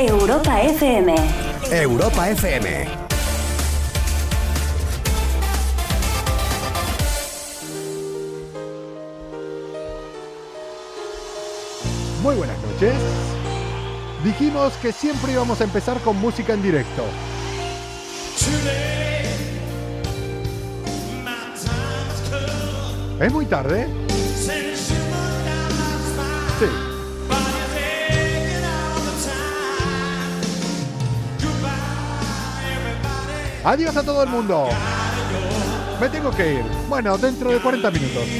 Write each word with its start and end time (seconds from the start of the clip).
Europa 0.00 0.62
FM. 0.62 1.14
Europa 1.70 2.30
FM. 2.30 2.86
Muy 12.22 12.34
buenas 12.34 12.56
noches. 12.62 12.94
Dijimos 14.24 14.72
que 14.80 14.90
siempre 14.90 15.32
íbamos 15.32 15.60
a 15.60 15.64
empezar 15.64 16.00
con 16.00 16.18
música 16.18 16.54
en 16.54 16.62
directo. 16.62 17.04
¿Es 23.20 23.32
muy 23.34 23.44
tarde? 23.44 23.99
Adiós 33.64 33.96
a 33.96 34.02
todo 34.02 34.22
el 34.22 34.28
mundo. 34.30 34.68
Me 36.00 36.08
tengo 36.08 36.30
que 36.30 36.54
ir. 36.54 36.64
Bueno, 36.88 37.18
dentro 37.18 37.50
de 37.50 37.60
40 37.60 37.90
minutos. 37.90 38.22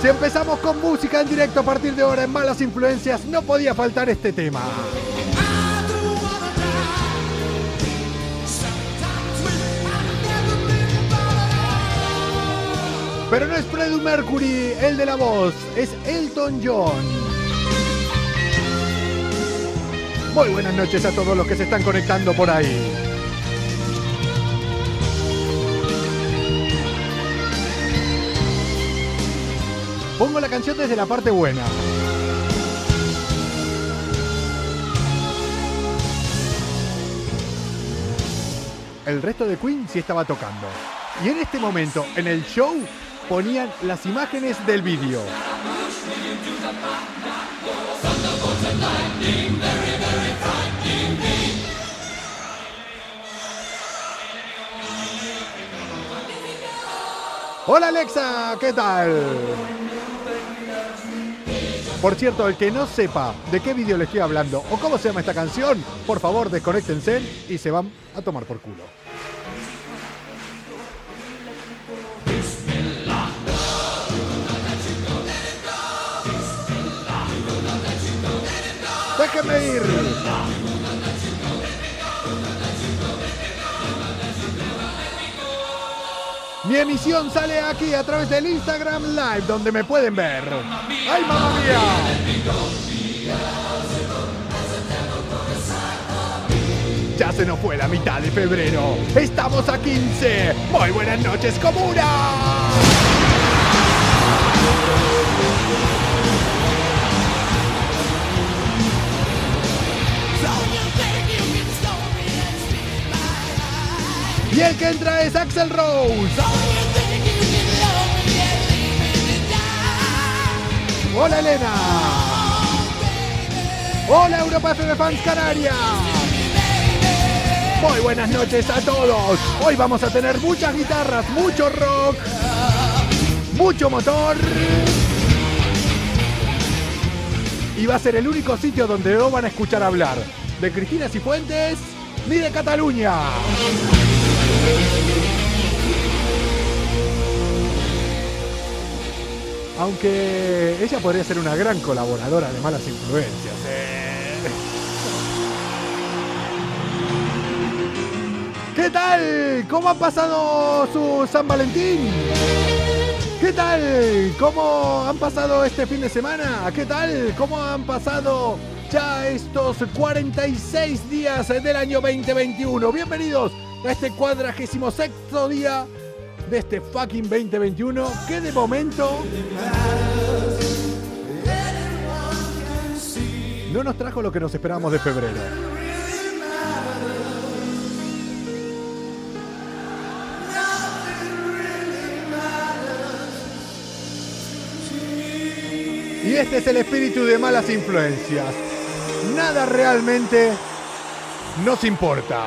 Si 0.00 0.08
empezamos 0.10 0.58
con 0.58 0.82
música 0.82 1.22
en 1.22 1.30
directo 1.30 1.60
a 1.60 1.62
partir 1.62 1.94
de 1.94 2.02
ahora 2.02 2.24
en 2.24 2.30
Malas 2.30 2.60
Influencias, 2.60 3.24
no 3.24 3.40
podía 3.40 3.74
faltar 3.74 4.10
este 4.10 4.34
tema. 4.34 4.60
Pero 13.30 13.46
no 13.46 13.56
es 13.56 13.64
Freddie 13.64 13.96
Mercury 13.96 14.74
el 14.82 14.98
de 14.98 15.06
la 15.06 15.14
voz, 15.16 15.54
es 15.74 15.88
Elton 16.06 16.60
John. 16.62 17.23
Muy 20.34 20.48
buenas 20.48 20.74
noches 20.74 21.04
a 21.04 21.12
todos 21.12 21.36
los 21.36 21.46
que 21.46 21.54
se 21.54 21.62
están 21.62 21.84
conectando 21.84 22.32
por 22.32 22.50
ahí. 22.50 22.92
Pongo 30.18 30.40
la 30.40 30.48
canción 30.48 30.76
desde 30.76 30.96
la 30.96 31.06
parte 31.06 31.30
buena. 31.30 31.62
El 39.06 39.22
resto 39.22 39.44
de 39.44 39.56
Queen 39.56 39.86
sí 39.88 40.00
estaba 40.00 40.24
tocando. 40.24 40.66
Y 41.24 41.28
en 41.28 41.38
este 41.38 41.60
momento, 41.60 42.04
en 42.16 42.26
el 42.26 42.44
show, 42.44 42.74
ponían 43.28 43.70
las 43.82 44.04
imágenes 44.04 44.66
del 44.66 44.82
vídeo. 44.82 45.20
Hola 57.66 57.88
Alexa, 57.88 58.56
¿qué 58.60 58.72
tal? 58.74 59.22
Por 62.02 62.14
cierto, 62.14 62.46
el 62.46 62.56
que 62.56 62.70
no 62.70 62.86
sepa 62.86 63.34
de 63.50 63.60
qué 63.60 63.72
vídeo 63.72 63.96
le 63.96 64.04
estoy 64.04 64.20
hablando 64.20 64.62
o 64.70 64.76
cómo 64.76 64.98
se 64.98 65.08
llama 65.08 65.20
esta 65.20 65.32
canción, 65.32 65.82
por 66.06 66.20
favor 66.20 66.50
desconéctense 66.50 67.22
y 67.48 67.56
se 67.56 67.70
van 67.70 67.90
a 68.14 68.20
tomar 68.20 68.44
por 68.44 68.60
culo. 68.60 69.03
Déjenme 79.34 79.66
ir. 79.66 79.82
Mi 86.64 86.76
emisión 86.76 87.30
sale 87.32 87.60
aquí 87.60 87.94
a 87.94 88.04
través 88.04 88.30
del 88.30 88.46
Instagram 88.46 89.02
Live, 89.02 89.42
donde 89.48 89.72
me 89.72 89.82
pueden 89.82 90.14
ver. 90.14 90.44
¡Ay, 91.10 91.22
mamá 91.22 91.50
mía! 91.58 91.80
Ya 97.18 97.32
se 97.32 97.44
nos 97.44 97.58
fue 97.58 97.76
la 97.76 97.88
mitad 97.88 98.20
de 98.20 98.30
febrero. 98.30 98.96
Estamos 99.16 99.68
a 99.68 99.78
15. 99.78 100.54
Muy 100.70 100.90
buenas 100.92 101.18
noches, 101.20 101.58
comuna. 101.58 103.03
Y 114.54 114.60
el 114.60 114.76
que 114.76 114.88
entra 114.88 115.22
es 115.22 115.34
Axel 115.34 115.68
Rose. 115.68 116.30
Hola 121.16 121.38
Elena. 121.40 121.72
Hola 124.08 124.38
Europa 124.38 124.70
FM 124.70 124.94
Fans 124.94 125.20
Canarias. 125.22 125.74
Muy 127.82 128.00
buenas 128.00 128.30
noches 128.30 128.70
a 128.70 128.80
todos. 128.82 129.40
Hoy 129.64 129.74
vamos 129.74 130.04
a 130.04 130.10
tener 130.10 130.38
muchas 130.38 130.72
guitarras, 130.76 131.28
mucho 131.30 131.68
rock, 131.70 132.16
mucho 133.56 133.90
motor. 133.90 134.36
Y 137.76 137.86
va 137.86 137.96
a 137.96 137.98
ser 137.98 138.14
el 138.14 138.28
único 138.28 138.56
sitio 138.56 138.86
donde 138.86 139.16
no 139.16 139.32
van 139.32 139.46
a 139.46 139.48
escuchar 139.48 139.82
hablar 139.82 140.16
de 140.60 140.70
Cristina 140.70 141.08
Cifuentes 141.08 141.78
ni 142.28 142.36
de 142.36 142.52
Cataluña. 142.52 143.14
Aunque 149.78 150.82
ella 150.82 150.98
podría 151.00 151.24
ser 151.24 151.38
una 151.38 151.56
gran 151.56 151.80
colaboradora 151.80 152.50
de 152.52 152.60
malas 152.60 152.86
influencias. 152.86 153.54
¿eh? 153.66 153.94
¿Qué 158.74 158.90
tal? 158.90 159.66
¿Cómo 159.68 159.88
han 159.88 159.98
pasado 159.98 160.88
su 160.92 161.28
San 161.30 161.48
Valentín? 161.48 162.10
¿Qué 163.40 163.52
tal? 163.52 164.32
¿Cómo 164.38 165.04
han 165.08 165.16
pasado 165.16 165.64
este 165.64 165.86
fin 165.86 166.00
de 166.00 166.08
semana? 166.08 166.70
¿Qué 166.74 166.86
tal? 166.86 167.34
¿Cómo 167.36 167.62
han 167.62 167.84
pasado 167.84 168.58
ya 168.90 169.26
estos 169.26 169.78
46 169.94 171.10
días 171.10 171.48
del 171.48 171.76
año 171.76 172.00
2021? 172.00 172.92
Bienvenidos 172.92 173.52
a 173.84 173.92
este 173.92 174.10
cuadragésimo 174.12 174.90
sexto 174.90 175.48
día 175.48 175.86
de 176.50 176.58
este 176.58 176.80
fucking 176.80 177.28
2021 177.28 178.10
que 178.26 178.40
de 178.40 178.52
momento 178.52 179.22
no 183.72 183.84
nos 183.84 183.98
trajo 183.98 184.22
lo 184.22 184.32
que 184.32 184.40
nos 184.40 184.54
esperábamos 184.54 184.92
de 184.92 184.98
febrero. 184.98 185.74
Y 196.24 196.36
este 196.36 196.58
es 196.58 196.66
el 196.66 196.78
espíritu 196.78 197.24
de 197.24 197.38
malas 197.38 197.68
influencias. 197.68 198.54
Nada 199.34 199.66
realmente 199.66 200.52
nos 201.64 201.84
importa. 201.84 202.46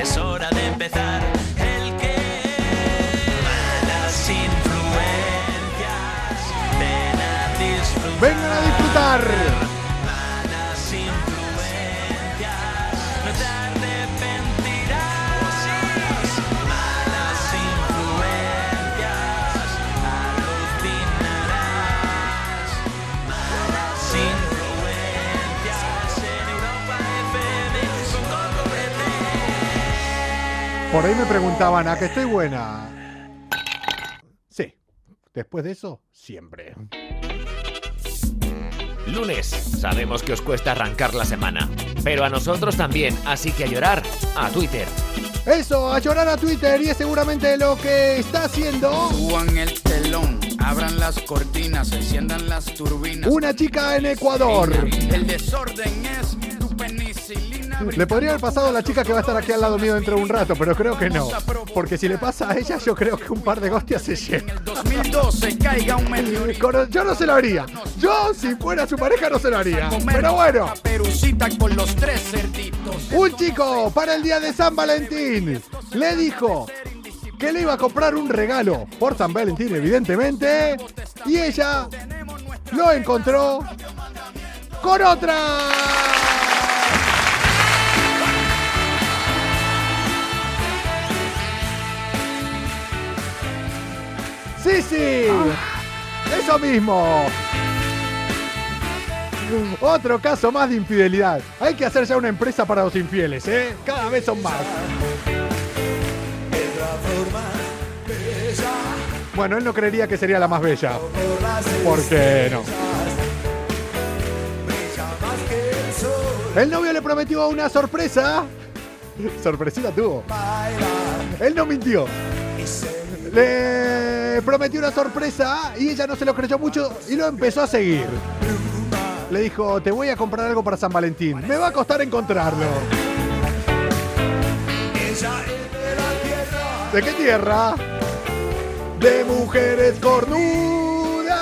Es 0.00 0.16
hora 0.16 0.48
de 0.50 0.66
empezar. 0.66 1.22
El 1.56 1.96
que 1.96 2.16
malas 3.44 4.30
influencias. 4.30 4.72
Ven 6.78 7.20
a 7.20 7.58
disfrutar. 7.58 8.20
Vengan 8.20 8.52
a 8.52 8.60
disfrutar. 8.60 9.71
Por 30.92 31.06
ahí 31.06 31.14
me 31.14 31.24
preguntaban, 31.24 31.88
¿a 31.88 31.98
que 31.98 32.04
estoy 32.04 32.26
buena? 32.26 32.86
Sí. 34.50 34.74
Después 35.32 35.64
de 35.64 35.70
eso, 35.70 36.02
siempre. 36.12 36.74
Lunes, 39.06 39.46
sabemos 39.46 40.22
que 40.22 40.34
os 40.34 40.42
cuesta 40.42 40.72
arrancar 40.72 41.14
la 41.14 41.24
semana, 41.24 41.70
pero 42.04 42.24
a 42.24 42.28
nosotros 42.28 42.76
también, 42.76 43.16
así 43.24 43.52
que 43.52 43.64
a 43.64 43.66
llorar 43.68 44.02
a 44.36 44.50
Twitter. 44.50 44.86
Eso, 45.46 45.90
a 45.90 45.98
llorar 45.98 46.28
a 46.28 46.36
Twitter 46.36 46.80
y 46.82 46.90
es 46.90 46.98
seguramente 46.98 47.56
lo 47.56 47.76
que 47.76 48.18
está 48.18 48.44
haciendo. 48.44 49.08
Suban 49.12 49.56
el 49.56 49.80
telón, 49.82 50.38
abran 50.58 51.00
las 51.00 51.18
cortinas, 51.22 51.90
enciendan 51.92 52.50
las 52.50 52.66
turbinas. 52.66 53.30
Una 53.30 53.56
chica 53.56 53.96
en 53.96 54.06
Ecuador. 54.06 54.70
El 55.10 55.26
desorden 55.26 56.06
es. 56.06 56.41
Le 57.96 58.06
podría 58.06 58.30
haber 58.30 58.40
pasado 58.40 58.68
a 58.68 58.72
la 58.72 58.82
chica 58.82 59.02
que 59.04 59.12
va 59.12 59.18
a 59.18 59.20
estar 59.20 59.36
aquí 59.36 59.52
al 59.52 59.60
lado 59.60 59.78
mío 59.78 59.94
dentro 59.94 60.16
de 60.16 60.22
un 60.22 60.28
rato, 60.28 60.54
pero 60.56 60.74
creo 60.76 60.98
que 60.98 61.10
no. 61.10 61.28
Porque 61.74 61.98
si 61.98 62.08
le 62.08 62.18
pasa 62.18 62.50
a 62.50 62.56
ella, 62.56 62.78
yo 62.78 62.94
creo 62.94 63.16
que 63.16 63.32
un 63.32 63.42
par 63.42 63.60
de 63.60 63.70
hostias 63.70 64.02
se 64.02 64.14
lleva. 64.16 64.54
2012 64.64 65.58
caiga 65.58 65.96
un 65.96 66.10
meteorito. 66.10 66.70
Con- 66.70 66.90
Yo 66.90 67.04
no 67.04 67.14
se 67.14 67.26
lo 67.26 67.34
haría. 67.34 67.66
Yo, 67.98 68.32
si 68.34 68.54
fuera 68.56 68.86
su 68.86 68.96
pareja, 68.96 69.28
no 69.30 69.38
se 69.38 69.50
lo 69.50 69.58
haría. 69.58 69.90
Pero 70.06 70.34
bueno. 70.34 70.72
Un 73.12 73.36
chico 73.36 73.90
para 73.94 74.14
el 74.14 74.22
día 74.22 74.40
de 74.40 74.52
San 74.52 74.74
Valentín 74.76 75.60
le 75.92 76.16
dijo 76.16 76.66
que 77.38 77.52
le 77.52 77.62
iba 77.62 77.72
a 77.74 77.76
comprar 77.78 78.14
un 78.14 78.28
regalo 78.28 78.86
por 78.98 79.16
San 79.16 79.32
Valentín, 79.32 79.74
evidentemente, 79.74 80.76
y 81.26 81.38
ella 81.38 81.88
lo 82.72 82.92
encontró 82.92 83.60
con 84.80 85.02
otra. 85.02 85.36
Sí, 94.62 94.80
sí, 94.82 95.26
eso 96.38 96.58
mismo. 96.58 97.26
Otro 99.80 100.20
caso 100.20 100.52
más 100.52 100.70
de 100.70 100.76
infidelidad. 100.76 101.40
Hay 101.60 101.74
que 101.74 101.84
hacer 101.84 102.04
ya 102.04 102.16
una 102.16 102.28
empresa 102.28 102.64
para 102.64 102.84
los 102.84 102.94
infieles, 102.94 103.46
¿eh? 103.48 103.74
Cada 103.84 104.08
vez 104.08 104.24
son 104.24 104.40
más. 104.40 104.54
Bueno, 109.34 109.58
él 109.58 109.64
no 109.64 109.74
creería 109.74 110.06
que 110.06 110.16
sería 110.16 110.38
la 110.38 110.46
más 110.46 110.60
bella. 110.60 110.92
¿Por 111.84 112.00
qué 112.04 112.48
no? 112.50 112.62
El 116.60 116.70
novio 116.70 116.92
le 116.92 117.02
prometió 117.02 117.48
una 117.48 117.68
sorpresa. 117.68 118.44
Sorpresita 119.42 119.90
tuvo. 119.90 120.22
Él 121.40 121.54
no 121.54 121.66
mintió. 121.66 122.06
Le 123.32 124.21
prometió 124.40 124.80
una 124.80 124.90
sorpresa 124.90 125.74
y 125.78 125.90
ella 125.90 126.06
no 126.06 126.16
se 126.16 126.24
lo 126.24 126.34
creyó 126.34 126.58
mucho 126.58 126.96
y 127.08 127.16
lo 127.16 127.26
empezó 127.26 127.62
a 127.62 127.66
seguir. 127.66 128.06
Le 129.30 129.40
dijo, 129.40 129.82
te 129.82 129.90
voy 129.90 130.08
a 130.08 130.16
comprar 130.16 130.46
algo 130.46 130.62
para 130.62 130.76
San 130.76 130.92
Valentín. 130.92 131.46
Me 131.46 131.56
va 131.56 131.68
a 131.68 131.72
costar 131.72 132.00
encontrarlo. 132.00 132.66
¿De 136.92 137.02
qué 137.02 137.12
tierra? 137.12 137.74
De 139.00 139.24
mujeres 139.24 139.98
cornudas. 139.98 141.32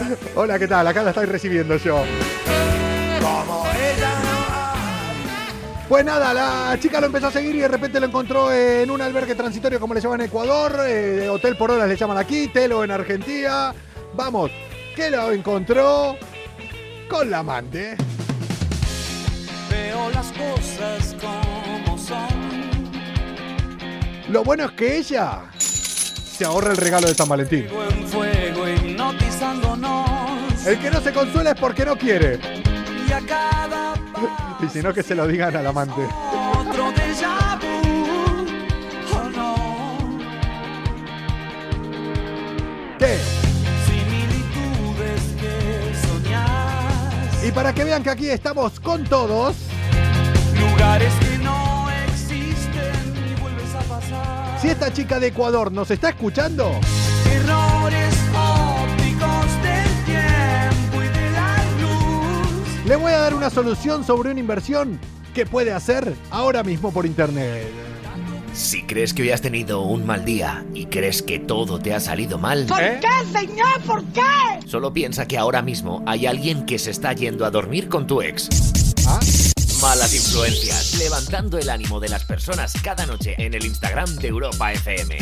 Hola, 0.34 0.58
¿qué 0.58 0.68
tal? 0.68 0.86
Acá 0.86 1.02
la 1.02 1.10
estoy 1.10 1.26
recibiendo 1.26 1.76
yo. 1.76 2.04
Pues 5.90 6.04
nada, 6.04 6.32
la 6.32 6.78
chica 6.78 7.00
lo 7.00 7.06
empezó 7.06 7.26
a 7.26 7.32
seguir 7.32 7.56
y 7.56 7.58
de 7.58 7.66
repente 7.66 7.98
lo 7.98 8.06
encontró 8.06 8.52
en 8.52 8.92
un 8.92 9.02
albergue 9.02 9.34
transitorio 9.34 9.80
como 9.80 9.92
le 9.92 10.00
llaman 10.00 10.20
en 10.20 10.26
Ecuador, 10.28 10.72
eh, 10.86 11.28
hotel 11.28 11.56
por 11.56 11.72
horas 11.72 11.88
le 11.88 11.96
llaman 11.96 12.16
aquí, 12.16 12.46
Telo 12.46 12.84
en 12.84 12.92
Argentina. 12.92 13.74
Vamos, 14.14 14.52
que 14.94 15.10
lo 15.10 15.32
encontró 15.32 16.16
con 17.08 17.28
la 17.28 17.40
amante. 17.40 17.96
Veo 19.68 20.10
las 20.10 20.30
cosas 20.30 21.16
como 21.20 21.98
son. 21.98 22.70
Lo 24.28 24.44
bueno 24.44 24.66
es 24.66 24.70
que 24.70 24.96
ella 24.96 25.40
se 25.58 26.44
ahorra 26.44 26.70
el 26.70 26.76
regalo 26.76 27.08
de 27.08 27.14
San 27.14 27.28
Valentín. 27.28 27.66
Fuego 27.68 27.90
en 27.90 28.06
fuego, 28.06 28.68
hipnotizándonos. 28.68 30.64
El 30.64 30.78
que 30.78 30.88
no 30.88 31.00
se 31.00 31.12
consuela 31.12 31.50
es 31.50 31.60
porque 31.60 31.84
no 31.84 31.96
quiere. 31.96 32.38
Y 33.10 33.12
a 33.12 33.20
cada 33.26 33.94
Y 34.62 34.68
si 34.68 34.80
no, 34.82 34.94
que 34.94 35.02
se 35.02 35.16
lo 35.16 35.26
digan 35.26 35.56
al 35.56 35.66
amante. 35.66 36.00
otro 36.56 36.92
déjà 36.92 37.58
vu. 37.60 37.80
Oh 39.12 39.28
no. 39.30 39.54
¿Qué? 42.98 43.18
Similitudes 43.86 45.22
que 45.40 45.92
soñar. 46.06 47.44
Y 47.44 47.50
para 47.50 47.72
que 47.72 47.82
vean 47.82 48.02
que 48.04 48.10
aquí 48.10 48.30
estamos 48.30 48.78
con 48.78 49.02
todos, 49.04 49.56
Lugares 50.60 51.12
que 51.20 51.38
no 51.38 51.88
existen 52.06 52.94
y 53.28 53.40
vuelves 53.40 53.74
a 53.74 53.80
pasar. 53.80 54.60
si 54.60 54.68
esta 54.68 54.92
chica 54.92 55.18
de 55.18 55.28
Ecuador 55.28 55.72
nos 55.72 55.90
está 55.90 56.10
escuchando, 56.10 56.78
le 62.90 62.96
voy 62.96 63.12
a 63.12 63.18
dar 63.18 63.34
una 63.34 63.50
solución 63.50 64.04
sobre 64.04 64.32
una 64.32 64.40
inversión 64.40 64.98
que 65.32 65.46
puede 65.46 65.70
hacer 65.70 66.12
ahora 66.28 66.64
mismo 66.64 66.92
por 66.92 67.06
internet. 67.06 67.70
Si 68.52 68.82
crees 68.82 69.14
que 69.14 69.22
hoy 69.22 69.30
has 69.30 69.40
tenido 69.40 69.82
un 69.82 70.04
mal 70.04 70.24
día 70.24 70.64
y 70.74 70.86
crees 70.86 71.22
que 71.22 71.38
todo 71.38 71.78
te 71.78 71.94
ha 71.94 72.00
salido 72.00 72.36
mal, 72.36 72.66
¿Eh? 72.80 73.00
señor? 73.32 73.80
¿Por 73.86 74.04
qué? 74.06 74.20
solo 74.66 74.92
piensa 74.92 75.28
que 75.28 75.38
ahora 75.38 75.62
mismo 75.62 76.02
hay 76.04 76.26
alguien 76.26 76.66
que 76.66 76.80
se 76.80 76.90
está 76.90 77.12
yendo 77.12 77.44
a 77.44 77.50
dormir 77.52 77.88
con 77.88 78.08
tu 78.08 78.22
ex. 78.22 78.48
¿Ah? 79.06 79.20
Malas 79.80 80.12
influencias, 80.12 80.98
levantando 80.98 81.58
el 81.58 81.70
ánimo 81.70 82.00
de 82.00 82.08
las 82.08 82.24
personas 82.24 82.72
cada 82.82 83.06
noche 83.06 83.36
en 83.38 83.54
el 83.54 83.64
Instagram 83.64 84.16
de 84.16 84.26
Europa 84.26 84.72
FM. 84.72 85.16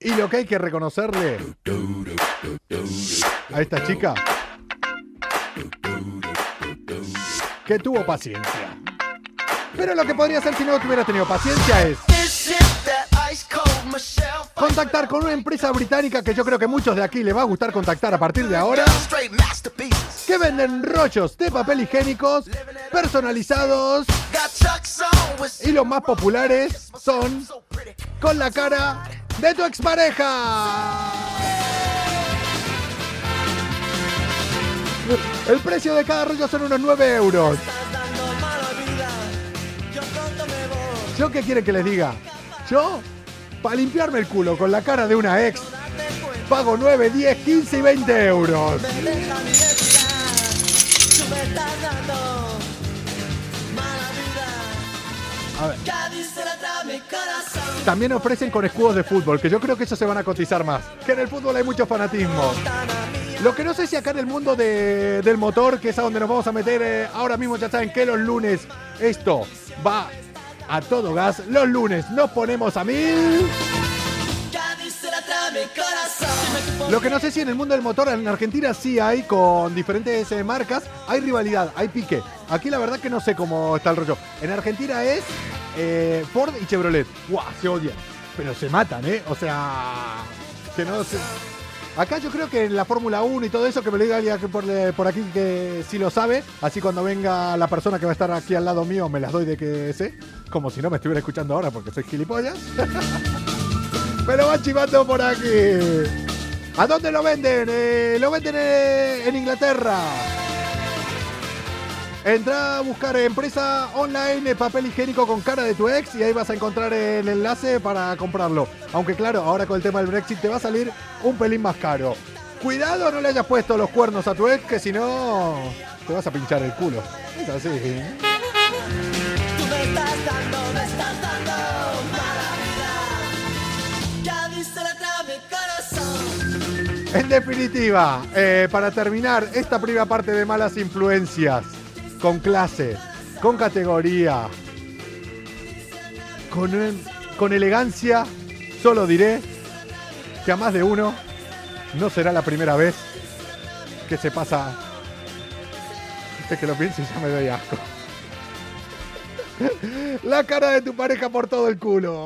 Y 0.00 0.14
lo 0.14 0.28
que 0.28 0.38
hay 0.38 0.44
que 0.44 0.58
reconocerle 0.58 1.38
a 3.52 3.60
esta 3.60 3.86
chica 3.86 4.14
que 7.66 7.78
tuvo 7.78 8.04
paciencia. 8.04 8.78
Pero 9.76 9.94
lo 9.94 10.04
que 10.04 10.14
podría 10.14 10.38
hacer 10.38 10.54
si 10.54 10.64
no 10.64 10.78
tuviera 10.78 11.04
tenido 11.04 11.26
paciencia 11.26 11.86
es 11.86 12.13
contactar 14.54 15.08
con 15.08 15.24
una 15.24 15.32
empresa 15.32 15.70
británica 15.72 16.22
que 16.22 16.34
yo 16.34 16.44
creo 16.44 16.58
que 16.58 16.66
muchos 16.66 16.96
de 16.96 17.02
aquí 17.02 17.22
les 17.22 17.36
va 17.36 17.42
a 17.42 17.44
gustar 17.44 17.72
contactar 17.72 18.14
a 18.14 18.18
partir 18.18 18.48
de 18.48 18.56
ahora, 18.56 18.84
que 20.26 20.38
venden 20.38 20.82
rollos 20.82 21.36
de 21.36 21.50
papel 21.50 21.82
higiénicos 21.82 22.46
personalizados 22.90 24.06
y 25.62 25.72
los 25.72 25.86
más 25.86 26.02
populares 26.02 26.90
son 27.00 27.46
con 28.20 28.38
la 28.38 28.50
cara 28.50 29.02
de 29.38 29.54
tu 29.54 29.64
expareja. 29.64 31.12
El 35.46 35.60
precio 35.60 35.94
de 35.94 36.04
cada 36.04 36.24
rollo 36.24 36.48
son 36.48 36.62
unos 36.62 36.80
9 36.80 37.16
euros. 37.16 37.58
¿Yo 41.18 41.30
qué 41.30 41.42
quiere 41.42 41.62
que 41.62 41.72
les 41.72 41.84
diga? 41.84 42.14
Yo, 42.68 43.00
para 43.64 43.76
limpiarme 43.76 44.18
el 44.18 44.26
culo 44.28 44.58
con 44.58 44.70
la 44.70 44.82
cara 44.82 45.06
de 45.08 45.16
una 45.16 45.46
ex, 45.46 45.58
pago 46.50 46.76
9, 46.76 47.08
10, 47.08 47.36
15 47.38 47.78
y 47.78 47.80
20 47.80 48.26
euros. 48.26 48.82
A 55.60 55.66
ver. 55.68 55.76
También 57.84 58.12
ofrecen 58.12 58.50
con 58.50 58.64
escudos 58.64 58.96
de 58.96 59.04
fútbol, 59.04 59.40
que 59.40 59.48
yo 59.48 59.60
creo 59.60 59.76
que 59.76 59.84
esos 59.84 59.98
se 59.98 60.04
van 60.04 60.18
a 60.18 60.24
cotizar 60.24 60.64
más. 60.64 60.82
Que 61.06 61.12
en 61.12 61.20
el 61.20 61.28
fútbol 61.28 61.54
hay 61.56 61.62
mucho 61.62 61.86
fanatismo. 61.86 62.52
Lo 63.42 63.54
que 63.54 63.62
no 63.62 63.72
sé 63.74 63.86
si 63.86 63.94
acá 63.96 64.10
en 64.10 64.18
el 64.18 64.26
mundo 64.26 64.56
de- 64.56 65.20
del 65.22 65.36
motor, 65.36 65.78
que 65.78 65.90
es 65.90 65.98
a 65.98 66.02
donde 66.02 66.18
nos 66.20 66.28
vamos 66.28 66.46
a 66.46 66.52
meter 66.52 66.80
eh, 66.82 67.08
ahora 67.14 67.36
mismo, 67.36 67.56
ya 67.56 67.70
saben 67.70 67.92
que 67.92 68.04
los 68.06 68.18
lunes 68.18 68.62
esto 69.00 69.46
va 69.86 70.08
a 70.68 70.80
todo 70.80 71.14
gas. 71.14 71.42
Los 71.48 71.68
lunes 71.68 72.10
nos 72.10 72.30
ponemos 72.30 72.76
a 72.76 72.84
mil. 72.84 73.48
Lo 76.90 77.00
que 77.00 77.10
no 77.10 77.18
sé 77.18 77.30
si 77.30 77.40
en 77.40 77.48
el 77.48 77.54
mundo 77.54 77.74
del 77.74 77.82
motor 77.82 78.08
en 78.08 78.26
Argentina 78.26 78.74
sí 78.74 78.98
hay 78.98 79.22
con 79.22 79.74
diferentes 79.74 80.30
eh, 80.32 80.44
marcas, 80.44 80.84
hay 81.06 81.20
rivalidad, 81.20 81.72
hay 81.76 81.88
pique. 81.88 82.22
Aquí 82.50 82.70
la 82.70 82.78
verdad 82.78 82.98
que 82.98 83.10
no 83.10 83.20
sé 83.20 83.34
cómo 83.34 83.76
está 83.76 83.90
el 83.90 83.96
rollo. 83.96 84.18
En 84.42 84.50
Argentina 84.50 85.02
es 85.04 85.24
eh, 85.76 86.24
Ford 86.32 86.52
y 86.60 86.66
Chevrolet. 86.66 87.06
¡Guau! 87.28 87.44
Se 87.60 87.68
odian. 87.68 87.96
Pero 88.36 88.54
se 88.54 88.68
matan, 88.68 89.04
¿eh? 89.06 89.22
O 89.28 89.34
sea, 89.34 90.16
que 90.76 90.84
no. 90.84 91.04
Acá 91.96 92.18
yo 92.18 92.30
creo 92.30 92.50
que 92.50 92.64
en 92.64 92.74
la 92.74 92.84
Fórmula 92.84 93.22
1 93.22 93.46
y 93.46 93.50
todo 93.50 93.66
eso, 93.66 93.82
que 93.82 93.90
me 93.90 93.98
lo 93.98 94.04
diga 94.04 94.16
alguien 94.16 94.36
por, 94.50 94.64
eh, 94.68 94.92
por 94.92 95.06
aquí 95.06 95.22
que 95.32 95.84
sí 95.88 95.96
lo 95.96 96.10
sabe. 96.10 96.42
Así 96.60 96.80
cuando 96.80 97.04
venga 97.04 97.56
la 97.56 97.68
persona 97.68 98.00
que 98.00 98.06
va 98.06 98.10
a 98.10 98.14
estar 98.14 98.32
aquí 98.32 98.54
al 98.56 98.64
lado 98.64 98.84
mío, 98.84 99.08
me 99.08 99.20
las 99.20 99.30
doy 99.30 99.44
de 99.44 99.56
que 99.56 99.92
sé. 99.92 100.18
Como 100.50 100.70
si 100.70 100.82
no 100.82 100.90
me 100.90 100.96
estuviera 100.96 101.20
escuchando 101.20 101.54
ahora 101.54 101.70
porque 101.70 101.92
soy 101.92 102.02
gilipollas. 102.02 102.56
me 104.26 104.36
lo 104.36 104.48
van 104.48 104.62
chivando 104.62 105.06
por 105.06 105.22
aquí. 105.22 106.08
¿A 106.76 106.86
dónde 106.88 107.12
lo 107.12 107.22
venden? 107.22 107.68
Eh, 107.70 108.16
lo 108.20 108.30
venden 108.32 108.54
eh, 108.58 109.28
en 109.28 109.36
Inglaterra. 109.36 110.43
Entra 112.24 112.78
a 112.78 112.80
buscar 112.80 113.14
empresa 113.18 113.90
online 113.94 114.54
papel 114.54 114.86
higiénico 114.86 115.26
con 115.26 115.42
cara 115.42 115.62
de 115.62 115.74
tu 115.74 115.90
ex 115.90 116.14
y 116.14 116.22
ahí 116.22 116.32
vas 116.32 116.48
a 116.48 116.54
encontrar 116.54 116.94
el 116.94 117.28
enlace 117.28 117.80
para 117.80 118.16
comprarlo. 118.16 118.66
Aunque 118.94 119.14
claro, 119.14 119.42
ahora 119.42 119.66
con 119.66 119.76
el 119.76 119.82
tema 119.82 119.98
del 119.98 120.08
Brexit 120.08 120.40
te 120.40 120.48
va 120.48 120.56
a 120.56 120.60
salir 120.60 120.90
un 121.22 121.36
pelín 121.36 121.60
más 121.60 121.76
caro. 121.76 122.16
Cuidado 122.62 123.12
no 123.12 123.20
le 123.20 123.28
hayas 123.28 123.44
puesto 123.44 123.76
los 123.76 123.90
cuernos 123.90 124.26
a 124.26 124.34
tu 124.34 124.48
ex 124.48 124.64
que 124.64 124.78
si 124.78 124.90
no 124.90 125.56
te 126.06 126.14
vas 126.14 126.26
a 126.26 126.30
pinchar 126.30 126.62
el 126.62 126.72
culo. 126.72 127.02
Es 127.38 127.46
así. 127.46 127.68
Tú 127.68 129.64
me 129.68 129.82
estás 129.82 130.24
dando, 130.24 130.72
me 130.72 130.84
estás 130.84 131.20
dando 131.20 131.52
mala 132.10 132.48
vida. 132.64 134.22
Ya 134.22 134.48
diste 134.48 134.80
la 134.80 134.94
clave, 134.96 135.40
corazón. 135.50 137.06
En 137.14 137.28
definitiva, 137.28 138.22
eh, 138.34 138.66
para 138.72 138.90
terminar 138.90 139.46
esta 139.52 139.78
primera 139.78 140.06
parte 140.06 140.32
de 140.32 140.46
malas 140.46 140.78
influencias, 140.78 141.64
con 142.24 142.38
clase, 142.38 142.96
con 143.42 143.58
categoría, 143.58 144.48
con, 146.48 146.72
con 147.36 147.52
elegancia, 147.52 148.24
solo 148.82 149.06
diré 149.06 149.42
que 150.42 150.50
a 150.50 150.56
más 150.56 150.72
de 150.72 150.82
uno 150.82 151.12
no 152.00 152.08
será 152.08 152.32
la 152.32 152.40
primera 152.40 152.76
vez 152.76 152.94
que 154.08 154.16
se 154.16 154.30
pasa. 154.30 154.74
Es 156.48 156.58
que 156.58 156.66
lo 156.66 156.74
pienso 156.76 157.02
y 157.02 157.04
ya 157.04 157.20
me 157.20 157.28
doy 157.28 157.48
asco. 157.48 157.76
La 160.22 160.44
cara 160.44 160.70
de 160.70 160.80
tu 160.80 160.96
pareja 160.96 161.28
por 161.28 161.46
todo 161.46 161.68
el 161.68 161.78
culo. 161.78 162.24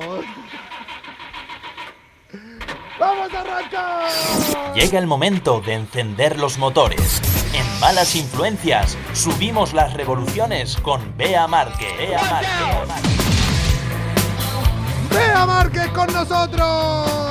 ¡Vamos 3.00 3.34
a 3.34 3.40
arrancar! 3.40 4.74
Llega 4.76 5.00
el 5.00 5.08
momento 5.08 5.60
de 5.60 5.74
encender 5.74 6.38
los 6.38 6.56
motores. 6.56 7.20
En 7.58 7.80
Malas 7.80 8.14
Influencias 8.14 8.96
subimos 9.14 9.72
las 9.72 9.92
revoluciones 9.94 10.76
con 10.76 11.16
Bea 11.16 11.48
Márquez. 11.48 11.88
Bea 11.98 12.22
Márquez. 12.22 13.08
¡Bea 15.10 15.44
Márquez 15.44 15.88
con 15.88 16.12
nosotros! 16.12 17.27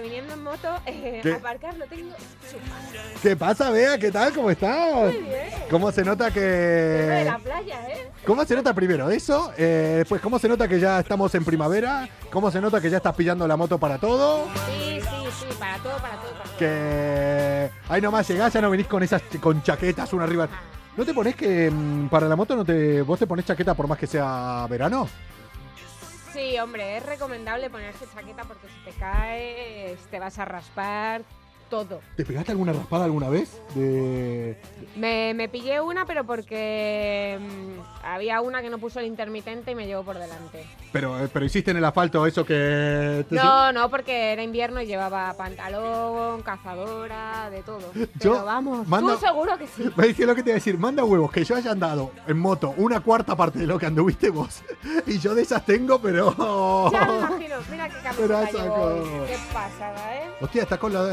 Viniendo 0.00 0.34
en 0.34 0.42
moto, 0.42 0.68
eh, 0.86 1.22
aparcar 1.36 1.76
lo 1.76 1.86
tengo 1.86 2.14
¿Qué 3.22 3.36
pasa, 3.36 3.70
Bea? 3.70 3.98
¿Qué 3.98 4.10
tal? 4.10 4.32
¿Cómo 4.32 4.50
estás? 4.50 5.12
Muy 5.12 5.22
bien. 5.22 5.48
¿Cómo 5.70 5.92
se 5.92 6.04
nota 6.04 6.26
de 6.26 6.32
que... 6.32 7.24
la 7.24 7.38
playa, 7.38 7.88
¿eh? 7.88 8.10
¿Cómo 8.24 8.44
se 8.44 8.54
nota 8.54 8.74
primero 8.74 9.10
eso? 9.10 9.52
Eh, 9.56 9.96
después, 9.98 10.20
¿cómo 10.20 10.38
se 10.38 10.48
nota 10.48 10.68
que 10.68 10.80
ya 10.80 11.00
estamos 11.00 11.34
en 11.34 11.44
primavera? 11.44 12.08
¿Cómo 12.30 12.50
se 12.50 12.60
nota 12.60 12.80
que 12.80 12.90
ya 12.90 12.98
estás 12.98 13.14
pillando 13.14 13.46
la 13.46 13.56
moto 13.56 13.78
para 13.78 13.98
todo? 13.98 14.46
Sí, 14.66 15.00
sí, 15.00 15.28
sí, 15.40 15.46
para 15.58 15.78
todo, 15.78 15.96
para 15.98 16.16
todo, 16.16 16.32
para 16.32 16.44
todo. 16.44 16.56
Que... 16.58 17.70
Ahí 17.88 18.00
nomás 18.00 18.28
llegás, 18.28 18.52
ya 18.52 18.60
no 18.60 18.70
venís 18.70 18.86
con 18.86 19.02
esas 19.02 19.22
con 19.40 19.62
chaquetas 19.62 20.12
una 20.12 20.24
arriba. 20.24 20.48
¿No 20.96 21.04
te 21.04 21.14
pones 21.14 21.34
que 21.36 21.70
mm, 21.70 22.08
para 22.08 22.28
la 22.28 22.36
moto 22.36 22.56
no 22.56 22.64
te 22.64 23.02
vos 23.02 23.18
te 23.18 23.26
pones 23.26 23.44
chaqueta 23.44 23.74
por 23.74 23.86
más 23.86 23.98
que 23.98 24.06
sea 24.06 24.66
verano? 24.68 25.08
Sí, 26.32 26.56
hombre, 26.60 26.96
es 26.96 27.04
recomendable 27.04 27.70
ponerse 27.70 28.06
chaqueta 28.14 28.44
porque 28.44 28.68
si 28.68 28.84
te 28.84 28.92
caes 28.98 29.98
te 30.10 30.20
vas 30.20 30.38
a 30.38 30.44
raspar 30.44 31.24
todo. 31.70 32.00
¿Te 32.16 32.24
pegaste 32.24 32.50
alguna 32.52 32.72
raspada 32.72 33.04
alguna 33.06 33.28
vez? 33.30 33.60
De... 33.74 34.56
Me, 34.96 35.32
me 35.34 35.48
pillé 35.48 35.80
una, 35.80 36.04
pero 36.04 36.24
porque 36.24 37.38
mm, 37.40 38.04
había 38.04 38.40
una 38.40 38.60
que 38.60 38.68
no 38.68 38.78
puso 38.78 39.00
el 39.00 39.06
intermitente 39.06 39.70
y 39.70 39.74
me 39.74 39.86
llevó 39.86 40.02
por 40.02 40.18
delante. 40.18 40.66
Pero, 40.92 41.18
eh, 41.24 41.28
pero 41.32 41.44
hiciste 41.46 41.70
en 41.70 41.76
el 41.78 41.84
asfalto 41.84 42.26
eso 42.26 42.44
que... 42.44 43.24
te- 43.28 43.34
No, 43.36 43.72
no, 43.72 43.88
porque 43.88 44.32
era 44.32 44.42
invierno 44.42 44.82
y 44.82 44.86
llevaba 44.86 45.32
pantalón, 45.34 46.42
cazadora, 46.42 47.48
de 47.50 47.62
todo. 47.62 47.80
Yo 47.94 48.06
Pero 48.32 48.44
vamos, 48.44 48.86
mando- 48.88 49.14
tú 49.14 49.20
seguro 49.20 49.56
que 49.56 49.66
sí. 49.68 49.88
Me 49.96 50.08
dice 50.08 50.26
lo 50.26 50.34
que 50.34 50.42
te 50.42 50.50
iba 50.50 50.54
a 50.54 50.58
decir, 50.58 50.76
manda 50.76 51.04
huevos 51.04 51.30
que 51.30 51.44
yo 51.44 51.54
haya 51.54 51.70
andado 51.70 52.10
en 52.26 52.36
moto 52.38 52.74
una 52.76 53.00
cuarta 53.00 53.36
parte 53.36 53.60
de 53.60 53.66
lo 53.66 53.78
que 53.78 53.86
anduviste 53.86 54.30
vos. 54.30 54.62
Y 55.06 55.18
yo 55.18 55.34
de 55.34 55.42
esas 55.42 55.64
tengo, 55.64 55.98
pero. 56.00 56.34
Ya 56.92 57.04
me 57.06 57.16
imagino, 57.18 57.56
mira 57.70 57.88
qué 57.88 57.96
camiseta 58.02 58.50
llevo. 58.50 59.26
Qué 59.26 59.36
pasada, 59.52 60.16
¿eh? 60.16 60.30
Hostia, 60.40 60.62
está 60.62 60.78
con 60.78 60.92
la. 60.92 61.04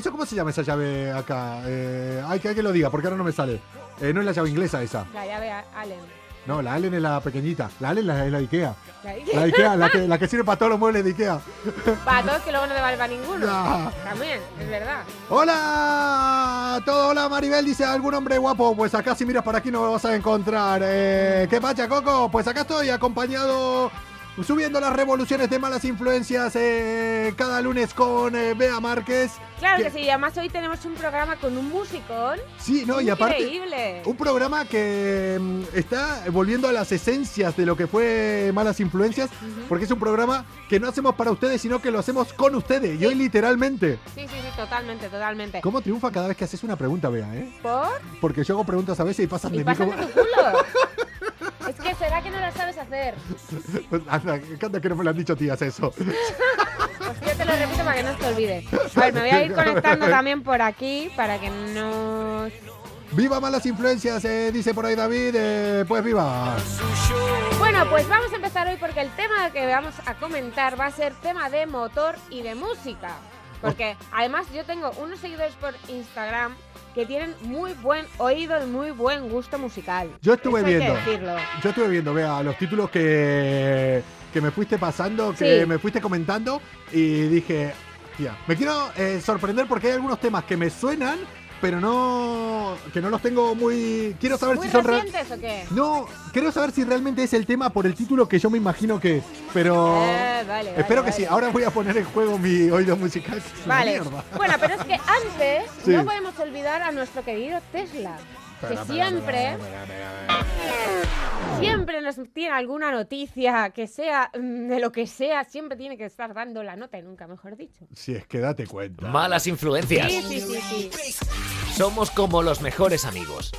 ¿Eso 0.00 0.10
cómo 0.10 0.24
se 0.24 0.34
llama 0.34 0.48
esa 0.50 0.62
llave 0.62 1.12
acá? 1.12 1.60
Eh, 1.66 2.22
hay 2.26 2.40
que 2.40 2.48
alguien 2.48 2.64
lo 2.64 2.72
diga, 2.72 2.88
porque 2.88 3.06
ahora 3.06 3.18
no 3.18 3.24
me 3.24 3.32
sale. 3.32 3.60
Eh, 4.00 4.12
no 4.14 4.20
es 4.20 4.26
la 4.26 4.32
llave 4.32 4.48
inglesa 4.48 4.82
esa. 4.82 5.04
La 5.12 5.26
llave 5.26 5.52
Allen. 5.76 6.00
No, 6.46 6.62
la 6.62 6.72
Allen 6.72 6.94
es 6.94 7.02
la 7.02 7.20
pequeñita. 7.20 7.68
La 7.80 7.90
Allen 7.90 8.06
la- 8.06 8.24
es 8.24 8.32
la 8.32 8.38
Ikea. 8.38 8.74
La 9.04 9.10
La 9.34 9.40
de 9.42 9.46
Ikea, 9.52 9.76
la 9.76 9.90
que, 9.90 10.08
la 10.08 10.18
que 10.18 10.26
sirve 10.26 10.42
para 10.42 10.58
todos 10.58 10.70
los 10.70 10.78
muebles 10.78 11.04
de 11.04 11.10
Ikea. 11.10 11.38
Para 12.04 12.22
todos 12.26 12.40
que 12.42 12.50
luego 12.50 12.66
no 12.66 12.74
te 12.74 12.80
vale 12.80 12.96
para 12.96 13.12
ninguno. 13.12 13.46
Ya. 13.46 13.92
También, 14.04 14.40
es 14.58 14.68
verdad. 14.70 15.02
Hola, 15.28 16.80
todo, 16.86 17.08
hola 17.08 17.28
Maribel, 17.28 17.64
dice 17.66 17.84
algún 17.84 18.14
hombre 18.14 18.38
guapo, 18.38 18.74
pues 18.74 18.94
acá 18.94 19.14
si 19.14 19.26
miras 19.26 19.42
por 19.42 19.54
aquí 19.54 19.70
no 19.70 19.82
me 19.84 19.90
vas 19.90 20.04
a 20.06 20.14
encontrar. 20.14 20.80
Eh, 20.82 21.46
¿Qué 21.50 21.60
pacha, 21.60 21.86
Coco? 21.88 22.30
Pues 22.30 22.46
acá 22.48 22.62
estoy 22.62 22.88
acompañado, 22.88 23.90
subiendo 24.44 24.80
las 24.80 24.92
revoluciones 24.94 25.48
de 25.50 25.58
malas 25.58 25.84
influencias 25.84 26.54
eh, 26.56 27.32
cada 27.36 27.60
lunes 27.60 27.92
con 27.94 28.34
eh, 28.36 28.54
Bea 28.54 28.80
Márquez. 28.80 29.32
Claro 29.58 29.78
Que- 29.78 29.84
que 29.84 29.90
sí, 29.90 30.08
además 30.08 30.36
hoy 30.38 30.48
tenemos 30.48 30.84
un 30.84 30.94
programa 30.94 31.36
con 31.36 31.56
un 31.56 31.68
musicón. 31.68 32.38
Sí, 32.58 32.84
no, 32.86 33.00
y 33.00 33.10
aparte... 33.10 33.38
Increíble. 33.40 34.02
Un 34.06 34.16
programa 34.16 34.64
que 34.64 35.38
mm, 35.40 35.62
está 35.76 36.24
volviendo 36.30 36.68
a 36.68 36.72
las 36.72 36.90
esencias 36.92 37.56
de 37.56 37.66
lo 37.66 37.76
que 37.76 37.86
fue 37.86 38.50
Malas 38.54 38.80
Influencias, 38.80 39.28
porque 39.68 39.84
es 39.84 39.90
un 39.90 39.98
programa 40.00 40.44
que 40.68 40.80
no 40.80 40.88
hacemos 40.88 41.14
para 41.14 41.30
ustedes, 41.30 41.60
sino 41.60 41.80
que 41.82 41.90
lo 41.90 41.98
hacemos 41.98 42.32
con 42.32 42.54
ustedes, 42.54 43.00
y 43.00 43.04
hoy 43.06 43.14
literalmente. 43.14 43.98
Sí, 44.14 44.22
sí, 44.22 44.28
sí, 44.28 44.56
totalmente, 44.56 45.08
totalmente. 45.08 45.60
¿Cómo 45.60 45.80
triunfa 45.80 46.10
cada 46.10 46.28
vez 46.28 46.36
que 46.36 46.44
haces 46.44 46.62
una 46.64 46.76
pregunta, 46.76 47.08
Bea, 47.10 47.34
eh? 47.34 47.52
¿Por? 47.62 47.88
Porque 48.20 48.44
yo 48.44 48.54
hago 48.54 48.64
preguntas 48.64 48.98
a 49.00 49.04
veces 49.04 49.24
y 49.24 49.28
pasan 49.28 49.54
Y 49.54 49.58
de 49.58 49.64
mí 49.64 49.74
como... 49.76 49.92
de 49.92 50.06
tu 50.06 50.12
culo. 50.12 50.26
será 52.00 52.22
que 52.22 52.30
no 52.30 52.40
lo 52.40 52.50
sabes 52.52 52.78
hacer. 52.78 53.14
Pues, 53.90 54.02
Anda, 54.08 54.40
anda 54.62 54.80
que 54.80 54.88
no 54.88 54.96
me 54.96 55.04
lo 55.04 55.10
han 55.10 55.16
dicho 55.16 55.36
tías 55.36 55.60
eso. 55.62 55.92
Pues 55.92 57.20
yo 57.20 57.36
te 57.36 57.44
lo 57.44 57.52
repito 57.56 57.84
para 57.84 57.94
que 57.94 58.02
no 58.02 58.12
se 58.12 58.18
te 58.18 58.26
olvide. 58.26 58.64
A 58.96 59.00
ver, 59.00 59.14
me 59.14 59.20
voy 59.20 59.30
a 59.30 59.44
ir 59.44 59.52
conectando 59.54 60.08
también 60.08 60.42
por 60.42 60.62
aquí 60.62 61.10
para 61.16 61.38
que 61.38 61.50
no... 61.50 62.48
¡Viva 63.12 63.40
malas 63.40 63.66
influencias! 63.66 64.24
eh, 64.24 64.50
dice 64.52 64.72
por 64.72 64.86
ahí 64.86 64.94
David. 64.94 65.34
eh, 65.36 65.84
pues 65.86 66.02
viva. 66.04 66.56
Bueno, 67.58 67.84
pues 67.90 68.08
vamos 68.08 68.32
a 68.32 68.36
empezar 68.36 68.68
hoy 68.68 68.76
porque 68.78 69.00
el 69.00 69.10
tema 69.10 69.50
que 69.50 69.66
vamos 69.66 69.94
a 70.06 70.14
comentar 70.14 70.78
va 70.80 70.86
a 70.86 70.90
ser 70.92 71.12
tema 71.20 71.50
de 71.50 71.66
motor 71.66 72.16
y 72.30 72.42
de 72.42 72.54
música. 72.54 73.16
Porque 73.60 73.96
además 74.12 74.46
yo 74.54 74.64
tengo 74.64 74.90
unos 75.02 75.18
seguidores 75.18 75.54
por 75.54 75.74
Instagram 75.88 76.54
que 76.94 77.06
tienen 77.06 77.34
muy 77.42 77.72
buen 77.74 78.04
oído 78.18 78.62
y 78.62 78.66
muy 78.66 78.90
buen 78.90 79.28
gusto 79.28 79.58
musical. 79.58 80.08
Yo 80.22 80.34
estuve 80.34 80.60
Eso 80.60 80.66
hay 80.66 80.72
que 80.72 80.78
viendo. 80.78 80.94
decirlo. 80.96 81.36
Yo 81.62 81.68
estuve 81.70 81.88
viendo, 81.88 82.14
vea, 82.14 82.42
los 82.42 82.56
títulos 82.58 82.90
que, 82.90 84.02
que 84.32 84.40
me 84.40 84.50
fuiste 84.50 84.78
pasando, 84.78 85.34
que 85.34 85.60
Sí. 85.60 85.66
me 85.66 85.78
fuiste 85.78 86.00
comentando 86.00 86.60
y 86.92 87.22
dije, 87.28 87.72
tía, 88.16 88.36
me 88.46 88.56
quiero 88.56 88.90
eh, 88.96 89.20
sorprender 89.24 89.66
porque 89.66 89.88
hay 89.88 89.92
algunos 89.94 90.18
temas 90.20 90.44
que 90.44 90.56
me 90.56 90.68
suenan, 90.70 91.18
pero 91.60 91.78
no, 91.78 92.74
que 92.90 93.02
no 93.02 93.10
los 93.10 93.20
tengo 93.20 93.54
muy... 93.54 94.16
Quiero 94.18 94.38
saber 94.38 94.56
¿Muy 94.56 94.66
si 94.66 94.72
son 94.72 94.82
recientes 94.82 95.30
o 95.30 95.38
qué? 95.38 95.66
No, 95.72 96.06
quiero 96.32 96.50
saber 96.52 96.70
si 96.72 96.84
realmente 96.84 97.22
es 97.22 97.34
el 97.34 97.44
tema 97.44 97.68
por 97.68 97.84
el 97.84 97.94
título 97.94 98.26
que 98.26 98.38
yo 98.38 98.48
me 98.48 98.56
imagino 98.56 98.98
que 98.98 99.18
es, 99.18 99.24
pero... 99.52 100.02
Eh, 100.02 100.42
vale, 100.48 100.70
Espero 100.78 101.02
vale, 101.02 101.12
que 101.14 101.20
sí. 101.20 101.26
Ahora 101.28 101.48
voy 101.50 101.64
a 101.64 101.70
poner 101.70 101.98
en 101.98 102.04
juego 102.06 102.38
mi 102.38 102.70
oído 102.70 102.96
musical. 102.96 103.42
Vale. 103.66 104.00
Bueno, 104.38 104.54
pero 104.58 104.72
es 104.74 104.84
que 104.84 104.94
antes 104.94 105.70
Sí. 105.84 105.90
no 105.90 106.02
podemos 106.06 106.29
olvidar 106.50 106.82
a 106.82 106.90
nuestro 106.90 107.24
querido 107.24 107.60
Tesla. 107.72 108.18
Que 108.60 108.76
siempre, 108.92 109.56
siempre 111.58 112.02
nos 112.02 112.16
tiene 112.34 112.54
alguna 112.54 112.90
noticia, 112.90 113.70
que 113.70 113.86
sea 113.86 114.30
mm, 114.38 114.68
de 114.68 114.80
lo 114.80 114.92
que 114.92 115.06
sea, 115.06 115.44
siempre 115.44 115.78
tiene 115.78 115.96
que 115.96 116.04
estar 116.04 116.34
dando 116.34 116.62
la 116.62 116.76
nota 116.76 116.98
y 116.98 117.02
nunca 117.02 117.26
mejor 117.26 117.56
dicho. 117.56 117.86
Si 117.94 118.14
es 118.14 118.26
que 118.26 118.38
date 118.38 118.66
cuenta. 118.66 119.06
Malas 119.06 119.46
influencias. 119.46 120.12
Sí, 120.12 120.22
sí, 120.22 120.40
sí, 120.40 120.90
sí. 120.92 121.26
Somos 121.72 122.10
como 122.10 122.42
los 122.42 122.60
mejores 122.60 123.06
amigos. 123.06 123.52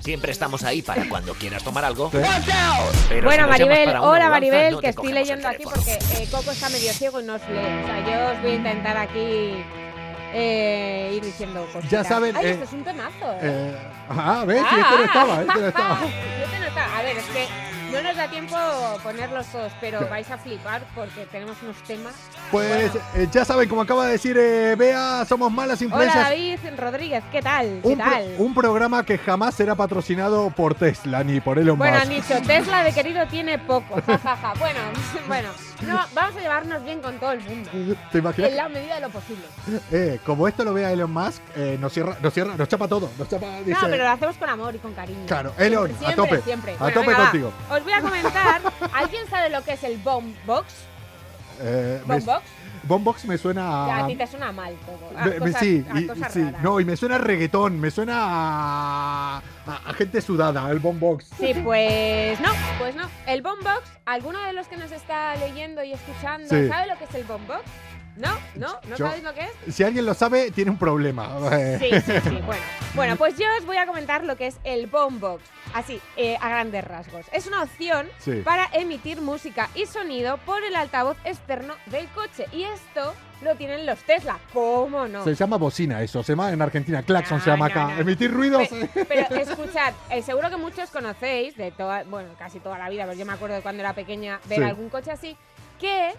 Siempre 0.00 0.32
estamos 0.32 0.62
ahí 0.64 0.82
para 0.82 1.08
cuando 1.08 1.32
quieras 1.34 1.64
tomar 1.64 1.84
algo. 1.84 2.10
Pero 2.10 3.24
Bueno, 3.24 3.44
si 3.44 3.50
Maribel, 3.50 3.88
hola 3.88 4.00
mudanza, 4.00 4.28
Maribel, 4.30 4.72
no 4.72 4.80
que 4.80 4.88
estoy 4.88 5.12
leyendo 5.12 5.48
aquí 5.48 5.62
porque 5.64 5.92
eh, 5.92 6.28
Coco 6.30 6.50
está 6.50 6.68
medio 6.68 6.92
ciego 6.92 7.20
y 7.20 7.24
no 7.24 7.34
os 7.34 7.48
lee. 7.48 7.56
O 7.56 7.86
sea, 7.86 8.04
yo 8.04 8.32
os 8.36 8.42
voy 8.42 8.50
a 8.50 8.54
intentar 8.54 8.96
aquí 8.98 9.64
eh, 10.32 11.12
ir 11.16 11.22
diciendo 11.24 11.66
cosas. 11.72 11.90
Ya 11.90 12.04
saben, 12.04 12.34
Ay, 12.36 12.46
eh, 12.46 12.50
esto 12.52 12.64
es 12.64 12.72
un 12.72 12.84
temazo. 12.84 13.34
¿eh? 13.40 13.76
Ah, 14.08 14.44
¿ves? 14.46 14.62
Sí, 14.70 14.76
este 14.80 14.96
no 14.96 15.04
estaba, 15.04 15.40
este 15.42 15.60
no 15.60 15.66
estaba. 15.68 15.98
Este 16.44 16.58
no 16.58 16.66
estaba. 16.66 16.98
A 16.98 17.02
ver, 17.02 17.16
es 17.18 17.24
que 17.26 17.46
no 17.92 18.02
nos 18.02 18.16
da 18.16 18.28
tiempo 18.28 18.56
ponerlos 19.02 19.46
todos, 19.48 19.72
pero 19.80 19.98
Claro. 19.98 20.10
vais 20.12 20.30
a 20.30 20.38
flipar 20.38 20.82
porque 20.94 21.26
tenemos 21.26 21.56
unos 21.62 21.76
temas. 21.82 22.14
Pues 22.50 22.92
Bueno. 22.92 23.06
eh, 23.16 23.28
ya 23.32 23.44
saben, 23.44 23.68
como 23.68 23.82
acaba 23.82 24.06
de 24.06 24.12
decir 24.12 24.36
eh, 24.38 24.74
Bea, 24.76 25.24
somos 25.28 25.50
malas 25.52 25.80
Hola 25.82 25.84
influencias. 26.04 26.28
David 26.28 26.58
Rodríguez, 26.78 27.24
¿qué 27.32 27.42
tal? 27.42 27.80
¿Qué 27.82 27.88
un, 27.88 27.98
pro- 27.98 28.10
tal? 28.10 28.34
un 28.38 28.54
programa 28.54 29.04
que 29.04 29.18
jamás 29.18 29.54
será 29.56 29.74
patrociado 29.74 30.50
por 30.50 30.74
Tesla 30.74 31.24
ni 31.24 31.40
por 31.40 31.58
Elon 31.58 31.78
Bueno, 31.78 31.94
Musk. 31.98 32.02
han 32.06 32.14
dicho, 32.14 32.34
Tesla 32.46 32.84
de 32.84 32.92
querido 32.92 33.26
tiene 33.26 33.58
poco. 33.58 34.00
Ja, 34.06 34.18
ja, 34.18 34.36
ja. 34.36 34.52
Bueno, 34.58 34.80
bueno, 35.28 35.48
no, 35.82 36.00
vamos 36.14 36.36
a 36.36 36.40
llevarnos 36.40 36.84
bien 36.84 37.00
con 37.00 37.18
todo 37.18 37.32
el 37.32 37.40
mundo. 37.40 37.70
¿Te 38.12 38.18
imaginas? 38.18 38.50
En 38.50 38.56
la 38.56 38.68
medida 38.68 38.94
de 38.96 39.00
lo 39.00 39.10
posible. 39.10 39.42
Eh, 39.90 40.20
como 40.24 40.46
esto 40.48 40.64
lo 40.64 40.72
vea 40.74 40.92
Elon 40.92 41.10
Musk, 41.12 41.40
eh, 41.56 41.76
nos 41.80 41.92
cierra, 41.92 42.16
nos 42.22 42.32
cierra, 42.34 42.54
nos 42.56 42.68
chapa 42.68 42.86
todo. 42.88 43.10
Nos 43.18 43.28
chapa, 43.28 43.46
dice, 43.64 43.72
No, 43.80 43.88
pero 43.88 44.04
lo 44.04 44.10
hacemos 44.10 44.36
con 44.36 44.48
amor 44.48 44.74
y 44.74 44.78
con 44.78 44.92
cariño. 44.94 45.26
Claro, 45.26 45.52
Elon, 45.58 45.88
Siempre, 45.88 46.12
a 46.12 46.16
tope, 46.16 46.42
siempre. 46.42 46.74
a 46.74 46.78
Bueno, 46.78 46.94
tope 46.94 47.06
venga, 47.08 47.18
va. 47.18 47.30
contigo. 47.30 47.52
Os 47.70 47.84
voy 47.84 47.92
a 47.92 48.00
comentar. 48.00 48.60
¿Alguien 48.92 49.28
sabe 49.28 49.50
lo 49.50 49.62
que 49.64 49.72
es 49.72 49.84
el 49.84 49.98
bomb 49.98 50.34
box? 50.46 50.66
eh, 51.62 52.00
me- 52.06 52.14
¿Bombox? 52.84 53.24
Me 53.26 53.36
suena 53.38 53.60
Ya, 53.86 53.96
a... 53.96 54.04
a 54.04 54.06
ti 54.06 54.16
te 54.16 54.26
suena 54.26 54.52
mal 54.52 54.74
todo. 54.86 55.18
A 55.18 55.24
me- 55.24 55.30
me- 55.32 55.38
cosas, 55.38 55.60
sí, 55.60 55.84
a 55.92 56.00
y- 56.00 56.06
cosas 56.06 56.32
sí. 56.32 56.42
raras. 56.42 56.62
no, 56.62 56.80
y 56.80 56.84
me 56.84 56.96
suena 56.96 57.16
a 57.16 57.18
reggaetón, 57.18 57.78
me 57.80 57.90
suena 57.90 58.14
a, 58.18 59.42
a- 59.66 59.92
gente 59.94 60.20
sudada, 60.20 60.70
el 60.70 60.78
Boombox. 60.78 61.26
Sí, 61.38 61.52
pues 61.62 62.40
no, 62.40 62.48
pues 62.78 62.94
no. 62.96 63.08
El 63.26 63.42
bombox, 63.42 63.82
¿alguno 64.06 64.40
de 64.44 64.52
los 64.52 64.66
que 64.68 64.76
nos 64.76 64.90
está 64.92 65.36
leyendo 65.36 65.82
y 65.84 65.92
escuchando 65.92 66.48
Sí. 66.48 66.68
sabe 66.68 66.86
lo 66.88 66.96
que 66.98 67.04
es 67.04 67.14
el 67.14 67.24
bombox? 67.24 67.60
¿No? 68.16 68.34
¿No? 68.56 68.68
¿No 68.88 68.96
Yo- 68.96 69.06
sabéis 69.06 69.24
lo 69.24 69.32
que 69.34 69.40
es? 69.66 69.74
Si 69.74 69.82
alguien 69.84 70.04
lo 70.04 70.14
sabe, 70.14 70.50
tiene 70.50 70.70
un 70.70 70.78
problema. 70.78 71.28
Sí, 71.78 71.90
sí, 72.04 72.12
sí. 72.22 72.38
Bueno, 72.46 72.62
bueno, 72.94 73.16
pues 73.16 73.36
yo 73.38 73.46
os 73.58 73.64
voy 73.66 73.76
a 73.76 73.86
comentar 73.86 74.24
lo 74.24 74.36
que 74.36 74.48
es 74.48 74.56
el 74.64 74.86
Boombox. 74.88 75.42
Así, 75.74 76.00
eh, 76.16 76.36
a 76.40 76.48
grandes 76.48 76.82
rasgos. 76.84 77.24
Es 77.32 77.46
una 77.46 77.62
opción 77.62 78.08
Sí. 78.18 78.42
para 78.44 78.68
emitir 78.72 79.20
música 79.20 79.68
y 79.74 79.86
sonido 79.86 80.36
por 80.38 80.62
el 80.64 80.74
altavoz 80.74 81.16
externo 81.24 81.74
del 81.86 82.08
coche. 82.08 82.46
Y 82.52 82.64
esto 82.64 83.14
lo 83.42 83.54
tienen 83.54 83.86
los 83.86 84.00
Tesla. 84.00 84.38
¿Cómo 84.52 85.06
no? 85.06 85.22
Se 85.24 85.34
llama 85.36 85.56
bocina 85.56 86.02
eso, 86.02 86.22
se 86.24 86.32
llama 86.32 86.50
en 86.52 86.60
Argentina, 86.60 87.02
claxon 87.04 87.38
No, 87.38 87.44
se 87.44 87.50
llama 87.50 87.68
no, 87.68 87.72
acá. 87.72 87.94
no. 87.94 88.00
Emitir 88.00 88.32
ruidos. 88.32 88.66
Pe- 88.68 89.04
Pero 89.06 89.34
escuchad, 89.36 89.94
eh, 90.10 90.22
seguro 90.22 90.50
que 90.50 90.56
muchos 90.56 90.90
conocéis 90.90 91.56
de 91.56 91.70
toda, 91.70 92.02
bueno, 92.04 92.30
casi 92.38 92.58
toda 92.58 92.76
la 92.76 92.88
vida, 92.90 93.04
pero 93.06 93.16
yo 93.16 93.24
me 93.24 93.32
acuerdo 93.32 93.54
de 93.54 93.62
cuando 93.62 93.80
era 93.80 93.94
pequeña 93.94 94.40
ver 94.46 94.58
Sí. 94.58 94.64
algún 94.64 94.88
coche 94.90 95.12
así, 95.12 95.36
que 95.78 96.10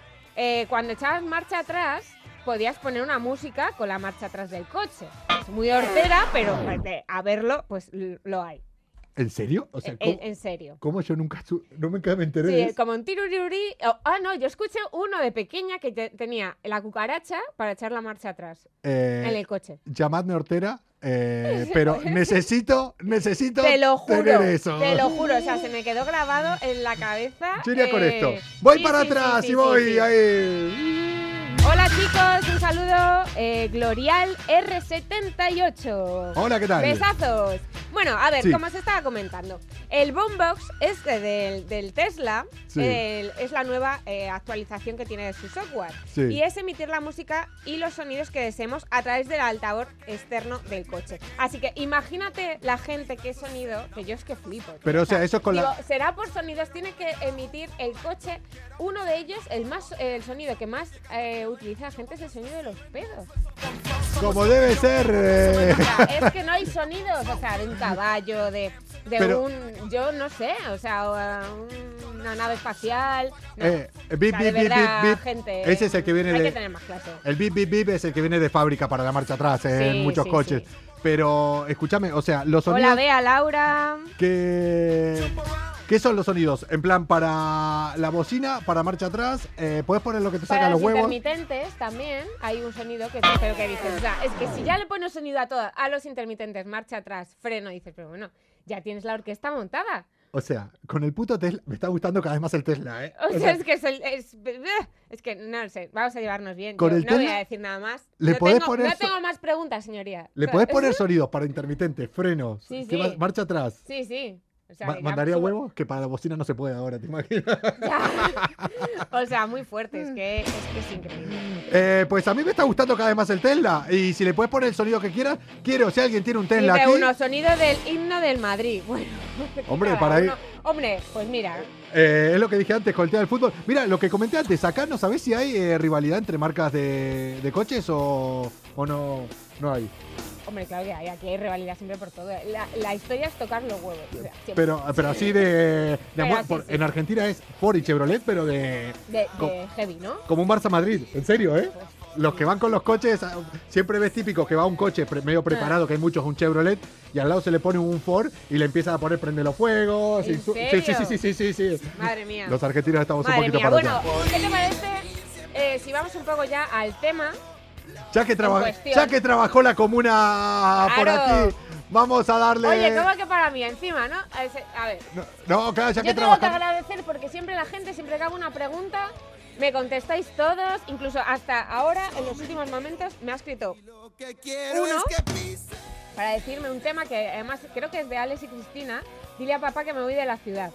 eh, 0.43 0.65
cuando 0.69 0.93
echabas 0.93 1.21
marcha 1.21 1.59
atrás 1.59 2.11
podías 2.45 2.79
poner 2.79 3.03
una 3.03 3.19
música 3.19 3.73
con 3.77 3.87
la 3.87 3.99
marcha 3.99 4.25
atrás 4.25 4.49
del 4.49 4.65
coche. 4.65 5.05
Es 5.39 5.49
muy 5.49 5.69
hortera, 5.69 6.25
pero 6.33 6.55
de- 6.81 7.03
a 7.07 7.21
verlo, 7.21 7.63
pues 7.67 7.91
lo 8.23 8.41
hay. 8.41 8.59
¿En 9.15 9.29
serio? 9.29 9.67
O 9.71 9.79
sea, 9.81 9.91
En, 9.91 9.97
¿cómo, 9.97 10.19
en 10.23 10.35
serio. 10.35 10.77
cómo 10.79 11.01
yo 11.01 11.15
nunca, 11.15 11.43
no 11.77 11.91
me, 11.91 11.99
me 11.99 12.23
enteré 12.23 12.47
de 12.47 12.55
Sí, 12.55 12.61
eso? 12.69 12.75
como 12.75 12.93
un 12.93 13.05
tiruriuri. 13.05 13.75
oh, 13.85 13.99
ah, 14.03 14.17
no, 14.23 14.33
yo 14.33 14.47
escuché 14.47 14.79
uno 14.93 15.19
de 15.21 15.31
pequeña 15.31 15.77
que 15.77 15.91
te- 15.91 16.09
tenía 16.09 16.57
la 16.63 16.81
cucaracha 16.81 17.37
para 17.55 17.73
echar 17.73 17.91
la 17.91 18.01
marcha 18.01 18.29
atrás 18.29 18.67
Eh, 18.81 19.25
en 19.27 19.35
el 19.35 19.45
coche. 19.45 19.79
llamadme 19.85 20.33
Hortera, 20.33 20.79
eh, 21.01 21.67
pero 21.73 21.99
necesito, 22.03 22.95
necesito 23.01 23.61
Te 23.61 23.77
lo 23.77 23.97
juro, 23.97 24.23
tener 24.23 24.41
eso. 24.43 24.77
te 24.79 24.95
lo 24.95 25.09
juro, 25.09 25.37
o 25.37 25.41
sea, 25.41 25.57
se 25.59 25.69
me 25.69 25.83
quedó 25.83 26.05
grabado 26.05 26.57
en 26.61 26.83
la 26.83 26.95
cabeza. 26.95 27.61
Yo 27.65 27.71
iría 27.71 27.89
con 27.89 28.03
eh, 28.03 28.15
esto. 28.15 28.33
Voy 28.61 28.77
sí, 28.77 28.83
para 28.83 29.01
sí, 29.01 29.07
atrás 29.07 29.45
sí, 29.45 29.51
y 29.51 29.55
voy 29.55 29.99
ahí. 29.99 31.00
Hola 31.71 31.87
chicos, 31.89 32.53
un 32.53 32.59
saludo. 32.59 33.23
eh, 33.37 33.69
Glorial 33.71 34.35
R78. 34.47 36.33
Hola, 36.35 36.59
¿qué 36.59 36.67
tal? 36.67 36.81
Besazos. 36.81 37.61
Bueno, 37.93 38.17
a 38.17 38.29
ver, 38.29 38.43
Sí. 38.43 38.51
como 38.51 38.67
os 38.67 38.73
estaba 38.75 39.01
comentando, 39.01 39.59
el 39.89 40.11
Boombox 40.13 40.61
este 40.79 41.19
del, 41.19 41.67
del 41.67 41.91
Tesla 41.93 42.45
Sí. 42.67 42.81
el- 42.81 43.31
es 43.37 43.51
la 43.51 43.63
nueva 43.65 43.99
eh, 44.05 44.29
actualización 44.29 44.95
que 44.97 45.05
tiene 45.05 45.25
de 45.25 45.33
su 45.33 45.49
software. 45.49 45.91
Sí. 46.13 46.21
Y 46.21 46.41
es 46.41 46.55
emitir 46.55 46.87
la 46.87 47.01
música 47.01 47.49
y 47.65 47.77
los 47.77 47.93
sonidos 47.93 48.31
que 48.31 48.39
deseemos 48.41 48.85
a 48.91 49.01
través 49.03 49.27
del 49.27 49.41
altavoz 49.41 49.87
externo 50.07 50.59
del 50.69 50.87
coche. 50.87 51.19
Así 51.37 51.59
que 51.59 51.73
imagínate 51.75 52.59
la 52.61 52.77
gente 52.77 53.17
qué 53.17 53.33
sonido, 53.33 53.85
que 53.93 54.05
yo 54.05 54.15
es 54.15 54.23
que 54.23 54.35
flipo. 54.37 54.71
tío. 54.71 54.81
Pero, 54.83 55.01
o 55.01 55.05
sea, 55.05 55.21
eso 55.23 55.41
con 55.41 55.55
la- 55.57 55.61
digo, 55.73 55.75
será 55.85 56.15
por 56.15 56.29
sonidos, 56.31 56.71
tiene 56.71 56.93
que 56.93 57.11
emitir 57.21 57.69
el 57.77 57.91
coche. 57.93 58.39
Uno 58.79 59.03
de 59.03 59.17
ellos, 59.17 59.39
el 59.49 59.65
más 59.65 59.93
el 59.99 60.23
sonido 60.23 60.57
que 60.57 60.65
más 60.67 60.89
eh, 61.11 61.45
utiliza 61.61 61.85
la 61.85 61.91
gente 61.91 62.15
es 62.15 62.21
el 62.21 62.29
sonido 62.29 62.57
de 62.57 62.63
los 62.63 62.75
pedos. 62.91 63.27
Como 64.19 64.45
debe 64.45 64.75
ser. 64.75 65.07
eh, 65.13 65.73
O 65.79 65.83
sea, 65.83 66.05
es 66.05 66.31
que 66.31 66.43
no 66.43 66.51
hay 66.51 66.65
sonidos, 66.65 67.27
o 67.27 67.37
sea, 67.39 67.57
de 67.57 67.67
un 67.67 67.75
caballo, 67.75 68.51
de, 68.51 68.71
de 69.05 69.17
Pero- 69.17 69.43
un, 69.43 69.89
yo 69.89 70.11
no 70.11 70.29
sé, 70.29 70.53
o 70.71 70.77
sea, 70.77 71.09
uh, 71.11 72.15
una 72.19 72.35
nave 72.35 72.55
espacial. 72.55 73.31
No. 73.57 73.65
eh, 73.65 73.89
O 74.11 74.17
bip, 74.17 74.35
sea, 74.37 74.51
bip, 74.51 74.71
bip, 75.03 75.23
gente, 75.23 75.71
Ese 75.71 75.85
es 75.85 75.93
el 75.95 76.03
que 76.03 76.13
viene 76.13 76.31
hay 76.31 76.39
de. 76.39 76.43
que 76.45 76.51
tener 76.51 76.69
más 76.69 76.83
clase. 76.83 77.09
El 77.23 77.35
bip, 77.35 77.53
bip, 77.53 77.69
bip 77.69 77.89
es 77.89 78.03
el 78.05 78.13
que 78.13 78.21
viene 78.21 78.39
de 78.39 78.49
fábrica 78.49 78.87
para 78.87 79.03
la 79.03 79.11
marcha 79.11 79.35
atrás 79.35 79.63
eh, 79.65 79.89
en 79.91 80.03
muchos 80.03 80.25
sí, 80.25 80.29
coches. 80.29 80.63
sí. 80.65 80.75
Pero, 81.03 81.65
escúchame, 81.67 82.11
o 82.13 82.21
sea, 82.21 82.45
los 82.45 82.67
Hola, 82.67 82.77
sonidos. 82.77 82.95
Bea, 82.95 83.21
Laura. 83.21 83.97
que... 84.19 85.31
¿Qué 85.91 85.99
son 85.99 86.15
los 86.15 86.25
sonidos? 86.25 86.65
En 86.69 86.81
plan, 86.81 87.05
para 87.05 87.97
la 87.97 88.09
bocina, 88.11 88.61
para 88.65 88.81
marcha 88.81 89.07
atrás, 89.07 89.49
eh, 89.57 89.83
puedes 89.85 90.01
poner 90.01 90.21
lo 90.21 90.31
que 90.31 90.39
te 90.39 90.45
saca 90.45 90.69
los 90.69 90.79
los 90.79 90.83
huevos. 90.83 91.11
intermitentes 91.11 91.73
también 91.77 92.25
hay 92.39 92.61
un 92.61 92.71
sonido 92.71 93.09
que, 93.09 93.19
pero 93.41 93.57
que 93.57 93.67
dices, 93.67 93.97
o 93.97 93.99
sea, 93.99 94.15
es 94.23 94.31
que 94.35 94.47
si 94.55 94.63
ya 94.63 94.77
le 94.77 94.85
pones 94.85 95.11
sonido 95.11 95.37
a 95.37 95.49
todas, 95.49 95.73
a 95.75 95.89
los 95.89 96.05
intermitentes, 96.05 96.65
marcha 96.65 96.95
atrás, 96.95 97.35
freno, 97.41 97.71
dices, 97.71 97.91
pero 97.93 98.07
bueno, 98.07 98.29
ya 98.65 98.79
tienes 98.79 99.03
la 99.03 99.15
orquesta 99.15 99.51
montada. 99.51 100.07
O 100.31 100.39
sea, 100.39 100.71
con 100.87 101.03
el 101.03 101.13
puto 101.13 101.37
Tesla, 101.37 101.61
me 101.65 101.73
está 101.75 101.89
gustando 101.89 102.21
cada 102.21 102.35
vez 102.35 102.41
más 102.41 102.53
el 102.53 102.63
Tesla, 102.63 103.05
¿eh? 103.05 103.13
O 103.29 103.37
sea, 103.37 103.51
es 103.51 103.61
que 103.65 103.73
es, 103.73 103.83
el- 103.83 104.01
es, 104.01 104.37
es 105.09 105.21
que 105.21 105.35
no 105.35 105.61
lo 105.61 105.67
sé, 105.67 105.89
vamos 105.91 106.15
a 106.15 106.21
llevarnos 106.21 106.55
bien. 106.55 106.77
Con 106.77 106.91
Yo 106.91 106.95
el 106.95 107.03
no 107.05 107.11
voy 107.15 107.19
Tesla, 107.25 107.35
a 107.35 107.39
decir 107.39 107.59
nada 107.59 107.79
más. 107.79 108.07
le 108.17 108.31
no 108.31 108.37
podés 108.37 108.55
tengo, 108.59 108.65
poner 108.67 108.85
no 108.85 108.91
so- 108.93 108.97
tengo 108.97 109.19
más 109.19 109.39
preguntas, 109.39 109.83
señoría. 109.83 110.29
Le 110.35 110.45
O 110.45 110.47
sea, 110.47 110.51
podés 110.53 110.67
poner 110.71 110.93
sonidos 110.93 111.27
para 111.27 111.45
intermitentes, 111.45 112.09
frenos, 112.09 112.63
Sí, 112.63 112.85
sí. 112.89 112.97
marcha 113.17 113.41
atrás. 113.41 113.83
Sí, 113.85 114.05
sí. 114.05 114.41
O 114.71 114.75
sea, 114.75 114.87
Ma- 114.87 114.93
que 114.95 114.99
ya 114.99 115.03
¿Mandaría 115.03 115.35
subo- 115.35 115.41
huevos? 115.43 115.73
Que 115.73 115.85
para 115.85 116.01
la 116.01 116.07
bocina 116.07 116.37
no 116.37 116.43
se 116.45 116.55
puede 116.55 116.75
ahora, 116.75 116.97
¿te 116.99 117.05
imaginas? 117.07 117.43
O 119.11 119.25
sea, 119.25 119.45
muy 119.47 119.63
fuerte, 119.65 120.01
es 120.01 120.11
que 120.11 120.39
es, 120.41 120.45
que 120.45 120.79
es 120.79 120.91
increíble. 120.93 121.35
Eh, 121.71 122.05
pues 122.07 122.27
a 122.27 122.33
mí 122.33 122.43
me 122.43 122.51
está 122.51 122.63
gustando 122.63 122.95
cada 122.95 123.09
vez 123.09 123.15
más 123.17 123.29
el 123.29 123.41
Tesla. 123.41 123.85
Y 123.89 124.13
si 124.13 124.23
le 124.23 124.33
puedes 124.33 124.49
poner 124.49 124.69
el 124.69 124.75
sonido 124.75 124.99
que 125.01 125.11
quieras, 125.11 125.37
quiero, 125.63 125.91
si 125.91 125.99
alguien 125.99 126.23
tiene 126.23 126.39
un 126.39 126.47
Tesla 126.47 126.73
Dice 126.73 126.85
aquí. 126.85 126.93
uno, 126.95 127.13
sonido 127.13 127.49
del 127.57 127.77
himno 127.87 128.19
del 128.21 128.37
Madrid. 128.39 128.81
Bueno, 128.91 129.05
Hombre, 129.69 129.95
para 129.99 130.15
ahí- 130.15 130.23
uno. 130.25 130.33
Hombre, 130.63 130.99
pues 131.13 131.27
mira, 131.27 131.57
Eh, 131.93 132.31
es 132.35 132.39
lo 132.39 132.47
que 132.47 132.57
dije 132.57 132.73
antes 132.73 132.93
con 132.95 133.05
el 133.05 133.09
tema 133.09 133.19
del 133.19 133.27
fútbol. 133.27 133.51
Mira, 133.65 133.85
lo 133.87 133.97
que 133.99 134.09
comenté 134.09 134.37
antes, 134.37 134.63
acá 134.63 134.85
no 134.85 134.97
sabés 134.97 135.21
si 135.21 135.33
hay 135.33 135.55
eh, 135.57 135.77
rivalidad 135.77 136.19
entre 136.19 136.37
marcas 136.37 136.71
de, 136.71 137.39
de 137.41 137.51
coches 137.51 137.89
o, 137.89 138.51
o 138.75 138.85
no, 138.85 139.21
no 139.59 139.73
hay. 139.73 139.89
Hombre, 140.47 140.65
claro 140.65 140.85
que 140.85 140.93
hay, 140.93 141.07
aquí 141.07 141.27
hay 141.29 141.37
rivalidad 141.37 141.77
siempre 141.77 141.97
por 141.97 142.11
todo. 142.11 142.29
La, 142.47 142.67
la 142.77 142.95
historia 142.95 143.27
es 143.27 143.33
tocar 143.33 143.61
los 143.63 143.73
huevos. 143.81 143.97
o 144.09 144.21
sea, 144.21 144.31
siempre. 144.45 144.53
Pero, 144.55 144.83
pero 144.95 145.09
así 145.09 145.31
de, 145.31 145.43
de 145.45 145.99
Pero 146.15 146.25
amor- 146.25 146.37
así, 146.39 146.47
por- 146.47 146.61
sí. 146.65 146.73
En 146.73 146.83
Argentina 146.83 147.27
es 147.27 147.41
Ford 147.59 147.75
y 147.75 147.81
Chevrolet, 147.83 148.21
pero 148.25 148.45
de 148.45 148.93
de, 149.07 149.27
heavy, 149.75 149.95
¿no? 149.95 150.19
como 150.27 150.41
un 150.43 150.49
Barça 150.49 150.69
Madrid. 150.69 151.03
En 151.13 151.25
serio, 151.25 151.57
¿eh? 151.57 151.69
Pues, 151.73 151.85
Los 152.17 152.33
que 152.35 152.43
van 152.43 152.59
con 152.59 152.71
los 152.71 152.83
coches, 152.83 153.23
ah, 153.23 153.37
siempre 153.69 153.97
ves 153.97 154.11
típico 154.13 154.45
que 154.45 154.53
va 154.55 154.65
un 154.65 154.75
coche 154.75 155.05
medio 155.23 155.41
preparado, 155.43 155.87
que 155.87 155.93
hay 155.93 155.99
muchos, 155.99 156.25
un 156.25 156.35
Chevrolet, 156.35 156.77
y 157.13 157.19
al 157.19 157.29
lado 157.29 157.39
se 157.41 157.51
le 157.51 157.59
pone 157.61 157.79
un 157.79 158.01
Ford 158.01 158.29
y 158.49 158.57
le 158.57 158.65
empiezan 158.65 158.93
a 158.95 158.97
poner 158.97 159.17
prende 159.19 159.43
los 159.43 159.55
fuegos. 159.55 160.27
¿En 160.27 160.41
serio? 160.41 160.81
Sí, 160.83 161.17
sí, 161.17 161.17
sí, 161.17 161.33
sí, 161.33 161.53
sí. 161.53 161.81
Madre 161.99 162.25
mía. 162.25 162.47
Los 162.49 162.61
argentinos 162.63 163.01
estamos 163.01 163.25
un 163.25 163.33
poquito 163.33 163.57
mía. 163.59 163.63
para 163.69 163.75
Bueno, 163.75 163.95
atrás. 163.97 164.13
¿qué 164.33 164.39
te 164.41 164.49
parece 164.49 164.87
eh, 165.53 165.79
si 165.83 165.91
vamos 165.93 166.13
un 166.15 166.23
poco 166.25 166.43
ya 166.43 166.65
al 166.65 166.97
tema? 166.99 167.31
Ya 168.13 168.25
que, 168.25 168.35
traba- 168.35 168.69
ya 168.69 169.07
que 169.07 169.21
trabajó 169.21 169.61
la 169.61 169.73
comuna 169.75 170.89
por 170.97 171.07
aquí, 171.09 171.55
vamos 171.89 172.29
a 172.29 172.37
darle. 172.37 172.67
Oye, 172.67 172.95
¿cómo 172.95 173.15
que 173.15 173.25
para 173.25 173.49
mí 173.51 173.63
encima, 173.63 174.07
no? 174.07 174.17
A 174.77 174.85
ver. 174.87 174.99
No, 175.13 175.25
no, 175.47 175.73
claro, 175.73 175.91
ya 175.91 176.01
Yo 176.01 176.03
que 176.03 176.13
tengo 176.13 176.37
que 176.39 176.45
agradecer 176.45 177.03
porque 177.03 177.29
siempre 177.29 177.55
la 177.55 177.65
gente, 177.65 177.93
siempre 177.93 178.17
que 178.17 178.23
hago 178.23 178.35
una 178.35 178.51
pregunta, 178.51 179.09
me 179.59 179.71
contestáis 179.71 180.27
todos, 180.35 180.81
incluso 180.87 181.19
hasta 181.19 181.61
ahora, 181.61 182.09
en 182.17 182.25
los 182.25 182.39
últimos 182.39 182.69
momentos, 182.69 183.13
me 183.21 183.31
ha 183.31 183.35
escrito 183.35 183.75
uno 184.75 185.03
para 186.15 186.31
decirme 186.31 186.69
un 186.69 186.81
tema 186.81 187.05
que 187.05 187.29
además 187.29 187.59
creo 187.73 187.89
que 187.89 188.01
es 188.01 188.09
de 188.09 188.17
Alex 188.17 188.43
y 188.43 188.47
Cristina. 188.47 189.01
Dile 189.39 189.53
a 189.53 189.59
papá 189.59 189.83
que 189.83 189.93
me 189.93 190.01
voy 190.01 190.13
de 190.13 190.25
la 190.25 190.37
ciudad. 190.37 190.71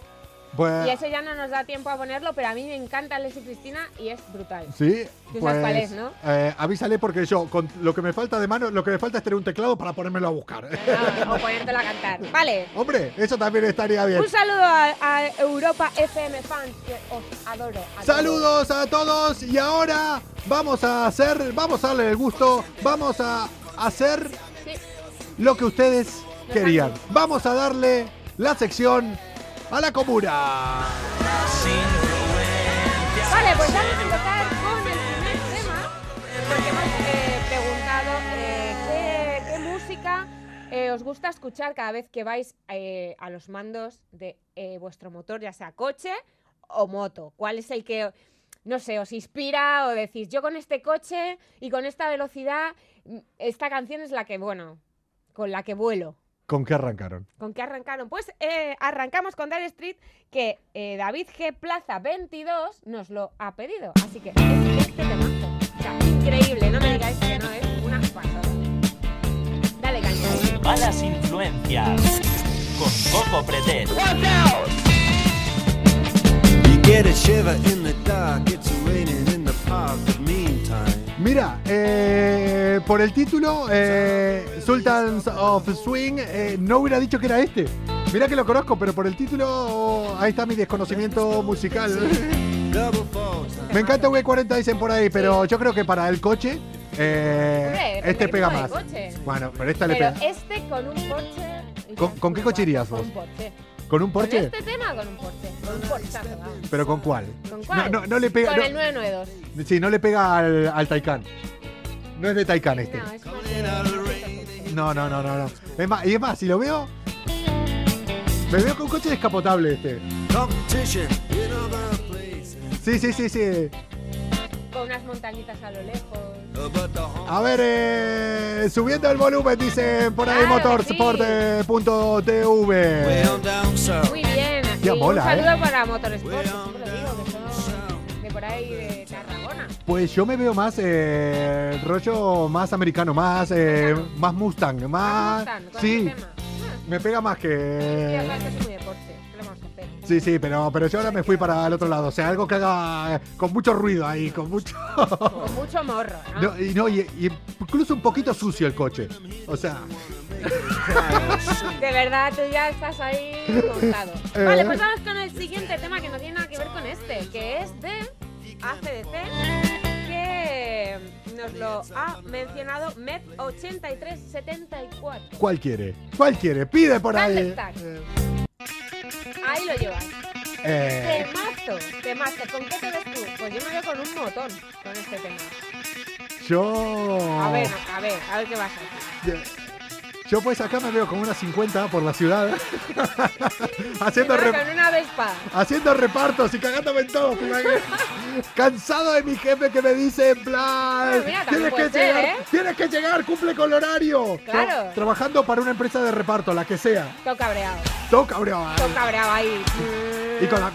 Pues, 0.57 0.87
Y 0.87 0.91
ese 0.91 1.11
ya 1.11 1.23
no 1.23 1.35
nos 1.35 1.51
da 1.51 1.65
tiempo 1.65 1.91
a 1.91 1.97
ponerlo, 1.97 2.33
pero 2.33 2.49
a 2.49 2.55
mí 2.55 2.65
me 2.65 2.75
encanta 2.77 3.19
Leslie 3.19 3.43
Cristina 3.45 3.89
y 3.99 4.09
es 4.09 4.21
brutal. 4.33 4.67
Sí, 4.77 5.05
Tú 5.33 5.41
pues, 5.41 5.55
sabes 5.55 5.61
cuál 5.61 5.77
es, 5.77 5.91
¿no? 5.91 6.11
eh, 6.25 6.55
avísale 6.57 6.99
porque 6.99 7.27
yo, 7.27 7.45
con 7.51 7.69
lo 7.83 7.95
que 7.95 8.03
me 8.03 8.13
falta 8.13 8.39
de 8.41 8.47
mano, 8.49 8.71
lo 8.71 8.83
que 8.83 8.91
me 8.93 8.99
falta 8.99 9.19
es 9.19 9.25
tener 9.25 9.35
un 9.37 9.45
teclado 9.45 9.77
para 9.77 9.93
ponérmelo 9.93 10.29
a 10.29 10.31
buscar. 10.31 10.65
O 10.67 11.37
ponértelo 11.39 11.79
a 11.79 11.83
cantar. 11.83 12.21
Vale. 12.33 12.67
Hombre, 12.75 13.13
eso 13.17 13.37
también 13.37 13.65
estaría 13.67 14.05
bien. 14.07 14.21
Un 14.21 14.29
saludo 14.29 14.63
a, 14.63 14.95
a 15.01 15.29
Europa 15.41 15.91
FM 15.97 16.41
fans, 16.43 16.71
que 16.87 16.95
os 17.15 17.23
adoro. 17.47 17.81
Saludos 18.05 18.71
a 18.71 18.87
todos 18.87 19.43
y 19.43 19.59
ahora 19.59 20.21
vamos 20.47 20.83
a 20.85 21.07
hacer, 21.07 21.53
vamos 21.53 21.83
a 21.85 21.89
darle 21.89 22.11
el 22.11 22.17
gusto, 22.17 22.65
vamos 22.83 23.21
a 23.21 23.49
hacer 23.77 24.29
Sí. 24.65 24.73
lo 25.39 25.57
que 25.57 25.65
ustedes 25.65 26.23
querían. 26.53 26.93
Vamos 27.11 27.45
a 27.47 27.55
darle 27.55 28.07
la 28.39 28.55
sección 28.55 29.19
a 29.71 29.81
la 29.81 29.93
comuna. 29.93 30.87
Vale, 33.31 33.57
pues 33.57 33.73
vamos 33.73 33.93
a 33.93 34.03
empezar 34.03 34.47
con 34.63 34.79
el 34.87 34.99
primer 34.99 35.39
tema, 35.55 35.91
porque 36.49 36.69
hemos 36.69 36.85
eh, 36.85 37.41
preguntado 37.49 38.11
eh, 38.37 39.43
qué, 39.51 39.59
música 39.59 40.27
eh, 40.71 40.91
os 40.91 41.03
gusta 41.03 41.29
escuchar 41.29 41.75
cada 41.75 41.93
vez 41.93 42.09
que 42.09 42.23
vais 42.23 42.55
eh, 42.69 43.17
a 43.19 43.31
los 43.31 43.49
mandos 43.49 44.03
de 44.13 44.39
vuestro 44.81 45.11
motor, 45.11 45.41
ya 45.41 45.53
sea 45.53 45.73
coche 45.73 46.13
o 46.69 46.87
moto. 46.87 47.33
¿Cuál 47.37 47.59
es 47.59 47.71
el 47.71 47.85
que, 47.85 48.13
no 48.65 48.79
sé, 48.79 48.99
os 48.99 49.13
inspira 49.13 49.89
o 49.89 49.91
decís, 49.91 50.29
yo 50.29 50.43
con 50.43 50.57
este 50.57 50.81
coche 50.81 51.39
y 51.61 51.71
con 51.71 51.85
esta 51.85 52.09
velocidad, 52.09 52.75
mm, 53.05 53.19
esta 53.39 53.69
canción 53.69 54.01
es 54.01 54.13
la 54.13 54.25
que, 54.25 54.39
bueno, 54.39 54.79
con 55.33 55.51
la 55.51 55.63
que 55.65 55.75
vuelo? 55.75 56.17
¿Con 56.47 56.65
qué 56.65 56.75
arrancaron? 56.75 57.27
¿Con 57.39 57.53
qué 57.53 57.63
arrancaron? 57.63 58.09
Pues 58.09 58.33
eh, 58.39 58.77
arrancamos 58.79 59.35
con 59.35 59.51
Dire 59.51 59.65
Street, 59.67 59.97
que 60.31 60.61
eh, 60.75 60.97
David 60.97 61.27
G. 61.37 61.53
Plaza 61.53 61.99
22 61.99 62.87
nos 62.87 63.11
lo 63.11 63.33
ha 63.39 63.57
pedido. 63.57 63.93
Así 63.97 64.21
que 64.21 64.31
es 64.31 64.87
este 64.87 65.03
temazo. 65.03 65.49
O 65.77 65.83
sea, 65.83 65.99
increíble, 66.09 66.71
no 66.71 66.79
me 66.79 66.93
digáis 66.93 67.19
que 67.19 67.39
no 67.41 67.51
es 67.51 67.67
una 67.85 68.01
pasada. 68.01 68.43
Dale 69.81 70.01
caña. 70.01 70.61
Malas 70.63 71.03
influencias. 71.03 72.01
Con 72.79 72.93
Coco 73.11 73.45
Pretel. 73.45 73.89
You 76.69 76.81
get 76.83 77.07
a 77.07 77.13
shiver 77.13 77.57
in 77.73 77.83
the 77.83 77.95
dark, 78.05 78.49
it's 78.51 78.71
raining 78.85 79.06
Mira, 81.27 81.59
eh, 81.67 82.79
por 82.87 83.01
el 83.01 83.13
título, 83.13 83.67
eh, 83.69 84.61
Sultans 84.65 85.27
of 85.27 85.69
Swing, 85.83 86.19
eh, 86.19 86.57
no 86.57 86.79
hubiera 86.79 87.01
dicho 87.01 87.19
que 87.19 87.27
era 87.27 87.41
este. 87.41 87.65
Mira 88.13 88.29
que 88.29 88.37
lo 88.37 88.47
conozco, 88.47 88.79
pero 88.79 88.93
por 88.93 89.09
el 89.09 89.17
título, 89.17 90.15
ahí 90.21 90.31
está 90.31 90.47
mi 90.47 90.55
desconocimiento 90.55 91.43
musical. 91.43 91.91
Me 93.75 93.81
encanta 93.81 94.09
V40 94.09 94.57
dicen 94.57 94.79
por 94.79 94.93
ahí, 94.93 95.11
pero 95.11 95.45
yo 95.47 95.59
creo 95.59 95.75
que 95.75 95.85
para 95.85 96.09
el 96.09 96.21
coche, 96.21 96.61
eh, 96.97 98.01
este 98.05 98.29
pega 98.29 98.49
más. 98.49 98.71
coche. 98.71 99.11
Bueno, 99.25 99.51
pero 99.59 99.69
esta 99.69 99.89
le 99.89 99.95
pega. 99.97 100.15
este 100.23 100.63
con 100.69 100.87
un 100.87 100.95
Porsche. 101.09 101.95
¿Con- 101.97 102.17
con 102.21 102.35
qué 102.35 102.43
coche 102.43 102.63
irías 102.63 102.87
Con 102.87 102.99
vos? 102.99 103.07
un 103.09 103.13
Porsche. 103.13 103.53
¿Con 103.89 104.03
un 104.03 104.11
¿Con 104.11 104.23
Porsche? 104.23 104.39
este 104.47 104.63
tema 104.63 104.95
con 104.95 105.07
un 105.09 105.17
Porsche? 105.17 105.51
Con 105.65 105.75
un 105.77 106.41
vamos. 106.41 106.57
¿Pero 106.71 106.87
con 106.87 107.01
cuál? 107.01 107.27
¿Con 107.49 107.63
cuál? 107.65 107.91
No, 107.93 108.01
no, 108.01 108.07
no 108.07 108.19
le 108.19 108.31
pega. 108.31 108.49
Con 108.51 108.59
no- 108.59 108.65
el 108.65 108.73
992. 108.75 109.29
sí, 109.69 109.81
no 109.81 109.91
le 109.91 110.01
pega 110.01 110.39
al, 110.39 110.69
al 110.69 110.89
Taycan. 110.89 111.23
No 112.21 112.29
es 112.31 112.35
de 112.35 112.45
Taycan 112.45 112.79
este. 112.81 112.99
No, 112.99 113.13
es 113.13 113.25
más 113.27 113.45
de- 113.45 114.73
No, 114.75 114.93
no, 114.95 115.09
no, 115.09 115.23
no, 115.23 115.39
no. 115.39 115.51
Es 115.79 115.89
más, 115.89 116.05
y 116.07 116.15
es 116.15 116.21
más, 116.21 116.39
si 116.39 116.47
lo 116.47 116.59
veo. 116.59 116.89
Me 118.51 118.63
veo 118.63 118.75
con 118.75 118.83
un 118.85 118.89
coche 118.89 119.11
descapotable 119.11 119.75
este. 119.75 120.01
Sí, 122.85 122.99
sí, 122.99 123.13
sí, 123.13 123.29
sí. 123.29 123.69
Con 124.73 124.83
unas 124.83 125.03
montañitas 125.05 125.61
a 125.63 125.71
lo 125.71 125.83
lejos. 125.83 126.19
A 127.29 127.41
ver, 127.43 127.61
eh, 127.63 128.69
subiendo 128.73 129.11
el 129.11 129.17
volumen, 129.17 129.59
dicen 129.59 130.13
por 130.15 130.29
ahí 130.29 130.45
Claro 130.47 130.83
sí. 130.83 130.95
motorsport.tv. 130.95 133.25
Muy 134.11 134.23
bien. 134.23 134.63
Y 134.83 134.89
mola, 134.99 135.23
un 135.23 135.29
saludo 135.29 135.51
¿eh? 135.51 135.59
para 135.61 135.87
Motorsport, 135.87 136.43
que 136.43 136.49
siempre 136.49 136.79
lo 136.79 136.87
digo, 136.97 137.25
que 137.25 137.31
son 137.31 138.23
de 138.23 138.31
por 138.31 138.45
ahí 138.45 138.69
de 138.71 139.07
Tarragona. 139.11 139.67
Pues 139.85 140.15
yo 140.15 140.25
me 140.27 140.37
veo 140.37 140.55
más 140.55 140.75
eh, 140.79 141.81
rollo 141.85 142.49
más 142.49 142.73
americano, 142.73 143.13
más 143.13 143.51
eh, 143.51 143.95
más 144.19 144.33
Mustang, 144.35 144.81
más 144.83 144.89
Más 144.89 145.37
Mustang, 145.39 145.65
con 145.73 145.81
sí, 145.81 146.05
tema. 146.05 146.17
me 146.89 147.01
pega 147.01 147.21
más 147.21 147.37
Ah, 147.37 147.41
que 147.41 148.29
sí, 148.61 148.77
Sí, 150.07 150.21
sí, 150.21 150.39
pero, 150.39 150.71
pero 150.73 150.87
yo 150.87 150.99
ahora 150.99 151.11
me 151.11 151.25
fui 151.25 151.37
para 151.37 151.67
el 151.67 151.73
otro 151.73 151.89
lado. 151.89 152.09
O 152.09 152.13
sea, 152.13 152.29
algo 152.29 152.47
que 152.47 152.55
haga 152.55 153.17
eh, 153.17 153.21
con 153.37 153.53
mucho 153.53 153.73
ruido 153.73 154.07
ahí, 154.07 154.31
con 154.31 154.49
mucho. 154.49 154.77
Con 154.95 155.55
mucho 155.55 155.83
morro, 155.85 156.17
¿no? 156.35 156.43
No, 156.43 156.61
y, 156.61 156.75
no, 156.75 156.89
y, 156.89 157.01
y 157.01 157.31
incluso 157.61 157.95
un 157.95 158.01
poquito 158.01 158.33
sucio 158.33 158.67
el 158.67 158.75
coche. 158.75 159.09
O 159.47 159.57
sea, 159.57 159.79
De 161.81 161.93
verdad, 161.93 162.33
tú 162.35 162.43
ya 162.53 162.69
estás 162.71 162.99
ahí 163.01 163.45
montado. 163.49 164.13
Eh. 164.35 164.45
Vale, 164.45 164.65
pues 164.65 164.79
vamos 164.79 165.01
con 165.01 165.17
el 165.17 165.31
siguiente 165.33 165.77
tema 165.79 166.01
que 166.01 166.09
no 166.09 166.19
tiene 166.19 166.35
nada 166.35 166.49
que 166.49 166.59
ver 166.59 166.69
con 166.69 166.87
este, 166.87 167.27
que 167.31 167.63
es 167.63 167.81
de 167.81 167.91
ACDC, 168.63 169.11
que 170.07 170.99
nos 171.37 171.53
lo 171.55 171.83
ha 171.97 172.21
mencionado 172.23 172.93
Med8374. 172.93 175.37
¿cuál 175.39 175.59
quiere? 175.59 175.95
¿Cuál 176.17 176.39
quiere? 176.39 176.67
Pide 176.67 177.01
por 177.01 177.17
ahí. 177.17 177.55
Thunderstruck. 177.55 178.36
Ahí 179.47 179.65
lo 179.67 179.75
llevas. 179.77 180.05
Eh, 180.65 181.27
Temazo, 181.33 181.79
temazo. 182.03 182.43
¿Con 182.51 182.65
qué 182.67 182.77
te 182.79 182.91
ves 182.91 183.05
tú? 183.05 183.25
Pues 183.39 183.55
yo 183.55 183.61
me 183.63 183.71
veo 183.71 183.83
con 183.83 184.01
un 184.01 184.15
motor 184.15 184.51
con 184.83 184.93
este 184.93 185.17
tema. 185.19 185.37
yo. 186.49 187.41
A 187.43 187.51
ver, 187.53 187.69
a 187.95 188.01
ver, 188.01 188.21
a 188.33 188.39
ver 188.39 188.49
qué 188.49 188.57
vas 188.57 188.71
a 188.73 189.23
hacer. 189.23 189.66
Yo 190.29 190.41
pues 190.41 190.61
acá 190.61 190.81
me 190.81 190.91
veo 190.91 191.07
con 191.07 191.21
una 191.21 191.35
50 191.35 191.87
por 191.89 192.03
la 192.03 192.13
ciudad. 192.13 192.49
haciendo, 194.01 194.37
re- 194.37 194.51
con 194.53 194.71
una 194.71 194.91
Vespa. 194.91 195.29
haciendo 195.55 195.95
repartos 195.95 196.53
y 196.55 196.59
cagándome 196.59 197.01
en 197.01 197.07
todo. 197.09 197.37
Cansado 198.55 199.13
de 199.13 199.23
mi 199.23 199.37
jefe 199.37 199.71
que 199.71 199.81
me 199.83 199.95
dice 199.95 200.31
en 200.31 200.43
plan. 200.45 201.23
Mira, 201.25 201.45
tienes 201.49 201.73
que 201.75 201.91
ser, 201.91 201.93
llegar, 202.15 202.25
¿eh? 202.25 202.37
tienes 202.51 202.77
que 202.77 202.89
llegar, 202.89 203.25
cumple 203.25 203.55
con 203.55 203.67
el 203.73 203.75
horario. 203.75 204.41
Claro. 204.45 204.91
trabajando 204.95 205.45
para 205.45 205.63
una 205.63 205.71
empresa 205.71 206.03
de 206.03 206.11
reparto, 206.11 206.53
la 206.53 206.65
que 206.65 206.77
sea. 206.77 207.07
Todo 207.25 207.37
cabreado. 207.37 207.77
Todo 208.11 208.27
cabreado. 208.27 208.67
Todo 208.77 208.95
cabreado 208.95 209.31
ahí. 209.33 209.65
Y 210.41 210.47
con 210.47 210.61
la. 210.61 210.71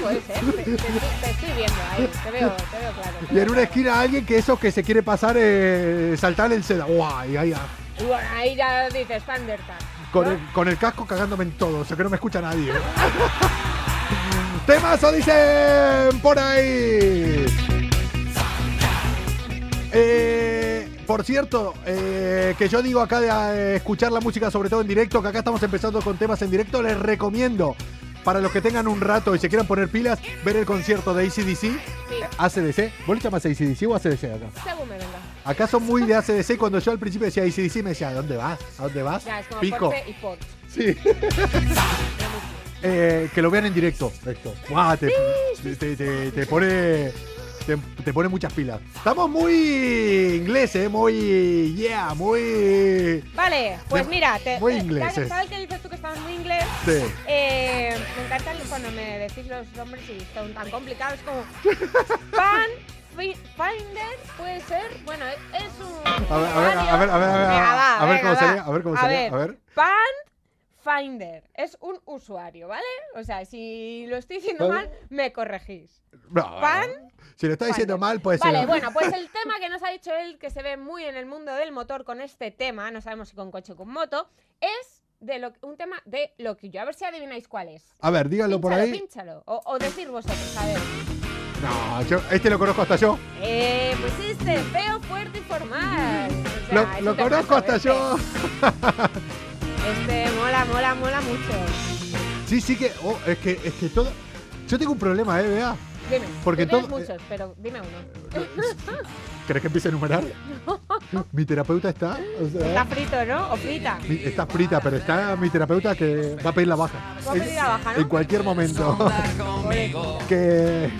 Puede 0.00 0.20
ser, 0.22 0.40
puede 0.44 0.64
ser. 0.64 0.76
Te, 0.76 0.82
te- 0.82 1.00
te 1.26 1.30
estoy 1.30 1.50
viendo 1.56 1.76
ahí. 1.90 2.10
Te 2.24 2.30
veo, 2.30 2.50
te 2.52 2.78
veo 2.78 2.92
claro. 2.92 3.16
te 3.28 3.34
Y 3.34 3.38
en 3.38 3.50
una 3.50 3.62
esquina 3.62 4.00
alguien 4.00 4.24
que 4.26 4.38
eso 4.38 4.58
que 4.58 4.70
se 4.72 4.82
quiere 4.82 5.02
pasar, 5.02 5.36
eh, 5.38 6.14
saltar 6.18 6.52
el 6.52 6.62
seda. 6.64 6.84
¡Guau! 6.84 7.28
Y 7.30 7.36
ahí, 7.36 7.52
ah, 7.52 7.66
Y 8.00 8.04
bueno, 8.04 8.28
ahí 8.36 8.56
ya 8.56 8.88
dices 8.88 9.22
Thundercat. 9.24 9.80
con, 10.12 10.26
el, 10.28 10.38
con 10.52 10.68
el 10.68 10.76
casco 10.78 11.06
cagándome 11.06 11.44
en 11.44 11.52
todo, 11.52 11.80
o 11.80 11.84
sea 11.84 11.96
que 11.96 12.02
no 12.04 12.10
me 12.10 12.16
escucha 12.16 12.40
nadie. 12.40 12.72
Temazo 14.66 15.12
dicen 15.12 16.18
por 16.20 16.38
ahí. 16.38 17.46
Eh, 19.92 20.88
por 21.06 21.24
cierto, 21.24 21.72
eh, 21.86 22.54
que 22.58 22.68
yo 22.68 22.82
digo 22.82 23.00
acá 23.00 23.20
de 23.20 23.28
eh, 23.28 23.76
escuchar 23.76 24.12
la 24.12 24.20
música, 24.20 24.50
sobre 24.50 24.68
todo 24.68 24.82
en 24.82 24.88
directo, 24.88 25.22
que 25.22 25.28
acá 25.28 25.38
estamos 25.38 25.62
empezando 25.62 26.02
con 26.02 26.18
temas 26.18 26.42
en 26.42 26.50
directo, 26.50 26.82
les 26.82 26.98
recomiendo, 26.98 27.74
para 28.24 28.40
los 28.40 28.52
que 28.52 28.60
tengan 28.60 28.86
un 28.88 29.00
rato 29.00 29.34
y 29.34 29.38
se 29.38 29.48
quieran 29.48 29.66
poner 29.66 29.88
pilas, 29.88 30.18
ver 30.44 30.56
el 30.56 30.66
concierto 30.66 31.14
de 31.14 31.26
ACDC, 31.26 31.56
Sí, 31.60 31.78
ACDC. 32.38 32.92
¿Vos 33.06 33.16
le 33.16 33.22
llamas 33.22 33.44
ACDC 33.46 33.82
o 33.88 33.94
ACDC 33.94 34.24
acá? 34.24 34.46
según 34.64 34.88
me 34.88 34.94
venga. 34.98 35.06
Acá 35.44 35.66
son 35.66 35.82
muy 35.84 36.02
de 36.02 36.14
ACDC. 36.14 36.56
Cuando 36.58 36.78
yo 36.78 36.92
al 36.92 36.98
principio 36.98 37.26
decía 37.26 37.42
ACDC, 37.44 37.76
me 37.82 37.90
decía, 37.90 38.08
¿a 38.08 38.14
dónde 38.14 38.36
vas? 38.36 38.58
¿A 38.78 38.82
dónde 38.84 39.02
vas? 39.02 39.24
Ya, 39.24 39.40
es 39.40 39.46
como 39.46 39.60
Pico. 39.60 39.92
Y 40.06 40.12
Porsche. 40.14 40.46
Sí. 40.68 40.96
Eh, 42.80 43.28
que 43.34 43.42
lo 43.42 43.50
vean 43.50 43.66
en 43.66 43.74
directo, 43.74 44.12
esto. 44.24 44.54
Te, 45.00 45.74
te, 45.76 45.96
te- 45.96 46.30
te 46.30 46.46
pone. 46.46 47.10
Te, 47.68 47.76
te 48.02 48.14
pone 48.14 48.30
muchas 48.30 48.50
pilas. 48.54 48.80
Estamos 48.96 49.28
muy 49.28 50.36
inglés, 50.36 50.74
¿eh? 50.74 50.88
Muy. 50.88 51.74
Yeah, 51.76 52.14
muy. 52.14 53.22
Vale, 53.34 53.78
pues 53.90 54.04
De- 54.06 54.10
mira, 54.10 54.38
te, 54.42 54.58
muy 54.58 54.72
te- 54.72 54.78
ingleses. 54.78 55.28
¿sabes 55.28 55.50
qué 55.50 55.58
dices 55.58 55.82
tú 55.82 55.90
que 55.90 55.96
estás 55.96 56.18
muy 56.20 56.32
inglés? 56.32 56.64
Sí. 56.86 56.92
Eh, 57.26 57.94
me 58.16 58.24
encanta 58.24 58.52
cuando 58.70 58.90
me 58.92 59.18
decís 59.18 59.46
los 59.48 59.70
nombres 59.76 60.02
y 60.08 60.26
son 60.34 60.54
tan 60.54 60.70
complicados 60.70 61.20
como 61.26 61.42
Pan 62.34 62.68
Fi- 63.18 63.34
Finder, 63.34 64.16
puede 64.38 64.62
ser. 64.62 64.90
Bueno, 65.04 65.26
es 65.26 65.64
un. 65.78 66.32
A 66.32 66.38
ver, 66.38 66.48
a 66.48 66.60
ver, 66.60 66.78
a 66.78 66.80
ver, 66.80 66.88
a 66.88 66.96
ver, 66.96 67.10
a 67.10 67.18
ver, 67.18 67.20
a 67.20 67.36
ver 67.36 67.48
a 68.00 68.06
ver 68.06 68.82
cómo 68.82 68.96
A 68.96 69.00
sería, 69.02 69.24
ver, 69.24 69.34
a 69.34 69.36
ver. 69.36 69.58
Pan 69.74 69.88
Finder 70.88 71.44
es 71.54 71.76
un 71.80 72.00
usuario, 72.04 72.68
¿vale? 72.68 72.84
O 73.14 73.22
sea, 73.22 73.44
si 73.44 74.06
lo 74.06 74.16
estoy 74.16 74.36
diciendo 74.36 74.68
Vale. 74.68 74.88
mal, 74.88 74.98
me 75.10 75.32
corregís. 75.32 76.02
No, 76.30 76.60
Pan 76.60 76.88
Si 77.36 77.46
lo 77.46 77.52
está 77.52 77.66
diciendo 77.66 77.94
Finder. 77.94 78.08
mal, 78.08 78.20
pues 78.20 78.40
Vale, 78.40 78.64
bueno, 78.66 78.90
pues 78.92 79.12
el 79.12 79.28
tema 79.30 79.58
que 79.60 79.68
nos 79.68 79.82
ha 79.82 79.90
dicho 79.90 80.12
él, 80.12 80.38
que 80.38 80.50
se 80.50 80.62
ve 80.62 80.76
muy 80.76 81.04
en 81.04 81.16
el 81.16 81.26
mundo 81.26 81.52
del 81.54 81.72
motor 81.72 82.04
con 82.04 82.20
este 82.20 82.50
tema, 82.50 82.90
no 82.90 83.00
sabemos 83.00 83.28
si 83.28 83.36
con 83.36 83.50
coche 83.50 83.72
o 83.72 83.76
con 83.76 83.88
moto, 83.88 84.28
es 84.60 85.02
de 85.20 85.38
lo, 85.38 85.52
un 85.62 85.76
tema 85.76 86.00
de 86.04 86.32
lo 86.38 86.56
que 86.56 86.70
yo, 86.70 86.80
a 86.80 86.84
ver 86.84 86.94
si 86.94 87.04
adivináis 87.04 87.48
cuál 87.48 87.68
es. 87.68 87.84
A 88.00 88.10
ver, 88.10 88.28
díganlo 88.28 88.60
por 88.60 88.72
ahí. 88.72 88.90
pínchalo. 88.92 89.42
O, 89.46 89.60
o 89.64 89.78
decir 89.78 90.08
vosotros, 90.08 90.56
a 90.56 90.66
ver. 90.66 90.78
No, 91.62 92.02
yo, 92.02 92.20
este 92.30 92.50
lo 92.50 92.58
conozco 92.58 92.82
hasta 92.82 92.96
yo. 92.96 93.18
Eh, 93.42 93.94
pues 94.00 94.12
este, 94.30 94.58
feo, 94.58 95.00
fuerte 95.00 95.38
y 95.38 95.42
formal. 95.42 96.30
O 96.30 96.70
sea, 96.70 97.00
Lo, 97.00 97.16
conozco 97.16 97.56
hasta 97.56 97.76
este. 97.76 97.88
yo. 97.88 98.16
Este, 99.90 100.30
mola, 100.36 100.64
mola, 100.66 100.94
mola 100.94 101.20
mucho. 101.20 101.52
Sí, 102.46 102.60
sí 102.60 102.76
que. 102.76 102.92
oh, 103.04 103.16
es 103.26 103.38
que 103.38 103.52
es 103.64 103.74
que 103.74 103.88
todo. 103.88 104.10
Yo 104.68 104.78
tengo 104.78 104.92
un 104.92 104.98
problema, 104.98 105.40
eh, 105.40 105.48
Bea. 105.48 105.76
Dime, 106.10 106.26
Porque 106.44 106.64
tú 106.64 106.70
tienes 106.70 106.88
todo- 106.88 106.98
muchos, 106.98 107.22
pero 107.28 107.54
dime 107.58 107.80
uno. 107.80 108.42
¿Querés 109.46 109.62
que 109.62 109.66
empiece 109.68 109.88
a 109.88 109.90
enumerar? 109.90 110.22
Mi 111.32 111.44
terapeuta 111.44 111.88
está. 111.90 112.18
o 112.42 112.48
sea, 112.50 112.66
Está 112.68 112.84
frito, 112.86 113.24
¿no? 113.26 113.52
O 113.52 113.56
frita. 113.56 113.98
mi- 114.06 114.16
está 114.24 114.46
frita, 114.46 114.80
pero 114.80 114.96
está 114.96 115.36
mi 115.36 115.48
terapeuta 115.50 115.94
que 115.94 116.36
va 116.44 116.50
a 116.50 116.52
pedir 116.52 116.68
la 116.68 116.76
baja. 116.76 116.98
Va 117.26 117.30
a 117.30 117.34
pedir 117.34 117.54
la 117.54 117.68
baja, 117.68 117.92
¿no? 117.94 117.98
En 118.00 118.08
cualquier 118.08 118.42
momento. 118.42 118.98
que 120.28 120.90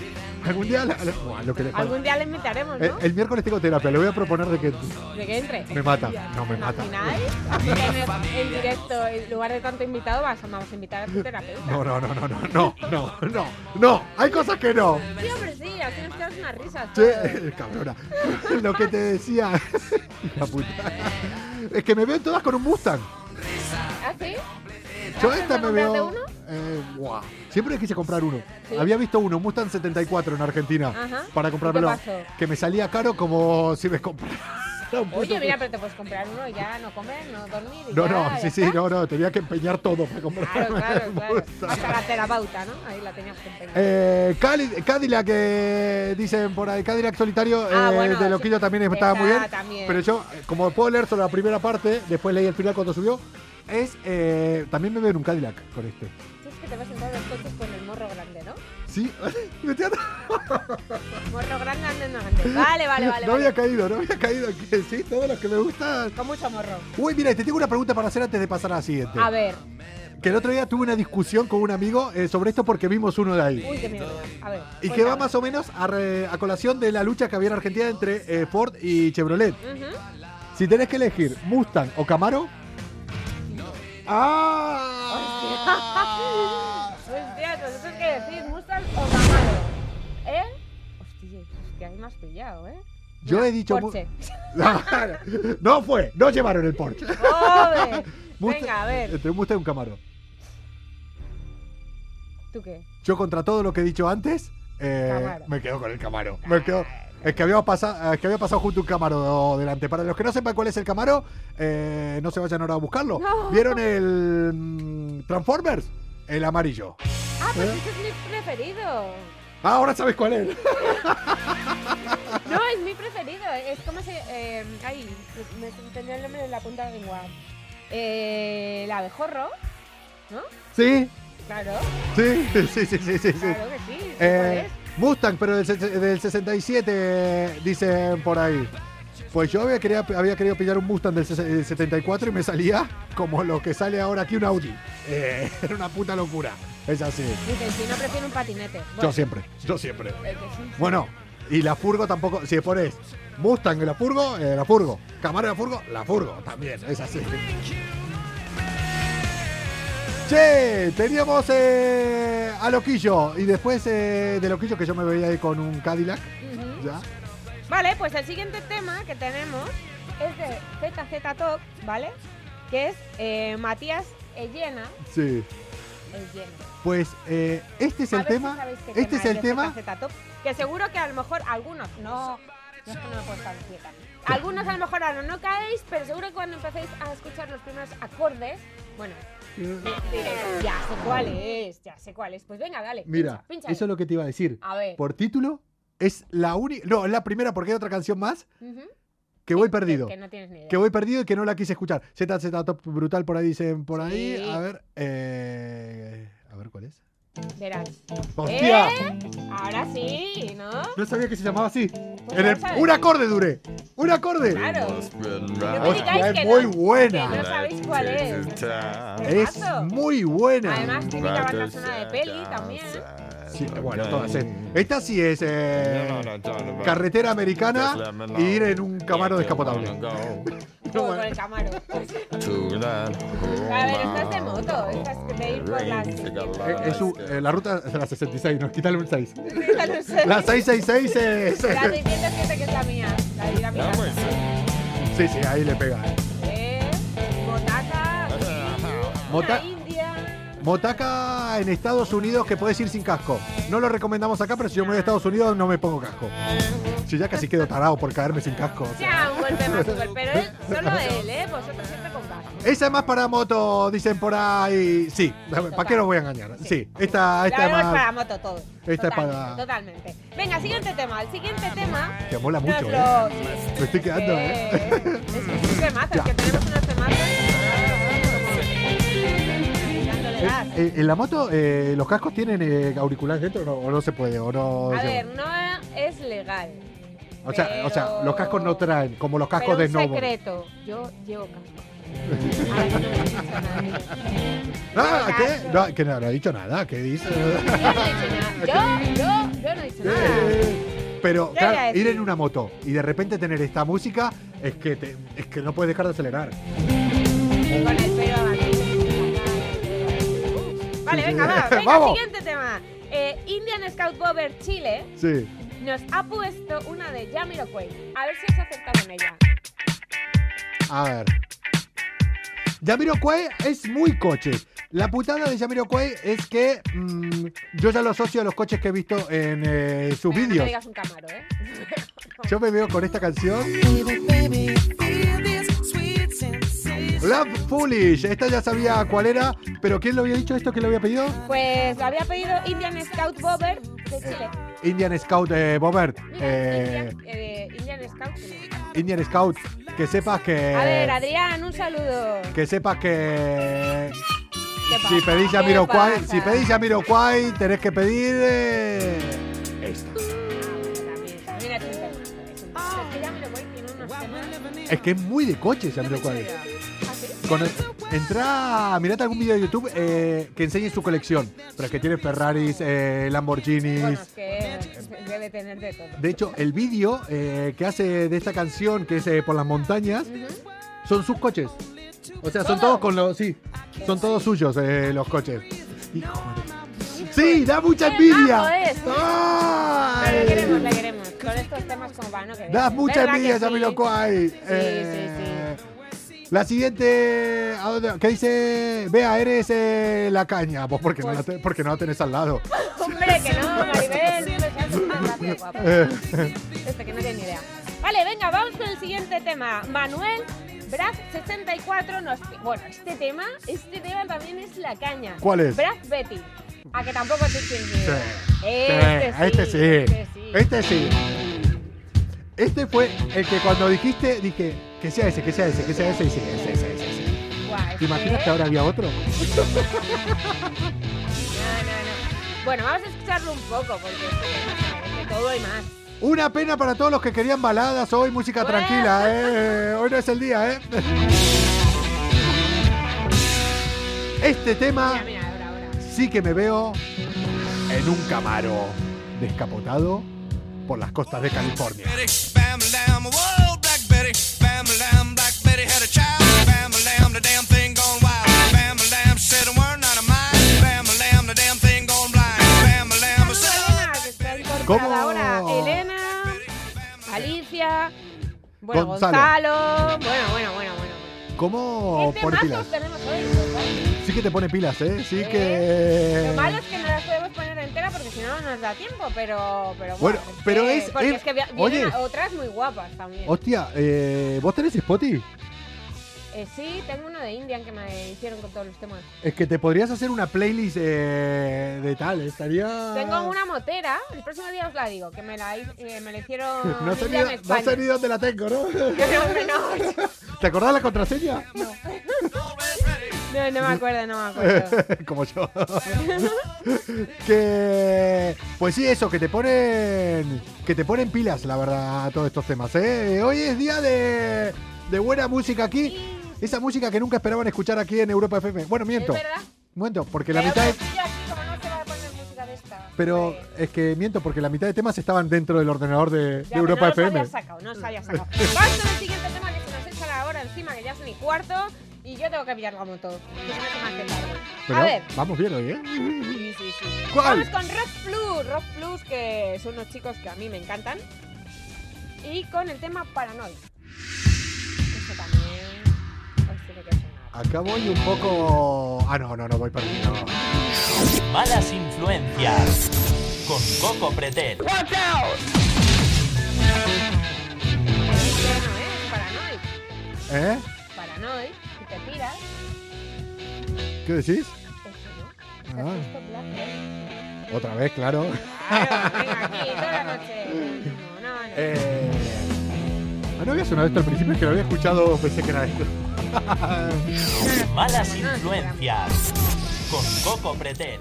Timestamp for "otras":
482.15-482.53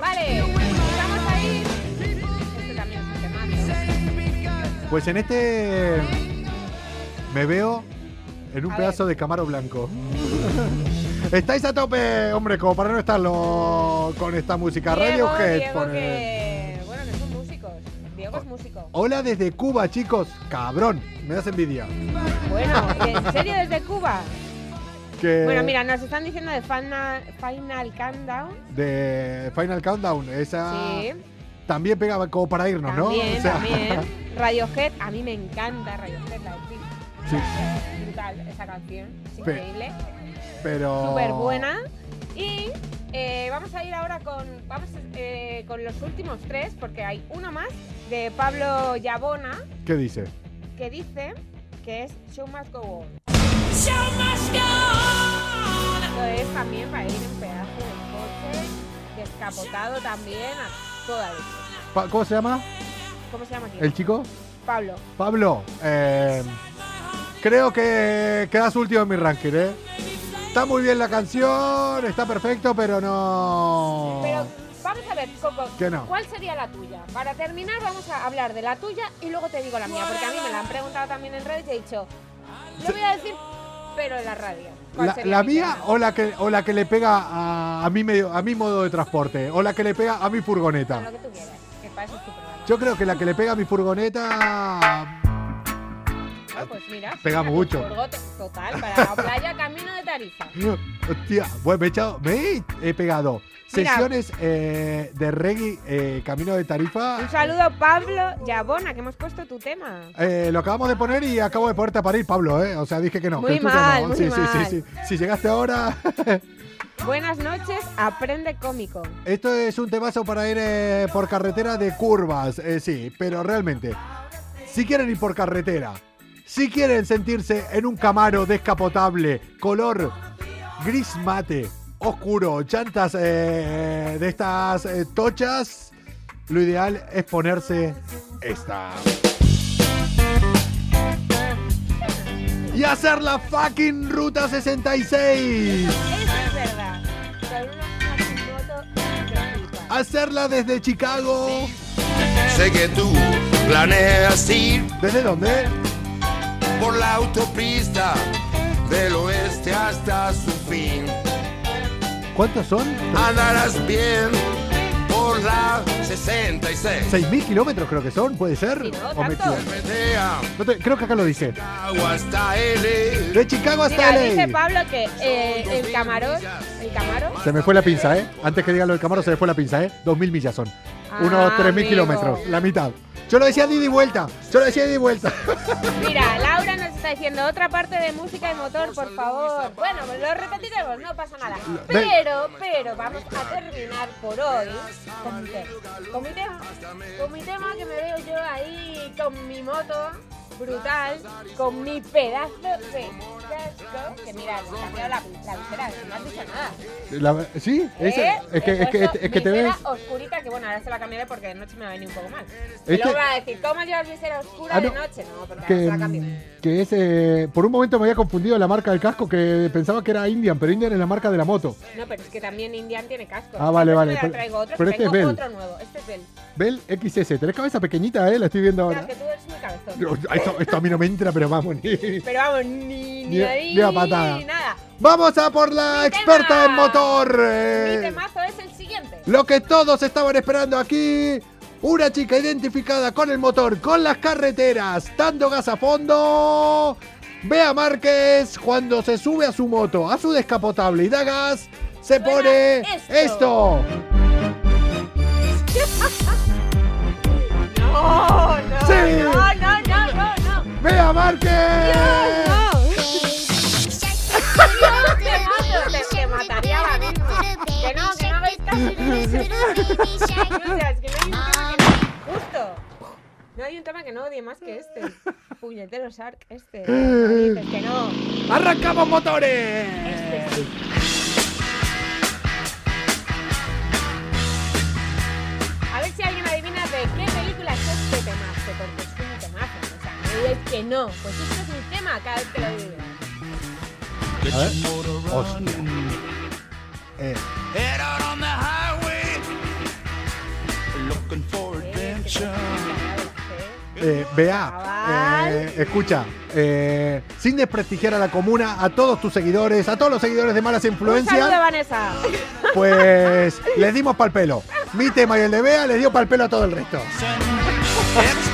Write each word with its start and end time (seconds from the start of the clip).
Vale, 0.00 0.42
vamos 0.42 1.32
a 1.32 1.40
ir. 1.40 1.66
Este 2.00 2.74
también 2.74 3.00
es 3.00 3.06
un 3.06 3.22
temazo. 3.22 4.88
Pues 4.90 5.06
en 5.08 5.16
este 5.16 6.02
me 7.34 7.46
veo 7.46 7.82
en 8.54 8.66
un 8.66 8.72
A 8.72 8.76
pedazo 8.76 9.06
de 9.06 9.16
Camaro 9.16 9.46
Blanco. 9.46 9.88
Estáis 11.32 11.64
a 11.64 11.72
tope, 11.72 12.32
hombre, 12.32 12.58
como 12.58 12.74
para 12.74 12.92
no 12.92 12.98
estarlo 12.98 14.12
con 14.18 14.34
esta 14.34 14.56
música. 14.58 14.94
Diego, 14.94 15.28
Radiohead 15.28 15.58
Diego 15.60 15.84
Diego 18.32 18.38
es 18.38 18.44
músico. 18.44 18.88
Hola 18.92 19.22
desde 19.22 19.52
Cuba, 19.52 19.90
chicos. 19.90 20.28
Cabrón, 20.48 21.02
me 21.26 21.34
das 21.34 21.46
envidia. 21.46 21.86
Bueno, 22.48 22.88
¿en 23.06 23.32
serio 23.32 23.52
desde 23.54 23.80
Cuba? 23.82 24.20
Que 25.20 25.44
Bueno, 25.44 25.62
mira, 25.62 25.84
nos 25.84 26.00
están 26.00 26.24
diciendo 26.24 26.50
de 26.50 26.62
Final, 26.62 27.22
Final 27.38 27.92
Countdown. 27.94 28.74
De 28.74 29.52
Final 29.54 29.82
Countdown, 29.82 30.28
esa 30.30 30.72
Sí, 30.72 31.12
también 31.66 31.98
pegaba 31.98 32.26
como 32.28 32.48
para 32.48 32.68
irnos, 32.68 32.94
¿no? 32.96 33.08
O 33.08 33.12
sea, 33.12 33.52
también. 33.54 34.00
Radiohead, 34.36 34.92
a 34.98 35.10
mí 35.10 35.22
me 35.22 35.34
encanta 35.34 35.96
Radiohead, 35.98 36.40
la 36.42 36.52
de. 36.52 37.28
Sí. 37.28 37.36
Es 37.36 38.06
brutal 38.06 38.40
esa 38.48 38.66
canción, 38.66 39.08
es 39.32 39.38
increíble, 39.38 39.92
Pero. 40.62 41.08
súper 41.10 41.32
buena. 41.32 41.78
Y 42.34 42.70
eh, 43.12 43.48
vamos 43.50 43.74
a 43.74 43.84
ir 43.84 43.94
ahora 43.94 44.18
con, 44.20 44.46
vamos, 44.68 44.88
eh, 45.14 45.64
con 45.68 45.82
los 45.84 46.00
últimos 46.02 46.38
tres, 46.48 46.72
porque 46.78 47.04
hay 47.04 47.24
uno 47.30 47.50
más 47.52 47.68
de 48.10 48.30
Pablo 48.36 48.96
Yabona 48.96 49.58
¿Qué 49.86 49.94
dice? 49.94 50.24
que 50.76 50.90
dice 50.90 51.34
que 51.84 52.04
es 52.04 52.12
Show 52.34 52.46
Must 52.46 52.72
Go 52.72 52.80
On. 52.80 53.06
Esto 56.02 56.24
es 56.24 56.46
también 56.54 56.88
para 56.90 57.04
ir 57.04 57.10
en 57.10 57.40
pedazo 57.40 57.76
de 57.78 57.94
coche, 58.12 58.66
descapotado 59.16 60.00
también, 60.00 60.52
a 60.52 61.06
toda. 61.06 61.30
Pa- 61.94 62.08
¿Cómo 62.08 62.24
se 62.24 62.34
llama? 62.34 62.60
¿Cómo 63.30 63.44
se 63.44 63.54
llama 63.54 63.66
aquí? 63.66 63.78
¿El 63.80 63.92
chico? 63.92 64.22
Pablo. 64.66 64.94
Pablo, 65.18 65.62
eh, 65.82 66.42
creo 67.42 67.72
que 67.72 68.48
quedas 68.50 68.76
último 68.76 69.02
en 69.02 69.08
mi 69.08 69.16
ranking, 69.16 69.52
¿eh? 69.54 69.70
Está 70.52 70.66
muy 70.66 70.82
bien 70.82 70.98
la 70.98 71.08
canción, 71.08 72.04
está 72.04 72.26
perfecto, 72.26 72.74
pero 72.74 73.00
no. 73.00 74.20
Pero 74.22 74.46
vamos 74.82 75.02
a 75.10 75.14
ver, 75.14 75.30
Coco, 75.40 75.64
¿Qué 75.78 75.88
no? 75.88 76.04
¿cuál 76.04 76.26
sería 76.26 76.54
la 76.54 76.68
tuya? 76.70 77.00
Para 77.14 77.32
terminar 77.32 77.80
vamos 77.80 78.06
a 78.10 78.26
hablar 78.26 78.52
de 78.52 78.60
la 78.60 78.76
tuya 78.76 79.04
y 79.22 79.30
luego 79.30 79.48
te 79.48 79.62
digo 79.62 79.78
la 79.78 79.88
mía, 79.88 80.04
porque 80.06 80.26
a 80.26 80.28
mí 80.30 80.36
me 80.44 80.52
la 80.52 80.60
han 80.60 80.66
preguntado 80.66 81.08
también 81.08 81.32
en 81.36 81.44
redes 81.46 81.64
y 81.68 81.70
he 81.70 81.74
dicho, 81.76 82.06
lo 82.86 82.92
voy 82.92 83.02
a 83.02 83.16
decir, 83.16 83.32
pero 83.96 84.18
en 84.18 84.24
la 84.26 84.34
radio. 84.34 84.68
¿Cuál 84.94 85.14
La, 85.24 85.42
mía 85.42 85.72
tema? 85.72 85.84
o 85.86 85.96
la 85.96 86.12
que 86.12 86.34
o 86.38 86.50
la 86.50 86.62
que 86.62 86.74
le 86.74 86.84
pega 86.84 87.16
a, 87.16 87.86
a 87.86 87.88
mi 87.88 88.04
medio 88.04 88.30
a 88.30 88.42
mi 88.42 88.54
modo 88.54 88.82
de 88.82 88.90
transporte 88.90 89.50
o 89.50 89.62
la 89.62 89.72
que 89.72 89.82
le 89.84 89.94
pega 89.94 90.18
a 90.18 90.28
mi 90.28 90.36
Lo 90.40 90.44
furgoneta. 90.44 90.98
que 91.10 91.16
tú 91.16 91.30
quieras, 91.32 91.48
que 91.80 91.88
para 91.88 92.04
eso 92.04 92.16
es 92.16 92.24
tu. 92.26 92.30
Yo 92.66 92.78
creo 92.78 92.94
que 92.94 93.06
la 93.06 93.16
que 93.16 93.24
le 93.24 93.34
pega 93.34 93.52
a 93.52 93.56
mi 93.56 93.64
furgoneta 93.64 95.18
Ah, 96.56 96.64
pues 96.68 96.82
mira, 96.90 97.16
Pega 97.22 97.42
mucho. 97.42 97.80
Total, 98.38 98.80
para 98.80 98.96
la 99.04 99.14
playa, 99.16 99.54
camino 99.56 99.92
de 99.94 100.02
Tarifa. 100.02 100.48
Hostia, 101.10 101.46
bueno, 101.62 101.78
me 101.80 101.86
he, 101.86 101.88
echado- 101.88 102.18
me 102.20 102.62
he- 102.82 102.94
pegado 102.94 103.40
Mira. 103.74 103.90
sesiones 103.90 104.32
eh, 104.40 105.10
de 105.14 105.30
reggae 105.30 105.78
eh, 105.86 106.22
camino 106.24 106.54
de 106.54 106.64
Tarifa. 106.64 107.18
Un 107.18 107.28
saludo, 107.30 107.70
Pablo 107.78 108.34
Yabona, 108.46 108.92
que 108.92 109.00
hemos 109.00 109.16
puesto 109.16 109.46
tu 109.46 109.58
tema. 109.58 110.02
Eh, 110.18 110.50
lo 110.52 110.58
acabamos 110.58 110.88
de 110.88 110.96
poner 110.96 111.22
y 111.24 111.40
acabo 111.40 111.68
de 111.68 111.74
ponerte 111.74 111.98
a 111.98 112.02
parir, 112.02 112.26
Pablo, 112.26 112.62
¿eh? 112.62 112.76
O 112.76 112.84
sea, 112.86 113.00
dije 113.00 113.20
que 113.20 113.30
no. 113.30 113.40
Muy 113.40 113.58
que 113.58 113.60
mal, 113.64 114.08
muy 114.08 114.16
sí, 114.16 114.24
sí, 114.30 114.40
mal. 114.40 114.66
sí, 114.68 114.80
sí. 114.82 114.84
Si 115.08 115.16
llegaste 115.18 115.48
ahora. 115.48 115.96
Buenas 117.06 117.38
noches, 117.38 117.78
aprende 117.96 118.54
cómico. 118.60 119.02
Esto 119.24 119.52
es 119.52 119.76
un 119.78 119.90
temazo 119.90 120.24
para 120.24 120.48
ir 120.48 120.56
eh, 120.60 121.06
por 121.12 121.28
carretera 121.28 121.76
de 121.76 121.96
curvas, 121.96 122.60
eh, 122.60 122.78
sí, 122.78 123.12
pero 123.18 123.42
realmente, 123.42 123.92
si 124.70 124.86
quieren 124.86 125.10
ir 125.10 125.18
por 125.18 125.34
carretera, 125.34 125.94
si 126.52 126.68
quieren 126.68 127.06
sentirse 127.06 127.64
en 127.72 127.86
un 127.86 127.96
Camaro 127.96 128.44
descapotable, 128.44 129.40
color 129.58 130.12
gris 130.84 131.16
mate, 131.24 131.66
oscuro, 131.98 132.60
llantas 132.60 133.16
eh, 133.18 134.18
de 134.20 134.28
estas 134.28 134.84
eh, 134.84 135.06
tochas, 135.14 135.92
lo 136.50 136.60
ideal 136.60 137.02
es 137.10 137.24
ponerse 137.24 137.94
esta. 138.42 138.90
Y 142.74 142.84
hacer 142.84 143.22
la 143.22 143.38
fucking 143.38 144.10
ruta 144.10 144.46
66. 144.46 145.88
Eso 145.88 145.90
es 145.90 146.54
verdad. 146.54 147.02
Con 147.40 147.62
una 147.62 148.12
moto 148.52 148.88
que 148.94 149.70
flipa. 149.70 149.94
Hacerla 149.94 150.48
desde 150.48 150.82
Chicago. 150.82 151.66
Sé 152.54 152.70
que 152.70 152.88
tú 152.88 153.10
planeas 153.66 154.50
ir 154.50 154.82
¿Desde 155.00 155.22
dónde? 155.22 155.81
Por 156.82 156.96
la 156.96 157.14
autopista 157.14 158.12
del 158.90 159.14
oeste 159.14 159.72
hasta 159.72 160.32
su 160.32 160.50
fin. 160.68 161.06
¿Cuántos 162.36 162.66
son? 162.66 162.92
Andarás 163.16 163.86
bien 163.86 164.30
por 165.08 165.40
la 165.44 165.80
66. 166.02 167.06
6.000 167.12 167.44
kilómetros 167.46 167.88
creo 167.88 168.02
que 168.02 168.10
son, 168.10 168.36
¿puede 168.36 168.56
ser? 168.56 168.82
Sí, 168.82 168.90
¿no? 169.00 169.10
¿O 169.10 169.24
me 169.24 169.36
creo 170.78 170.96
que 170.98 171.04
acá 171.04 171.14
lo 171.14 171.24
dice. 171.24 171.52
Chicago 171.52 172.06
hasta 172.08 172.56
L. 172.58 172.88
De 173.32 173.46
Chicago 173.46 173.82
hasta 173.84 173.96
Mira, 174.10 174.22
dice 174.22 174.46
LA. 174.48 174.52
Pablo 174.52 174.80
que 174.90 175.04
eh, 175.20 175.78
el 175.84 175.92
Camarón, 175.92 176.40
el 176.80 176.92
Camaro, 176.92 177.32
Se 177.44 177.52
me 177.52 177.62
fue 177.62 177.74
la 177.74 177.82
pinza, 177.82 178.18
¿eh? 178.18 178.26
Antes 178.42 178.64
que 178.64 178.72
diga 178.72 178.86
lo 178.86 178.94
del 178.94 179.00
Camaro, 179.00 179.22
se 179.22 179.30
me 179.30 179.36
fue 179.36 179.46
la 179.46 179.54
pinza, 179.54 179.84
¿eh? 179.84 179.92
2.000 180.04 180.32
millas 180.32 180.52
son. 180.54 180.68
Unos 181.20 181.52
Ah, 181.52 181.56
3.000 181.58 181.68
amigo. 181.68 181.88
kilómetros, 181.90 182.40
la 182.48 182.60
mitad. 182.60 182.90
Yo 183.32 183.38
lo 183.38 183.46
decía 183.46 183.66
de 183.66 183.76
ida 183.76 183.86
y 183.86 183.88
vuelta. 183.88 184.26
Yo 184.52 184.58
lo 184.58 184.66
decía 184.66 184.82
de 184.82 184.90
ida 184.90 184.96
y 184.96 184.98
vuelta. 184.98 185.32
Mira, 186.06 186.38
Laura 186.38 186.76
nos 186.76 186.94
está 186.94 187.08
diciendo 187.08 187.46
otra 187.46 187.66
parte 187.70 187.98
de 187.98 188.12
música 188.12 188.52
y 188.52 188.54
motor, 188.54 188.94
por 188.94 189.14
favor. 189.14 189.72
Bueno, 189.74 190.00
pues 190.06 190.20
lo 190.20 190.34
repetiremos, 190.34 190.98
no 190.98 191.16
pasa 191.16 191.38
nada. 191.38 191.56
Pero, 191.88 192.50
pero 192.58 192.94
vamos 192.94 193.22
a 193.34 193.54
terminar 193.54 194.10
por 194.20 194.38
hoy 194.38 194.68
con 195.22 195.42
mi 195.42 195.48
tema. 195.48 195.70
Con 196.12 196.22
mi 196.22 196.28
tema, 196.28 196.60
con 197.18 197.32
mi 197.32 197.40
tema 197.40 197.72
que 197.74 197.86
me 197.86 197.94
veo 197.94 198.18
yo 198.18 198.34
ahí 198.38 199.14
con 199.16 199.48
mi 199.48 199.62
moto 199.62 200.10
brutal, 200.58 201.18
con 201.56 201.82
mi 201.82 202.00
pedazo 202.00 202.52
de 202.92 203.06
casco. 203.48 204.24
Que 204.24 204.32
mira, 204.32 204.60
le 204.62 204.68
he 204.68 204.80
cambiado 204.80 205.08
la, 205.08 205.22
la 205.44 205.56
visera, 205.56 205.90
no 206.08 206.14
has 206.14 206.24
dicho 206.24 206.42
nada. 206.44 206.70
La- 207.52 207.60
¿Sí? 207.60 207.88
Ese- 207.98 208.26
¿Eh? 208.28 208.40
es, 208.52 208.62
que, 208.62 208.70
He 208.72 208.82
es, 208.82 208.88
que, 208.90 208.98
puesto 208.98 209.18
es 209.20 209.30
que 209.30 209.40
te 209.40 209.50
visera 209.50 209.68
ves. 209.68 209.76
oscurita, 209.84 210.42
que 210.42 210.50
bueno, 210.50 210.66
ahora 210.66 210.82
se 210.82 210.90
la 210.90 210.98
cambiaré 210.98 211.26
porque 211.26 211.48
de 211.48 211.54
noche 211.54 211.74
me 211.76 211.84
va 211.84 211.90
a 211.90 211.94
venir 211.94 212.08
un 212.08 212.14
poco 212.14 212.28
mal. 212.28 212.44
Este- 212.74 212.94
Y 212.94 212.98
luego 212.98 213.12
va 213.18 213.30
a 213.32 213.34
decir, 213.36 213.60
¿cómo 213.60 213.82
llevas 213.82 214.08
visera 214.08 214.40
oscura 214.40 214.76
Ah, 214.76 214.80
de 214.80 214.88
no. 214.88 214.94
noche? 214.94 215.24
No, 215.24 215.46
porque 215.46 215.52
ahora 215.54 215.66
Que, 215.66 215.74
se 215.78 215.86
la 215.86 215.98
cambio. 215.98 216.22
que 216.62 216.80
es. 216.82 216.88
eh, 216.92 217.48
por 217.52 217.66
un 217.66 217.72
momento 217.72 217.98
me 217.98 218.04
había 218.06 218.14
confundido 218.14 218.58
la 218.58 218.68
marca 218.68 218.90
del 218.90 219.00
casco 219.00 219.28
que 219.28 219.68
pensaba 219.72 220.02
que 220.02 220.10
era 220.12 220.28
Indian, 220.28 220.58
pero 220.58 220.72
Indian 220.72 220.92
es 220.92 220.98
la 220.98 221.06
marca 221.06 221.30
de 221.30 221.38
la 221.38 221.44
moto. 221.44 221.76
No, 221.96 222.06
pero 222.06 222.22
es 222.22 222.28
que 222.28 222.40
también 222.40 222.74
Indian 222.74 223.06
tiene 223.08 223.26
casco. 223.26 223.56
Ah, 223.60 223.70
vale, 223.70 223.92
vale, 223.94 224.14
me 224.14 224.20
pero- 224.20 224.32
traigo 224.32 224.58
otro, 224.58 224.76
pero 224.78 224.90
este 224.90 225.04
es 225.04 225.10
tengo 225.10 225.26
Bell. 225.26 225.34
otro 225.34 225.48
nuevo. 225.50 225.78
Este 225.80 225.98
es 225.98 226.06
Bell. 226.06 226.20
Bell 226.56 226.80
XS. 226.88 227.38
Tenés 227.40 227.54
cabeza 227.56 227.80
pequeñita, 227.80 228.30
¿eh? 228.32 228.38
La 228.38 228.46
estoy 228.46 228.60
viendo 228.62 228.82
ahora. 228.84 229.06
que 229.06 229.14
tú 229.14 229.24
eres 229.24 229.40
cabezón. 229.60 230.18
Esto, 230.34 230.56
esto 230.60 230.76
a 230.76 230.80
mí 230.80 230.90
no 230.90 230.98
me 230.98 231.06
entra, 231.06 231.32
pero 231.32 231.48
vamos. 231.48 231.76
ni- 231.82 231.96
Pero 231.96 232.38
vamos, 232.40 232.64
ni, 232.64 232.84
ni, 232.94 233.24
Ni- 233.26 233.42
ahí, 233.42 233.74
ni 233.74 233.80
a 233.80 233.92
patada. 233.92 234.38
ni 234.38 234.44
nada. 234.44 234.76
Vamos 234.98 235.36
a 235.38 235.50
por 235.50 235.72
la 235.72 235.98
Mi 236.02 236.06
experta 236.06 236.46
tema. 236.48 236.64
en 236.66 236.72
motor. 236.74 237.36
Mi 237.38 237.44
eh. 237.44 237.98
temazo 238.02 238.40
es 238.42 238.58
el 238.58 238.70
siguiente. 238.74 239.20
Lo 239.26 239.44
que 239.44 239.60
todos 239.60 240.02
estaban 240.02 240.36
esperando 240.36 240.78
aquí. 240.78 241.38
Una 241.80 242.12
chica 242.12 242.38
identificada 242.38 243.10
con 243.12 243.28
el 243.30 243.38
motor, 243.38 243.80
con 243.80 244.04
las 244.04 244.18
carreteras, 244.18 245.10
dando 245.16 245.50
gas 245.50 245.66
a 245.66 245.76
fondo. 245.76 246.96
Bea 247.42 247.74
Márquez, 247.74 248.56
cuando 248.56 249.02
se 249.02 249.18
sube 249.18 249.46
a 249.46 249.50
su 249.52 249.66
moto, 249.66 250.08
a 250.08 250.16
su 250.16 250.30
descapotable 250.30 251.02
y 251.02 251.08
da 251.08 251.24
gas, 251.24 251.68
se 252.00 252.20
pone 252.20 252.82
esto. 252.82 253.12
esto. 253.12 253.80
No, 258.02 258.58
no, 258.58 258.86
Sí. 258.86 258.92
no, 259.22 259.32
no, 259.32 259.80
no, 259.82 260.00
no, 260.12 260.26
no. 260.64 260.80
Bea 260.82 261.12
Márquez. 261.12 261.50
Dios, 261.86 262.48
no. 262.48 262.62
Te. 265.16 265.32
Que 267.80 267.94
no, 267.94 268.10
que 268.18 268.28
no 268.28 268.36
hagáis 268.36 268.58
caso. 268.58 268.78
O 268.82 270.76
sea, 270.78 270.90
es 270.90 271.00
que 271.00 271.08
no 271.10 271.14
hay 271.14 271.34
un 271.34 271.34
tema 271.34 271.70
que 271.80 271.84
no. 271.84 272.32
Justo. 272.32 272.60
No 273.56 273.64
hay 273.64 273.76
un 273.78 273.84
tema 273.84 274.02
que 274.02 274.12
no 274.12 274.24
odie 274.24 274.42
más 274.42 274.58
que 274.58 274.78
este. 274.78 275.00
Puñetero 275.60 276.10
Shark, 276.10 276.38
este. 276.48 276.84
No 276.88 277.28
dices 277.28 277.66
que 277.70 277.80
no. 277.82 278.54
¡Arrancamos 278.54 279.06
motores! 279.08 279.86
Este 280.06 280.54
sí. 280.54 281.41
Temazo, 288.76 288.84
porque 288.86 289.02
es 289.02 289.30
un 289.32 289.38
temazo. 289.38 289.76
O 289.82 290.02
sea, 290.02 290.12
no 290.22 290.38
digáis 290.38 290.58
que 290.70 290.82
no. 290.82 291.06
Pues 291.22 291.34
esto 291.34 291.62
es 291.62 291.68
un 291.68 291.90
tema 291.90 292.10
cada 292.24 292.36
vez 292.36 292.46
que 292.52 292.60
lo 292.60 292.68
digo. 292.76 292.96
A 294.54 294.58
ver. 294.58 294.72
Hostia. 295.32 295.72
Eh, 297.18 297.36
Head 297.74 298.00
out 298.00 298.20
on 298.32 298.40
the 298.40 298.46
highway, 298.46 299.40
looking 301.08 301.44
for 301.44 301.76
adventure. 301.76 302.50
eh, 303.96 304.26
Bea, 304.34 304.72
Chaval. 304.72 305.52
eh, 305.52 305.74
escucha, 305.78 306.24
eh, 306.52 307.22
sin 307.38 307.56
desprestigiar 307.56 308.14
a 308.14 308.18
la 308.18 308.28
comuna, 308.28 308.82
a 308.82 308.90
todos 308.90 309.20
tus 309.20 309.32
seguidores, 309.32 309.88
a 309.88 309.96
todos 309.96 310.10
los 310.10 310.20
seguidores 310.20 310.52
de 310.54 310.60
Malas 310.62 310.84
Un 310.84 310.98
saludo, 310.98 311.18
Influencias, 311.18 311.58
Vanessa. 311.60 312.12
pues 312.74 313.60
les 313.76 313.94
dimos 313.94 314.16
pal 314.16 314.32
pelo. 314.32 314.64
Mi 314.94 315.10
tema 315.10 315.38
y 315.38 315.42
el 315.42 315.50
de 315.52 315.62
Bea 315.62 315.86
les 315.86 315.98
dio 315.98 316.10
pal 316.12 316.26
pelo 316.26 316.44
a 316.44 316.48
todo 316.48 316.64
el 316.64 316.72
resto. 316.72 316.98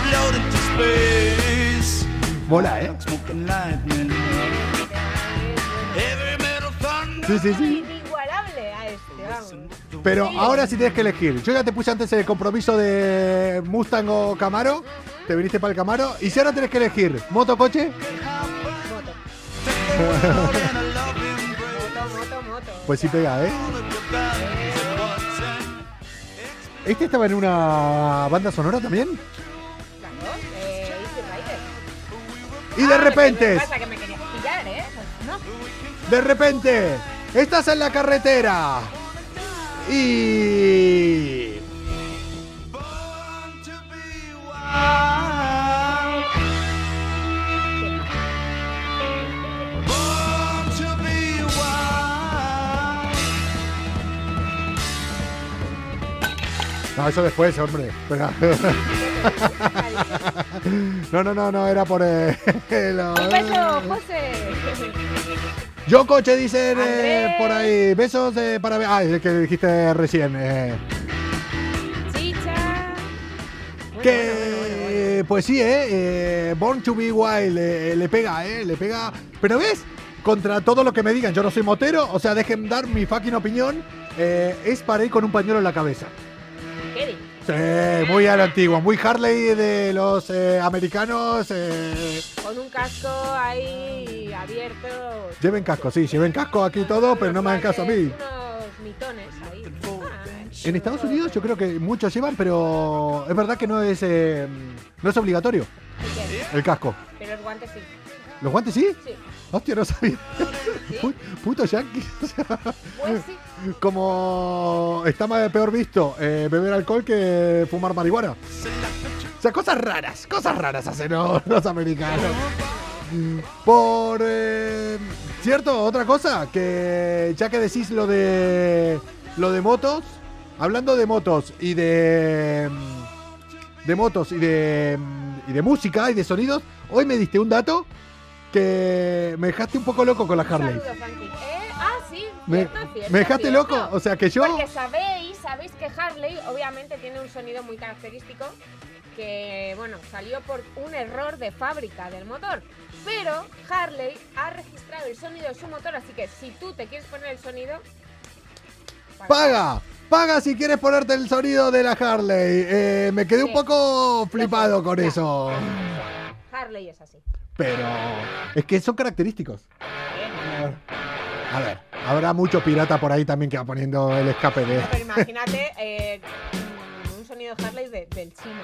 Explode 0.09 0.37
into 0.37 0.57
space, 0.57 2.07
Mola, 2.49 2.81
¿eh? 2.81 2.93
smoking 2.99 3.47
lightning. 3.47 4.09
Heavy 5.95 6.43
metal 6.43 6.73
thunder. 6.81 7.27
Sí, 7.27 7.39
sí, 7.39 7.55
sí. 7.55 7.85
Inigualable 7.87 8.73
a 8.73 8.89
este, 8.89 9.23
vamos. 9.29 9.55
Pero 10.03 10.29
ahora 10.29 10.67
sí 10.67 10.77
tienes 10.77 10.95
que 10.95 11.03
elegir. 11.03 11.43
Yo 11.43 11.53
ya 11.53 11.63
te 11.63 11.73
puse 11.75 11.91
antes 11.91 12.11
el 12.15 12.25
compromiso 12.25 12.75
de 12.79 13.63
Mustang 13.67 14.09
o 14.09 14.35
Camaro. 14.37 14.83
Te 15.27 15.37
viniste 15.37 15.61
para 15.61 15.73
el 15.73 15.77
Camaro. 15.77 16.15
Y 16.23 16.31
si 16.31 16.39
ahora 16.39 16.53
tienes 16.53 16.71
que 16.71 16.79
elegir 16.79 17.21
moto 17.29 17.59
coche, 17.59 17.93
Moto. 18.89 19.13
Moto, 21.99 22.17
moto, 22.17 22.43
moto. 22.49 22.73
pues 22.87 23.01
sí 23.01 23.09
pega, 23.09 23.45
¿eh? 23.45 23.53
¿Este 26.87 27.05
estaba 27.05 27.27
en 27.27 27.35
una 27.35 28.27
banda 28.31 28.51
sonora 28.51 28.81
también? 28.81 29.09
Eh. 30.57 30.89
Y 32.77 32.87
de 32.87 32.95
Ah, 32.95 32.99
repente, 32.99 33.55
¿Qué 33.55 33.61
pasa? 33.61 33.79
Que 33.79 33.87
me 33.87 33.97
querías 33.97 34.21
pillar, 34.21 34.67
¿eh? 34.69 34.85
No. 35.27 35.39
de 36.11 36.21
repente, 36.21 36.97
estás 37.35 37.69
en 37.69 37.79
la 37.81 37.91
carretera. 37.91 38.81
Y... 39.91 41.38
No, 56.99 57.09
eso 57.09 57.23
después, 57.23 57.57
hombre. 57.59 57.91
No, 61.13 61.23
no, 61.23 61.33
no, 61.33 61.53
no, 61.53 61.67
era 61.69 61.85
por... 61.85 62.03
eh, 62.05 62.37
lo- 62.93 63.15
Un 63.15 63.29
beso, 63.31 63.81
José. 63.89 64.33
Yo 65.87 66.07
coche 66.07 66.37
dicen 66.37 66.77
eh, 66.81 67.37
por 67.39 67.51
ahí. 67.53 67.95
Besos 67.95 68.37
eh, 68.37 68.59
para... 68.61 68.77
Ah, 68.97 69.03
el 69.03 69.21
que 69.21 69.31
dijiste 69.31 69.95
recién. 69.95 70.35
eh. 70.37 70.75
Chicha. 72.15 72.93
Que... 74.03 74.17
bueno, 74.17 74.57
bueno, 74.59 74.59
bueno, 74.59 74.77
bueno. 74.83 75.25
Pues 75.29 75.45
sí, 75.45 75.61
eh, 75.61 75.87
eh, 76.51 76.55
Born 76.59 76.83
to 76.83 76.95
be 76.95 77.11
Wild 77.13 77.59
eh, 77.59 77.95
le 77.97 78.09
pega, 78.09 78.45
eh, 78.47 78.65
le 78.65 78.77
pega. 78.77 79.13
Pero 79.41 79.59
ves, 79.59 79.83
contra 80.23 80.61
todo 80.61 80.83
lo 80.85 80.93
que 80.93 81.03
me 81.03 81.13
digan, 81.13 81.33
yo 81.33 81.43
no 81.43 81.51
soy 81.51 81.63
motero, 81.63 82.09
o 82.13 82.19
sea, 82.19 82.35
dejen 82.35 82.69
dar 82.69 82.87
mi 82.87 83.07
fucking 83.07 83.35
opinión. 83.35 83.83
eh, 84.19 84.57
es 84.65 84.83
para 84.83 85.05
ir 85.05 85.11
con 85.11 85.25
un 85.25 85.31
pañuelo 85.33 85.59
en 85.59 85.65
la 85.65 85.73
cabeza. 85.73 86.07
Sí, 87.47 88.13
muy 88.13 88.27
a 88.27 88.37
la 88.37 88.45
antigua, 88.45 88.81
muy 88.81 88.99
Harley 89.03 89.55
de 89.55 89.93
los 89.95 90.29
eh, 90.31 90.61
americanos. 90.61 91.47
eh, 91.51 92.21
Con 92.43 92.59
un 92.59 92.69
casco 92.69 93.09
ahí 93.35 94.33
abierto. 94.33 95.31
lleven 95.41 95.65
casco, 95.65 95.91
sí, 95.91 96.07
lleven 96.07 96.33
casco 96.33 96.63
aquí 96.65 96.85
todo, 96.85 97.17
pero 97.17 97.33
no 97.33 97.41
me 97.43 97.51
hagan 97.51 97.63
caso 97.63 97.83
a 97.83 97.85
mí. 97.87 97.95
Unos 97.95 98.15
mitones 98.85 99.29
ahí. 99.51 99.65
Ah, 99.85 100.25
En 100.65 100.77
Estados 100.77 101.05
Unidos 101.05 101.33
yo 101.33 101.41
creo 101.41 101.57
que 101.57 101.79
muchos 101.79 102.13
llevan, 102.13 102.37
pero 102.37 103.25
es 103.29 103.35
verdad 103.35 103.57
que 103.57 103.67
no 103.67 103.81
es, 103.81 104.03
eh, 104.03 104.47
no 105.03 105.09
es 105.11 105.17
obligatorio 105.17 105.65
el 106.53 106.63
casco. 106.63 106.95
Pero 107.19 107.33
los 107.33 107.43
guantes 107.43 107.71
sí. 107.73 107.81
¿Los 108.43 108.53
guantes 108.53 108.75
sí? 108.75 108.89
Sí. 109.05 109.11
Hostia, 109.51 109.75
no 109.75 109.85
sabía. 109.85 110.17
Pu- 111.03 111.15
Puto 111.43 111.65
yankee. 111.65 112.03
Pues 113.01 113.23
sí. 113.27 113.37
Como 113.81 115.03
está 115.07 115.27
más 115.27 115.51
peor 115.51 115.71
visto 115.71 116.15
eh, 116.21 116.49
beber 116.51 116.73
alcohol 116.73 117.05
que 117.05 117.67
fumar 117.71 117.95
marihuana. 117.95 118.33
O 118.33 119.43
sea, 119.43 119.53
cosas 119.53 119.79
raras, 119.79 120.27
cosas 120.27 120.57
raras 120.57 120.87
hacen 120.87 121.13
los, 121.13 121.67
americanos. 121.67 122.33
Por 123.65 124.21
eh, 124.23 124.99
cierto, 125.43 125.85
otra 125.85 126.05
cosa, 126.05 126.49
que 126.53 127.35
ya 127.37 127.49
que 127.49 127.59
decís 127.59 127.91
lo 127.91 128.07
de 128.07 129.01
lo 129.37 129.53
de 129.53 129.61
motos, 129.61 130.05
hablando 130.59 130.97
de 130.97 131.07
motos 131.07 131.55
y 131.61 131.75
de 131.75 132.69
de 133.87 133.95
motos 133.95 134.33
y 134.33 134.39
de 134.39 134.99
y 135.47 135.53
de 135.53 135.63
música 135.63 136.11
y 136.11 136.15
de 136.15 136.25
sonidos, 136.25 136.63
hoy 136.91 137.07
me 137.07 137.17
diste 137.17 137.39
un 137.39 137.49
dato 137.49 137.87
que 138.53 139.37
me 139.39 139.49
dejaste 139.49 139.79
un 139.79 139.85
poco 139.85 140.05
loco 140.05 140.27
con 140.27 140.37
la 140.37 140.43
Harley. 140.43 140.81
Me, 142.49 142.67
dejaste 143.11 143.51
loco, 143.51 143.89
o 143.93 144.01
sea 144.01 144.17
que 144.17 144.31
yo 144.31 144.43
Porque 144.43 144.67
sabéis, 144.67 145.37
sabéis 145.37 145.71
que 145.73 145.87
Harley 145.95 146.39
obviamente 146.49 146.97
tiene 146.97 147.21
un 147.21 147.29
sonido 147.29 147.63
muy 147.63 147.77
característico 147.77 148.47
que, 149.15 149.75
bueno, 149.77 149.99
salió 150.11 150.41
por 150.43 150.63
un 150.77 150.95
error 150.95 151.37
de 151.39 151.51
fábrica 151.51 152.09
del 152.09 152.25
motor. 152.25 152.63
Pero 153.05 153.45
Harley 153.69 154.17
ha 154.37 154.51
registrado 154.51 155.07
el 155.07 155.17
sonido 155.17 155.49
de 155.49 155.55
su 155.55 155.67
motor, 155.67 155.95
así 155.97 156.13
que 156.13 156.29
si 156.29 156.51
tú 156.53 156.73
te 156.73 156.87
quieres 156.87 157.07
poner 157.09 157.31
el 157.31 157.39
sonido... 157.39 157.81
paga, 159.27 159.83
paga 160.09 160.41
si 160.41 160.57
quieres 160.57 160.79
ponerte 160.79 161.15
el 161.15 161.29
sonido 161.29 161.71
de 161.71 161.83
la 161.83 161.93
Harley. 161.93 162.65
Eh, 162.69 163.11
me 163.13 163.27
quedé 163.27 163.45
un 163.45 163.53
poco 163.53 164.27
flipado 164.31 164.83
con 164.83 164.99
eso. 165.01 165.51
Harley 166.53 166.89
es 166.89 167.01
así. 167.01 167.19
Pero 167.57 167.89
es 168.55 168.65
que 168.65 168.81
son 168.81 168.95
característicos. 168.95 169.69
A 171.53 171.61
ver, 171.61 171.88
habrá 172.09 172.33
mucho 172.33 172.63
pirata 172.63 172.99
por 172.99 173.13
ahí 173.13 173.25
también 173.25 173.51
que 173.51 173.57
va 173.59 173.65
poniendo 173.65 174.17
el 174.17 174.29
escape 174.29 174.65
de. 174.65 174.81
Pero 174.91 175.03
imagínate 175.05 175.73
eh, 175.79 176.21
un 177.19 177.25
sonido 177.27 177.55
de 177.55 177.65
Harley 177.67 177.89
de- 177.89 178.07
del 178.15 178.33
chino. 178.35 178.55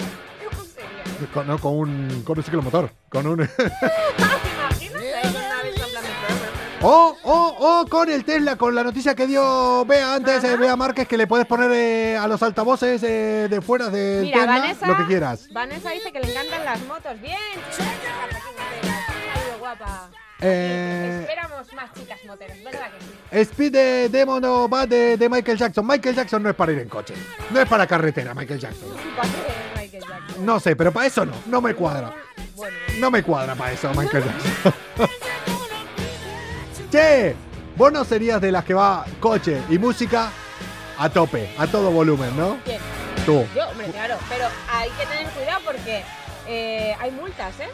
¿Cómo 0.51 0.65
sería? 0.65 1.33
Con, 1.33 1.47
no, 1.47 1.59
con 1.59 1.75
un, 1.75 2.23
con 2.25 2.39
un 2.39 2.45
ciclomotor. 2.45 2.91
Con 3.09 3.27
un. 3.27 3.49
O, 6.87 7.17
o, 7.23 7.81
o 7.81 7.87
con 7.89 8.11
el 8.11 8.27
Tesla, 8.27 8.57
con 8.57 8.75
la 8.75 8.85
noticia 8.85 9.15
que 9.15 9.27
dio 9.27 9.87
Bea 9.87 10.17
antes, 10.17 10.45
eh, 10.45 10.55
Bea 10.57 10.77
Márquez, 10.77 11.09
que 11.09 11.17
le 11.17 11.27
puedes 11.27 11.47
poner 11.47 11.71
eh, 11.73 12.19
a 12.19 12.27
los 12.29 12.43
altavoces 12.43 13.03
eh, 13.03 13.47
de 13.49 13.61
fuera 13.63 13.89
del 13.89 14.25
Mira, 14.25 14.41
Tesla 14.41 14.59
Vanessa, 14.61 14.87
lo 14.89 14.97
que 14.99 15.07
quieras. 15.07 15.49
Vanessa 15.51 15.91
dice 15.93 16.13
que 16.13 16.21
le 16.21 16.31
encantan 16.31 16.63
las 16.63 16.81
motos. 16.83 17.19
Bien, 17.23 17.39
guapa. 19.59 20.11
Eh, 20.47 21.21
Esperamos 21.23 21.73
más 21.73 21.91
chicas 21.95 22.19
moteras, 22.27 22.63
¿verdad 22.63 22.91
que 22.91 23.01
sí? 23.01 23.41
Speed 23.51 23.73
de 23.73 24.09
Demon 24.11 24.45
o 24.45 24.69
Bad 24.69 24.89
de, 24.89 25.17
de 25.17 25.29
Michael 25.31 25.57
Jackson. 25.57 25.87
Michael 25.87 26.15
Jackson 26.15 26.43
no 26.43 26.51
es 26.51 26.55
para 26.55 26.73
ir 26.73 26.81
en 26.81 26.89
coche. 26.89 27.15
No 27.51 27.61
es 27.61 27.67
para 27.69 27.87
carretera, 27.87 28.35
Michael 28.35 28.61
Jackson. 28.61 28.91
Va 29.19 29.23
Michael. 29.81 30.05
No 30.41 30.61
sé, 30.61 30.77
pero 30.77 30.93
para 30.93 31.07
eso 31.07 31.25
no. 31.25 31.33
No 31.47 31.63
me 31.63 31.75
cuadra. 31.75 32.13
Bueno, 32.57 32.77
No 32.99 33.11
me 33.11 33.23
cuadra 33.23 33.55
para 33.55 33.73
eso, 33.73 33.91
Michael 33.95 34.25
Jackson. 34.25 34.75
che, 36.93 37.35
vos 37.77 37.91
no 37.91 38.05
serías 38.05 38.39
de 38.41 38.53
las 38.53 38.65
que 38.65 38.75
va 38.75 39.07
coche 39.21 39.63
y 39.71 39.79
música 39.79 40.31
a 40.99 41.09
tope, 41.09 41.55
a 41.59 41.67
todo 41.67 41.91
volumen, 41.91 42.37
¿no? 42.37 42.59
¿quién? 42.65 42.79
Tú. 43.25 43.47
Yo, 43.57 43.67
hombre, 43.71 43.87
claro, 43.93 44.17
pero 44.29 44.47
hay 44.71 44.91
que 44.91 45.07
tener 45.07 45.27
cuidado 45.33 45.61
porque 45.65 46.03
eh, 46.47 46.95
hay 47.01 47.11
multas, 47.13 47.59
¿eh? 47.61 47.69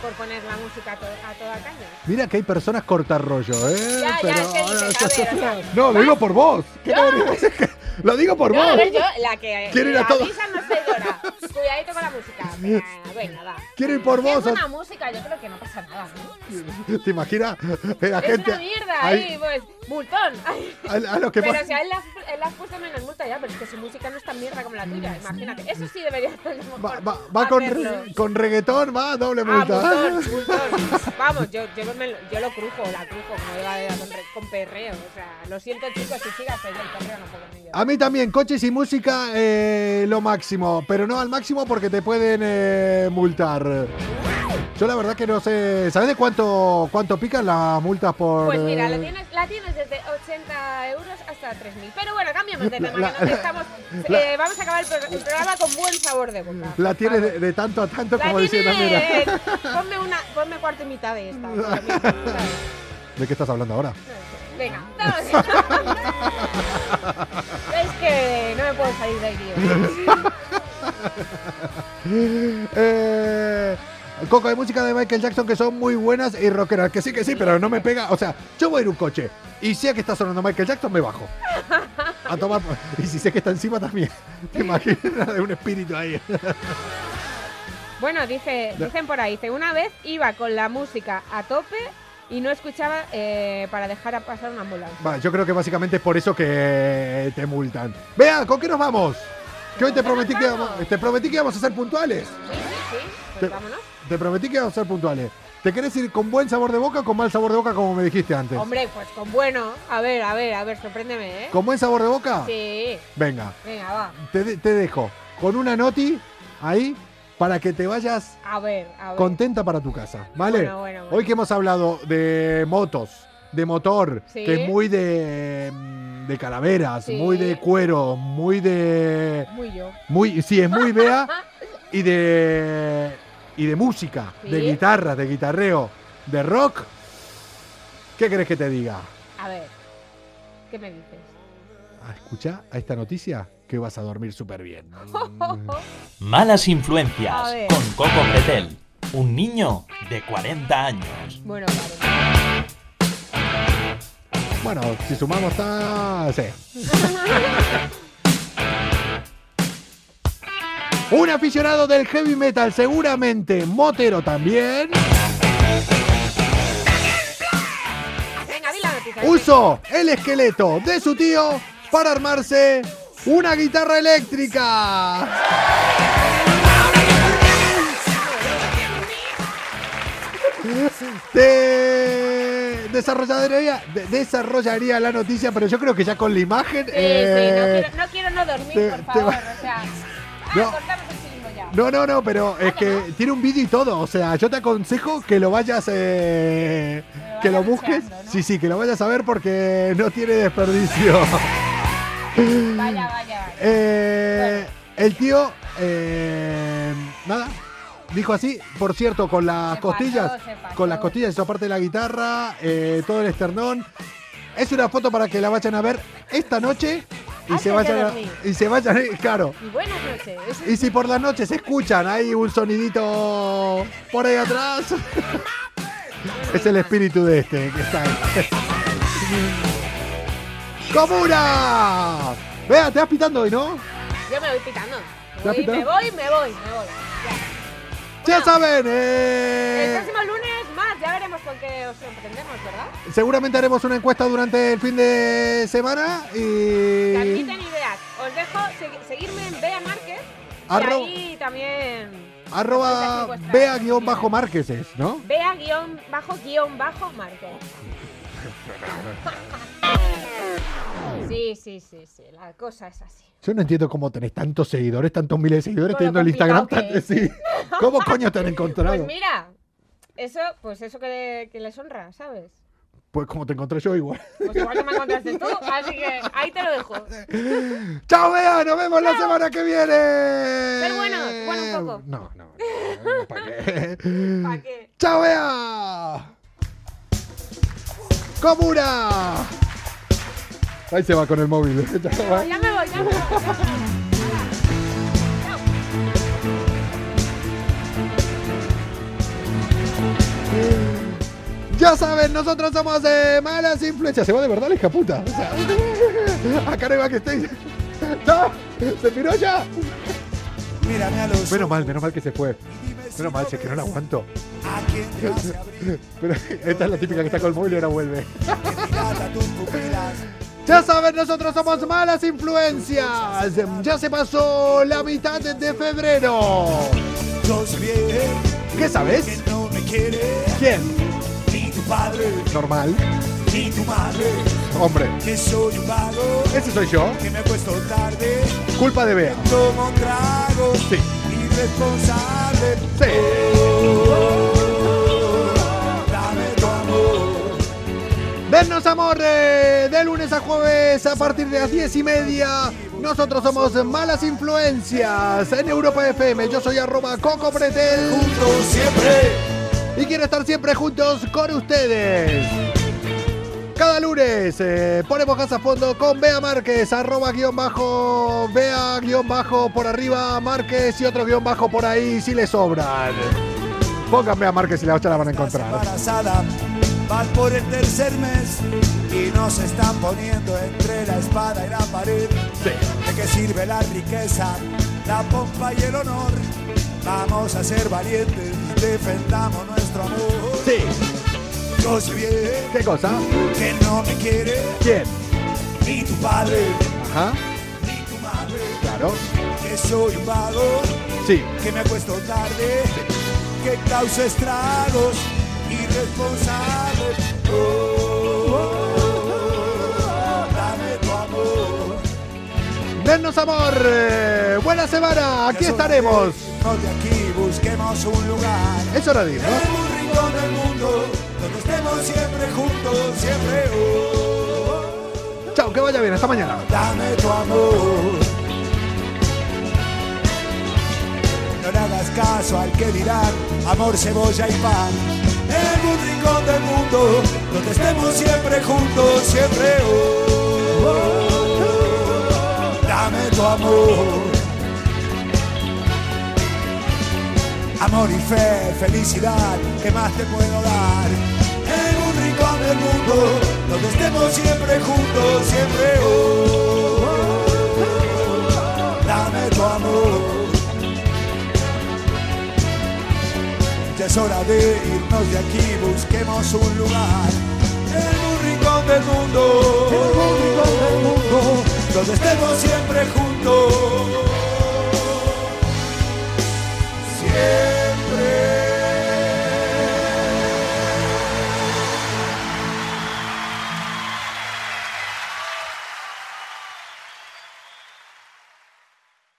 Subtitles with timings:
[0.00, 1.76] Por poner la música a, to- a toda caña.
[2.06, 4.00] Mira que hay personas cortarrollo, ¿eh?
[4.00, 5.02] Ya, ya, ¿qué dices?
[5.02, 6.64] A ver, o sea, no, lo digo por vos.
[6.84, 7.02] ¿Qué No.
[8.02, 8.76] Lo digo por No, a vos.
[8.78, 10.22] ver, yo, la que a todo.
[10.24, 11.19] avisa no es traidora.
[11.52, 12.50] Cuidadito con la música.
[12.58, 12.84] Venga,
[13.14, 13.56] venga, va.
[13.76, 14.44] Quiero ir por Si es vos.
[14.44, 16.08] buena música, yo creo que no pasa nada,
[16.88, 16.98] ¿no?
[17.04, 17.56] ¿Te imaginas?
[18.00, 20.34] La Es gente una mierda ahí, ahí, pues, multón.
[20.88, 23.52] a, a los que Pero si a él le has, puesto menos multa ya, pero
[23.52, 25.70] es que su música no es tan mierda como la tuya, imagínate.
[25.70, 29.74] Eso sí debería ser va, va- va con, re- con reggaetón, va doble Ah, multa.
[29.80, 31.00] multón, multón.
[31.18, 34.08] Vamos, yo, yo, me lo- yo lo crujo, la crujo, como iba a- con,
[34.42, 34.92] con perreo.
[34.92, 37.70] O sea, lo siento chicos, si sigas el perreo no puedo ni yo.
[37.72, 40.84] A mí también, coches y música, eh, lo máximo.
[40.86, 43.86] Pero no al máximo porque te pueden eh, multar.
[44.78, 45.90] Yo la verdad que no sé.
[45.90, 48.46] ¿Sabes de cuánto cuánto pican las multas por.?
[48.46, 51.92] Pues mira, eh, la tienes, la tienes desde 80 euros hasta 3.000.
[51.94, 53.62] Pero bueno, cambiamos de La- tema, que la- nos estamos,
[54.08, 56.66] la- eh, vamos a acabar el, pro- el programa con buen sabor de boca.
[56.78, 59.00] La tienes de, de tanto a tanto La como diciendo, mira.
[59.74, 61.48] ponme, una, ponme cuarto y mitad de esta.
[63.16, 63.92] ¿De qué estás hablando ahora?
[64.56, 65.18] Venga, vamos.
[67.74, 70.59] es que no me puedo salir de ahí, tío.
[72.76, 73.76] Eh,
[74.28, 76.90] Coco, hay música de Michael Jackson que son muy buenas y rockeras.
[76.90, 78.10] Que sí, que sí, pero no me pega.
[78.10, 79.30] O sea, yo voy en un coche
[79.60, 81.26] y sé que está sonando Michael Jackson, me bajo.
[82.28, 82.60] A tomar.
[82.98, 84.10] Y si sé que está encima también.
[84.52, 86.20] Te imaginas de un espíritu ahí.
[88.00, 91.76] Bueno, dice, dicen por ahí, dice, una vez iba con la música a tope
[92.30, 94.96] y no escuchaba eh, para dejar a pasar una ambulancia.
[95.02, 97.92] Vale, yo creo que básicamente es por eso que te multan.
[98.16, 99.16] Vea, ¿con qué nos vamos?
[99.78, 102.26] Que hoy te prometí que, íbamos- te prometí que íbamos a ser puntuales.
[102.28, 102.58] Sí, sí,
[102.90, 102.96] sí.
[103.34, 103.78] Te- Pues vámonos.
[104.08, 105.30] Te prometí que íbamos a ser puntuales.
[105.62, 107.94] ¿Te querés ir con buen sabor de boca o con mal sabor de boca, como
[107.94, 108.58] me dijiste antes?
[108.58, 109.72] Hombre, pues con bueno.
[109.90, 111.48] A ver, a ver, a ver, sorpréndeme, ¿eh?
[111.52, 112.44] ¿Con buen sabor de boca?
[112.46, 112.96] Sí.
[113.16, 114.12] Venga, Venga, va.
[114.32, 115.10] te, de- te dejo
[115.40, 116.18] con una noti
[116.62, 116.96] ahí
[117.38, 119.16] para que te vayas A ver, a ver.
[119.16, 120.58] contenta para tu casa, ¿vale?
[120.60, 121.16] Bueno, bueno, bueno.
[121.16, 124.44] Hoy que hemos hablado de motos, de motor, Sí.
[124.44, 127.16] que es muy de, mm, de calaveras, Sí.
[127.16, 129.46] muy de cuero, muy de...
[129.52, 129.90] Muy yo.
[130.08, 131.26] Muy, sí, es muy bea
[131.92, 133.16] y de
[133.56, 134.50] y de música, Sí.
[134.50, 135.90] de guitarra, de guitarreo,
[136.26, 136.82] de rock.
[138.18, 139.00] ¿Qué crees que te diga?
[139.38, 139.64] A ver,
[140.70, 141.18] ¿qué me dices?
[142.06, 144.90] Ah, escucha a esta noticia que vas a dormir súper bien.
[146.20, 147.34] Malas influencias
[147.68, 148.76] con Coco Pretel.
[149.12, 151.40] Un niño de 40 años.
[151.44, 152.29] Bueno, vale.
[154.62, 156.30] Bueno, si sumamos a...
[156.34, 156.42] Sí.
[161.10, 164.90] Un aficionado del heavy metal, seguramente motero también,
[169.24, 172.82] usó el esqueleto de su tío para armarse
[173.26, 175.28] una guitarra eléctrica.
[181.32, 182.49] Te
[182.90, 186.86] desarrollaría, de- desarrollaría la noticia, pero yo creo que ya con la imagen.
[186.86, 189.32] Sí, eh, sí, no quiero, no quiero no dormir, te- por favor.
[189.32, 189.76] va- O sea,
[190.46, 190.70] ah, No.
[190.72, 191.68] cortamos el chiringo ya.
[191.72, 193.98] No, no, no, pero es que tiene un vídeo y todo.
[194.00, 195.84] O sea, yo te aconsejo que lo vayas.
[195.88, 197.02] eh,
[197.42, 198.04] que lo busques.
[198.30, 201.18] Sí, sí, que lo vayas a ver porque no tiene desperdicio.
[202.76, 203.46] Vaya, vaya.
[203.62, 204.66] Eh,
[204.96, 205.50] El tío.
[205.78, 206.94] eh,
[207.26, 207.48] nada.
[208.14, 210.74] Dijo así, por cierto, con las Se costillas, pasó, se pasó.
[210.74, 213.86] con las costillas hizo parte de la guitarra, eh, todo el esternón.
[214.56, 216.00] Es una foto para que la vayan a ver
[216.30, 217.04] esta noche
[217.48, 218.12] y Antes se vayan a-
[218.48, 219.54] y se vayan, claro.
[219.64, 220.38] Y buenas noches.
[220.66, 224.86] Y si por las noches escuchan ahí un sonidito por ahí atrás,
[226.52, 228.18] es el espíritu de este que está ahí.
[230.92, 232.34] ¡Comuna!
[232.68, 233.76] Vea, te vas pitando hoy, ¿no?
[234.32, 234.96] Yo me voy pitando.
[234.96, 235.90] ¿Te vas Voy, me pitando?
[235.92, 236.86] voy, me voy, me voy.
[238.26, 242.86] Ya saben, El eh, próximo lunes más, ya veremos con qué os sorprendemos, ¿verdad?
[243.12, 247.14] seguramente haremos una encuesta durante el fin de semana y...
[247.14, 247.98] Transmiten ideas.
[248.24, 250.20] Os dejo segui- seguirme en Bea Márquez.
[250.68, 252.30] Arro- Y ahí también.
[252.52, 255.20] Arroba Bea-Márquez, ¿no?
[255.24, 255.54] Bea
[261.30, 262.24] Sí, sí, sí, sí.
[262.32, 263.24] La cosa es así.
[263.42, 267.02] Yo no entiendo cómo tenés tantos seguidores, tantos miles de seguidores teniendo el Instagram tan...
[267.02, 267.30] Sí.
[267.78, 268.96] ¿Cómo coño te han encontrado?
[268.96, 269.48] Pues mira,
[270.16, 272.50] eso, pues eso que, que les honra, ¿sabes?
[273.10, 274.20] Pues como te encontré yo igual.
[274.38, 276.94] Pues igual que me encontraste tú, así que ahí te lo dejo.
[278.06, 278.64] ¡Chao, Bea!
[278.64, 279.86] ¡Nos vemos la semana que viene!
[279.86, 282.02] Ser buenos, bueno, un poco.
[282.06, 282.52] No, no,
[283.04, 283.96] no, ¿para qué?
[284.42, 284.90] ¿Para qué?
[284.98, 286.34] ¡Chao, Bea!
[288.40, 289.69] ¡Comuna!
[290.92, 291.86] Ahí se va con el móvil.
[292.02, 292.44] Ya se va.
[292.44, 293.12] Ya me voy, ya me voy.
[293.12, 294.00] Ya me voy.
[301.78, 304.26] Ya saben, nosotros somos de malas influencias.
[304.26, 305.22] Se va de verdad la hija puta.
[305.26, 305.50] O sea,
[306.72, 307.48] acá no iba que estéis.
[308.26, 308.50] ¡Chao!
[309.00, 309.64] ¡Se piró ya!
[311.50, 312.56] Menos mal, menos mal que se fue.
[313.16, 314.24] Menos mal, es que no la aguanto.
[316.20, 318.26] Pero esta es la típica que está con el móvil y ahora vuelve.
[320.66, 323.06] Ya saben, nosotros somos malas influencias.
[323.82, 326.68] Ya se pasó la mitad de febrero.
[328.78, 329.24] ¿Qué sabes?
[330.58, 330.80] ¿Quién?
[331.52, 332.94] ni tu padre Normal.
[333.52, 334.24] ni tu madre.
[334.80, 337.10] Hombre, Que soy un vago ese soy yo.
[337.20, 338.40] que me acuesto tarde.
[338.78, 339.34] Culpa de Bea.
[340.88, 340.96] Sí.
[341.42, 342.76] irresponsable.
[342.98, 343.79] Sí.
[348.50, 352.72] Dennos amor de lunes a jueves a partir de las 10 y media.
[353.00, 356.48] Nosotros somos Malas Influencias en Europa FM.
[356.48, 360.02] Yo soy arroba Coco Pretel Juntos siempre.
[360.02, 362.44] y quiero estar siempre juntos con ustedes.
[363.76, 369.28] Cada lunes eh, ponemos casa a fondo con Bea Márquez, arroba guion bajo, Bea guion
[369.28, 373.14] bajo por arriba, Márquez y otro guion bajo por ahí si le sobran.
[374.10, 375.80] Pongan Bea Márquez y la otra la van a encontrar.
[377.10, 378.58] Van por el tercer mes
[379.12, 382.28] y nos están poniendo entre la espada y la pared.
[382.62, 382.70] Sí.
[383.06, 384.56] ¿De qué sirve la riqueza,
[385.06, 386.30] la pompa y el honor?
[387.04, 390.60] Vamos a ser valientes, defendamos nuestro amor.
[390.64, 390.76] Sí.
[391.82, 392.30] Yo sé bien
[392.72, 393.10] ¿Qué cosa?
[393.58, 395.02] que no me quiere ¿Quién?
[395.86, 396.58] ni tu padre
[397.10, 397.32] Ajá.
[397.86, 398.60] ni tu madre.
[398.82, 399.12] Claro.
[399.62, 400.82] Que soy un vago,
[401.26, 401.42] Sí.
[401.62, 402.82] que me acuesto tarde,
[403.64, 405.16] que causa estragos,
[405.72, 407.16] irresponsable.
[407.52, 407.54] Oh,
[408.48, 411.96] oh, oh, dame tu amor.
[413.04, 413.74] Dennos amor.
[413.84, 415.48] eh, buena semana.
[415.48, 416.34] Aquí estaremos.
[416.62, 418.80] No de aquí busquemos un lugar.
[418.94, 419.56] Es hora de ir, En ¿no?
[419.98, 421.04] rincón del mundo,
[421.40, 423.64] donde estemos siempre juntos, siempre.
[425.54, 426.14] Chao, que vaya bien.
[426.14, 426.58] Hasta mañana.
[426.70, 428.18] dame tu amor.
[431.62, 433.32] No le hagas caso al que dirán
[433.66, 435.19] amor, cebolla y pan.
[435.50, 437.22] En un rincón del mundo,
[437.52, 439.78] donde estemos siempre juntos, siempre.
[439.84, 441.10] Oh,
[442.86, 444.30] dame tu amor.
[447.80, 451.10] Amor y fe, felicidad, ¿qué más te puedo dar?
[451.66, 453.14] En un rincón del mundo,
[453.68, 455.98] donde estemos siempre juntos, siempre.
[456.04, 457.00] Oh,
[459.06, 460.39] dame tu amor.
[464.00, 467.28] Ya es hora de irnos de aquí, busquemos un lugar.
[467.92, 474.29] En un rincón del mundo, en un rincón del mundo, donde estemos siempre juntos.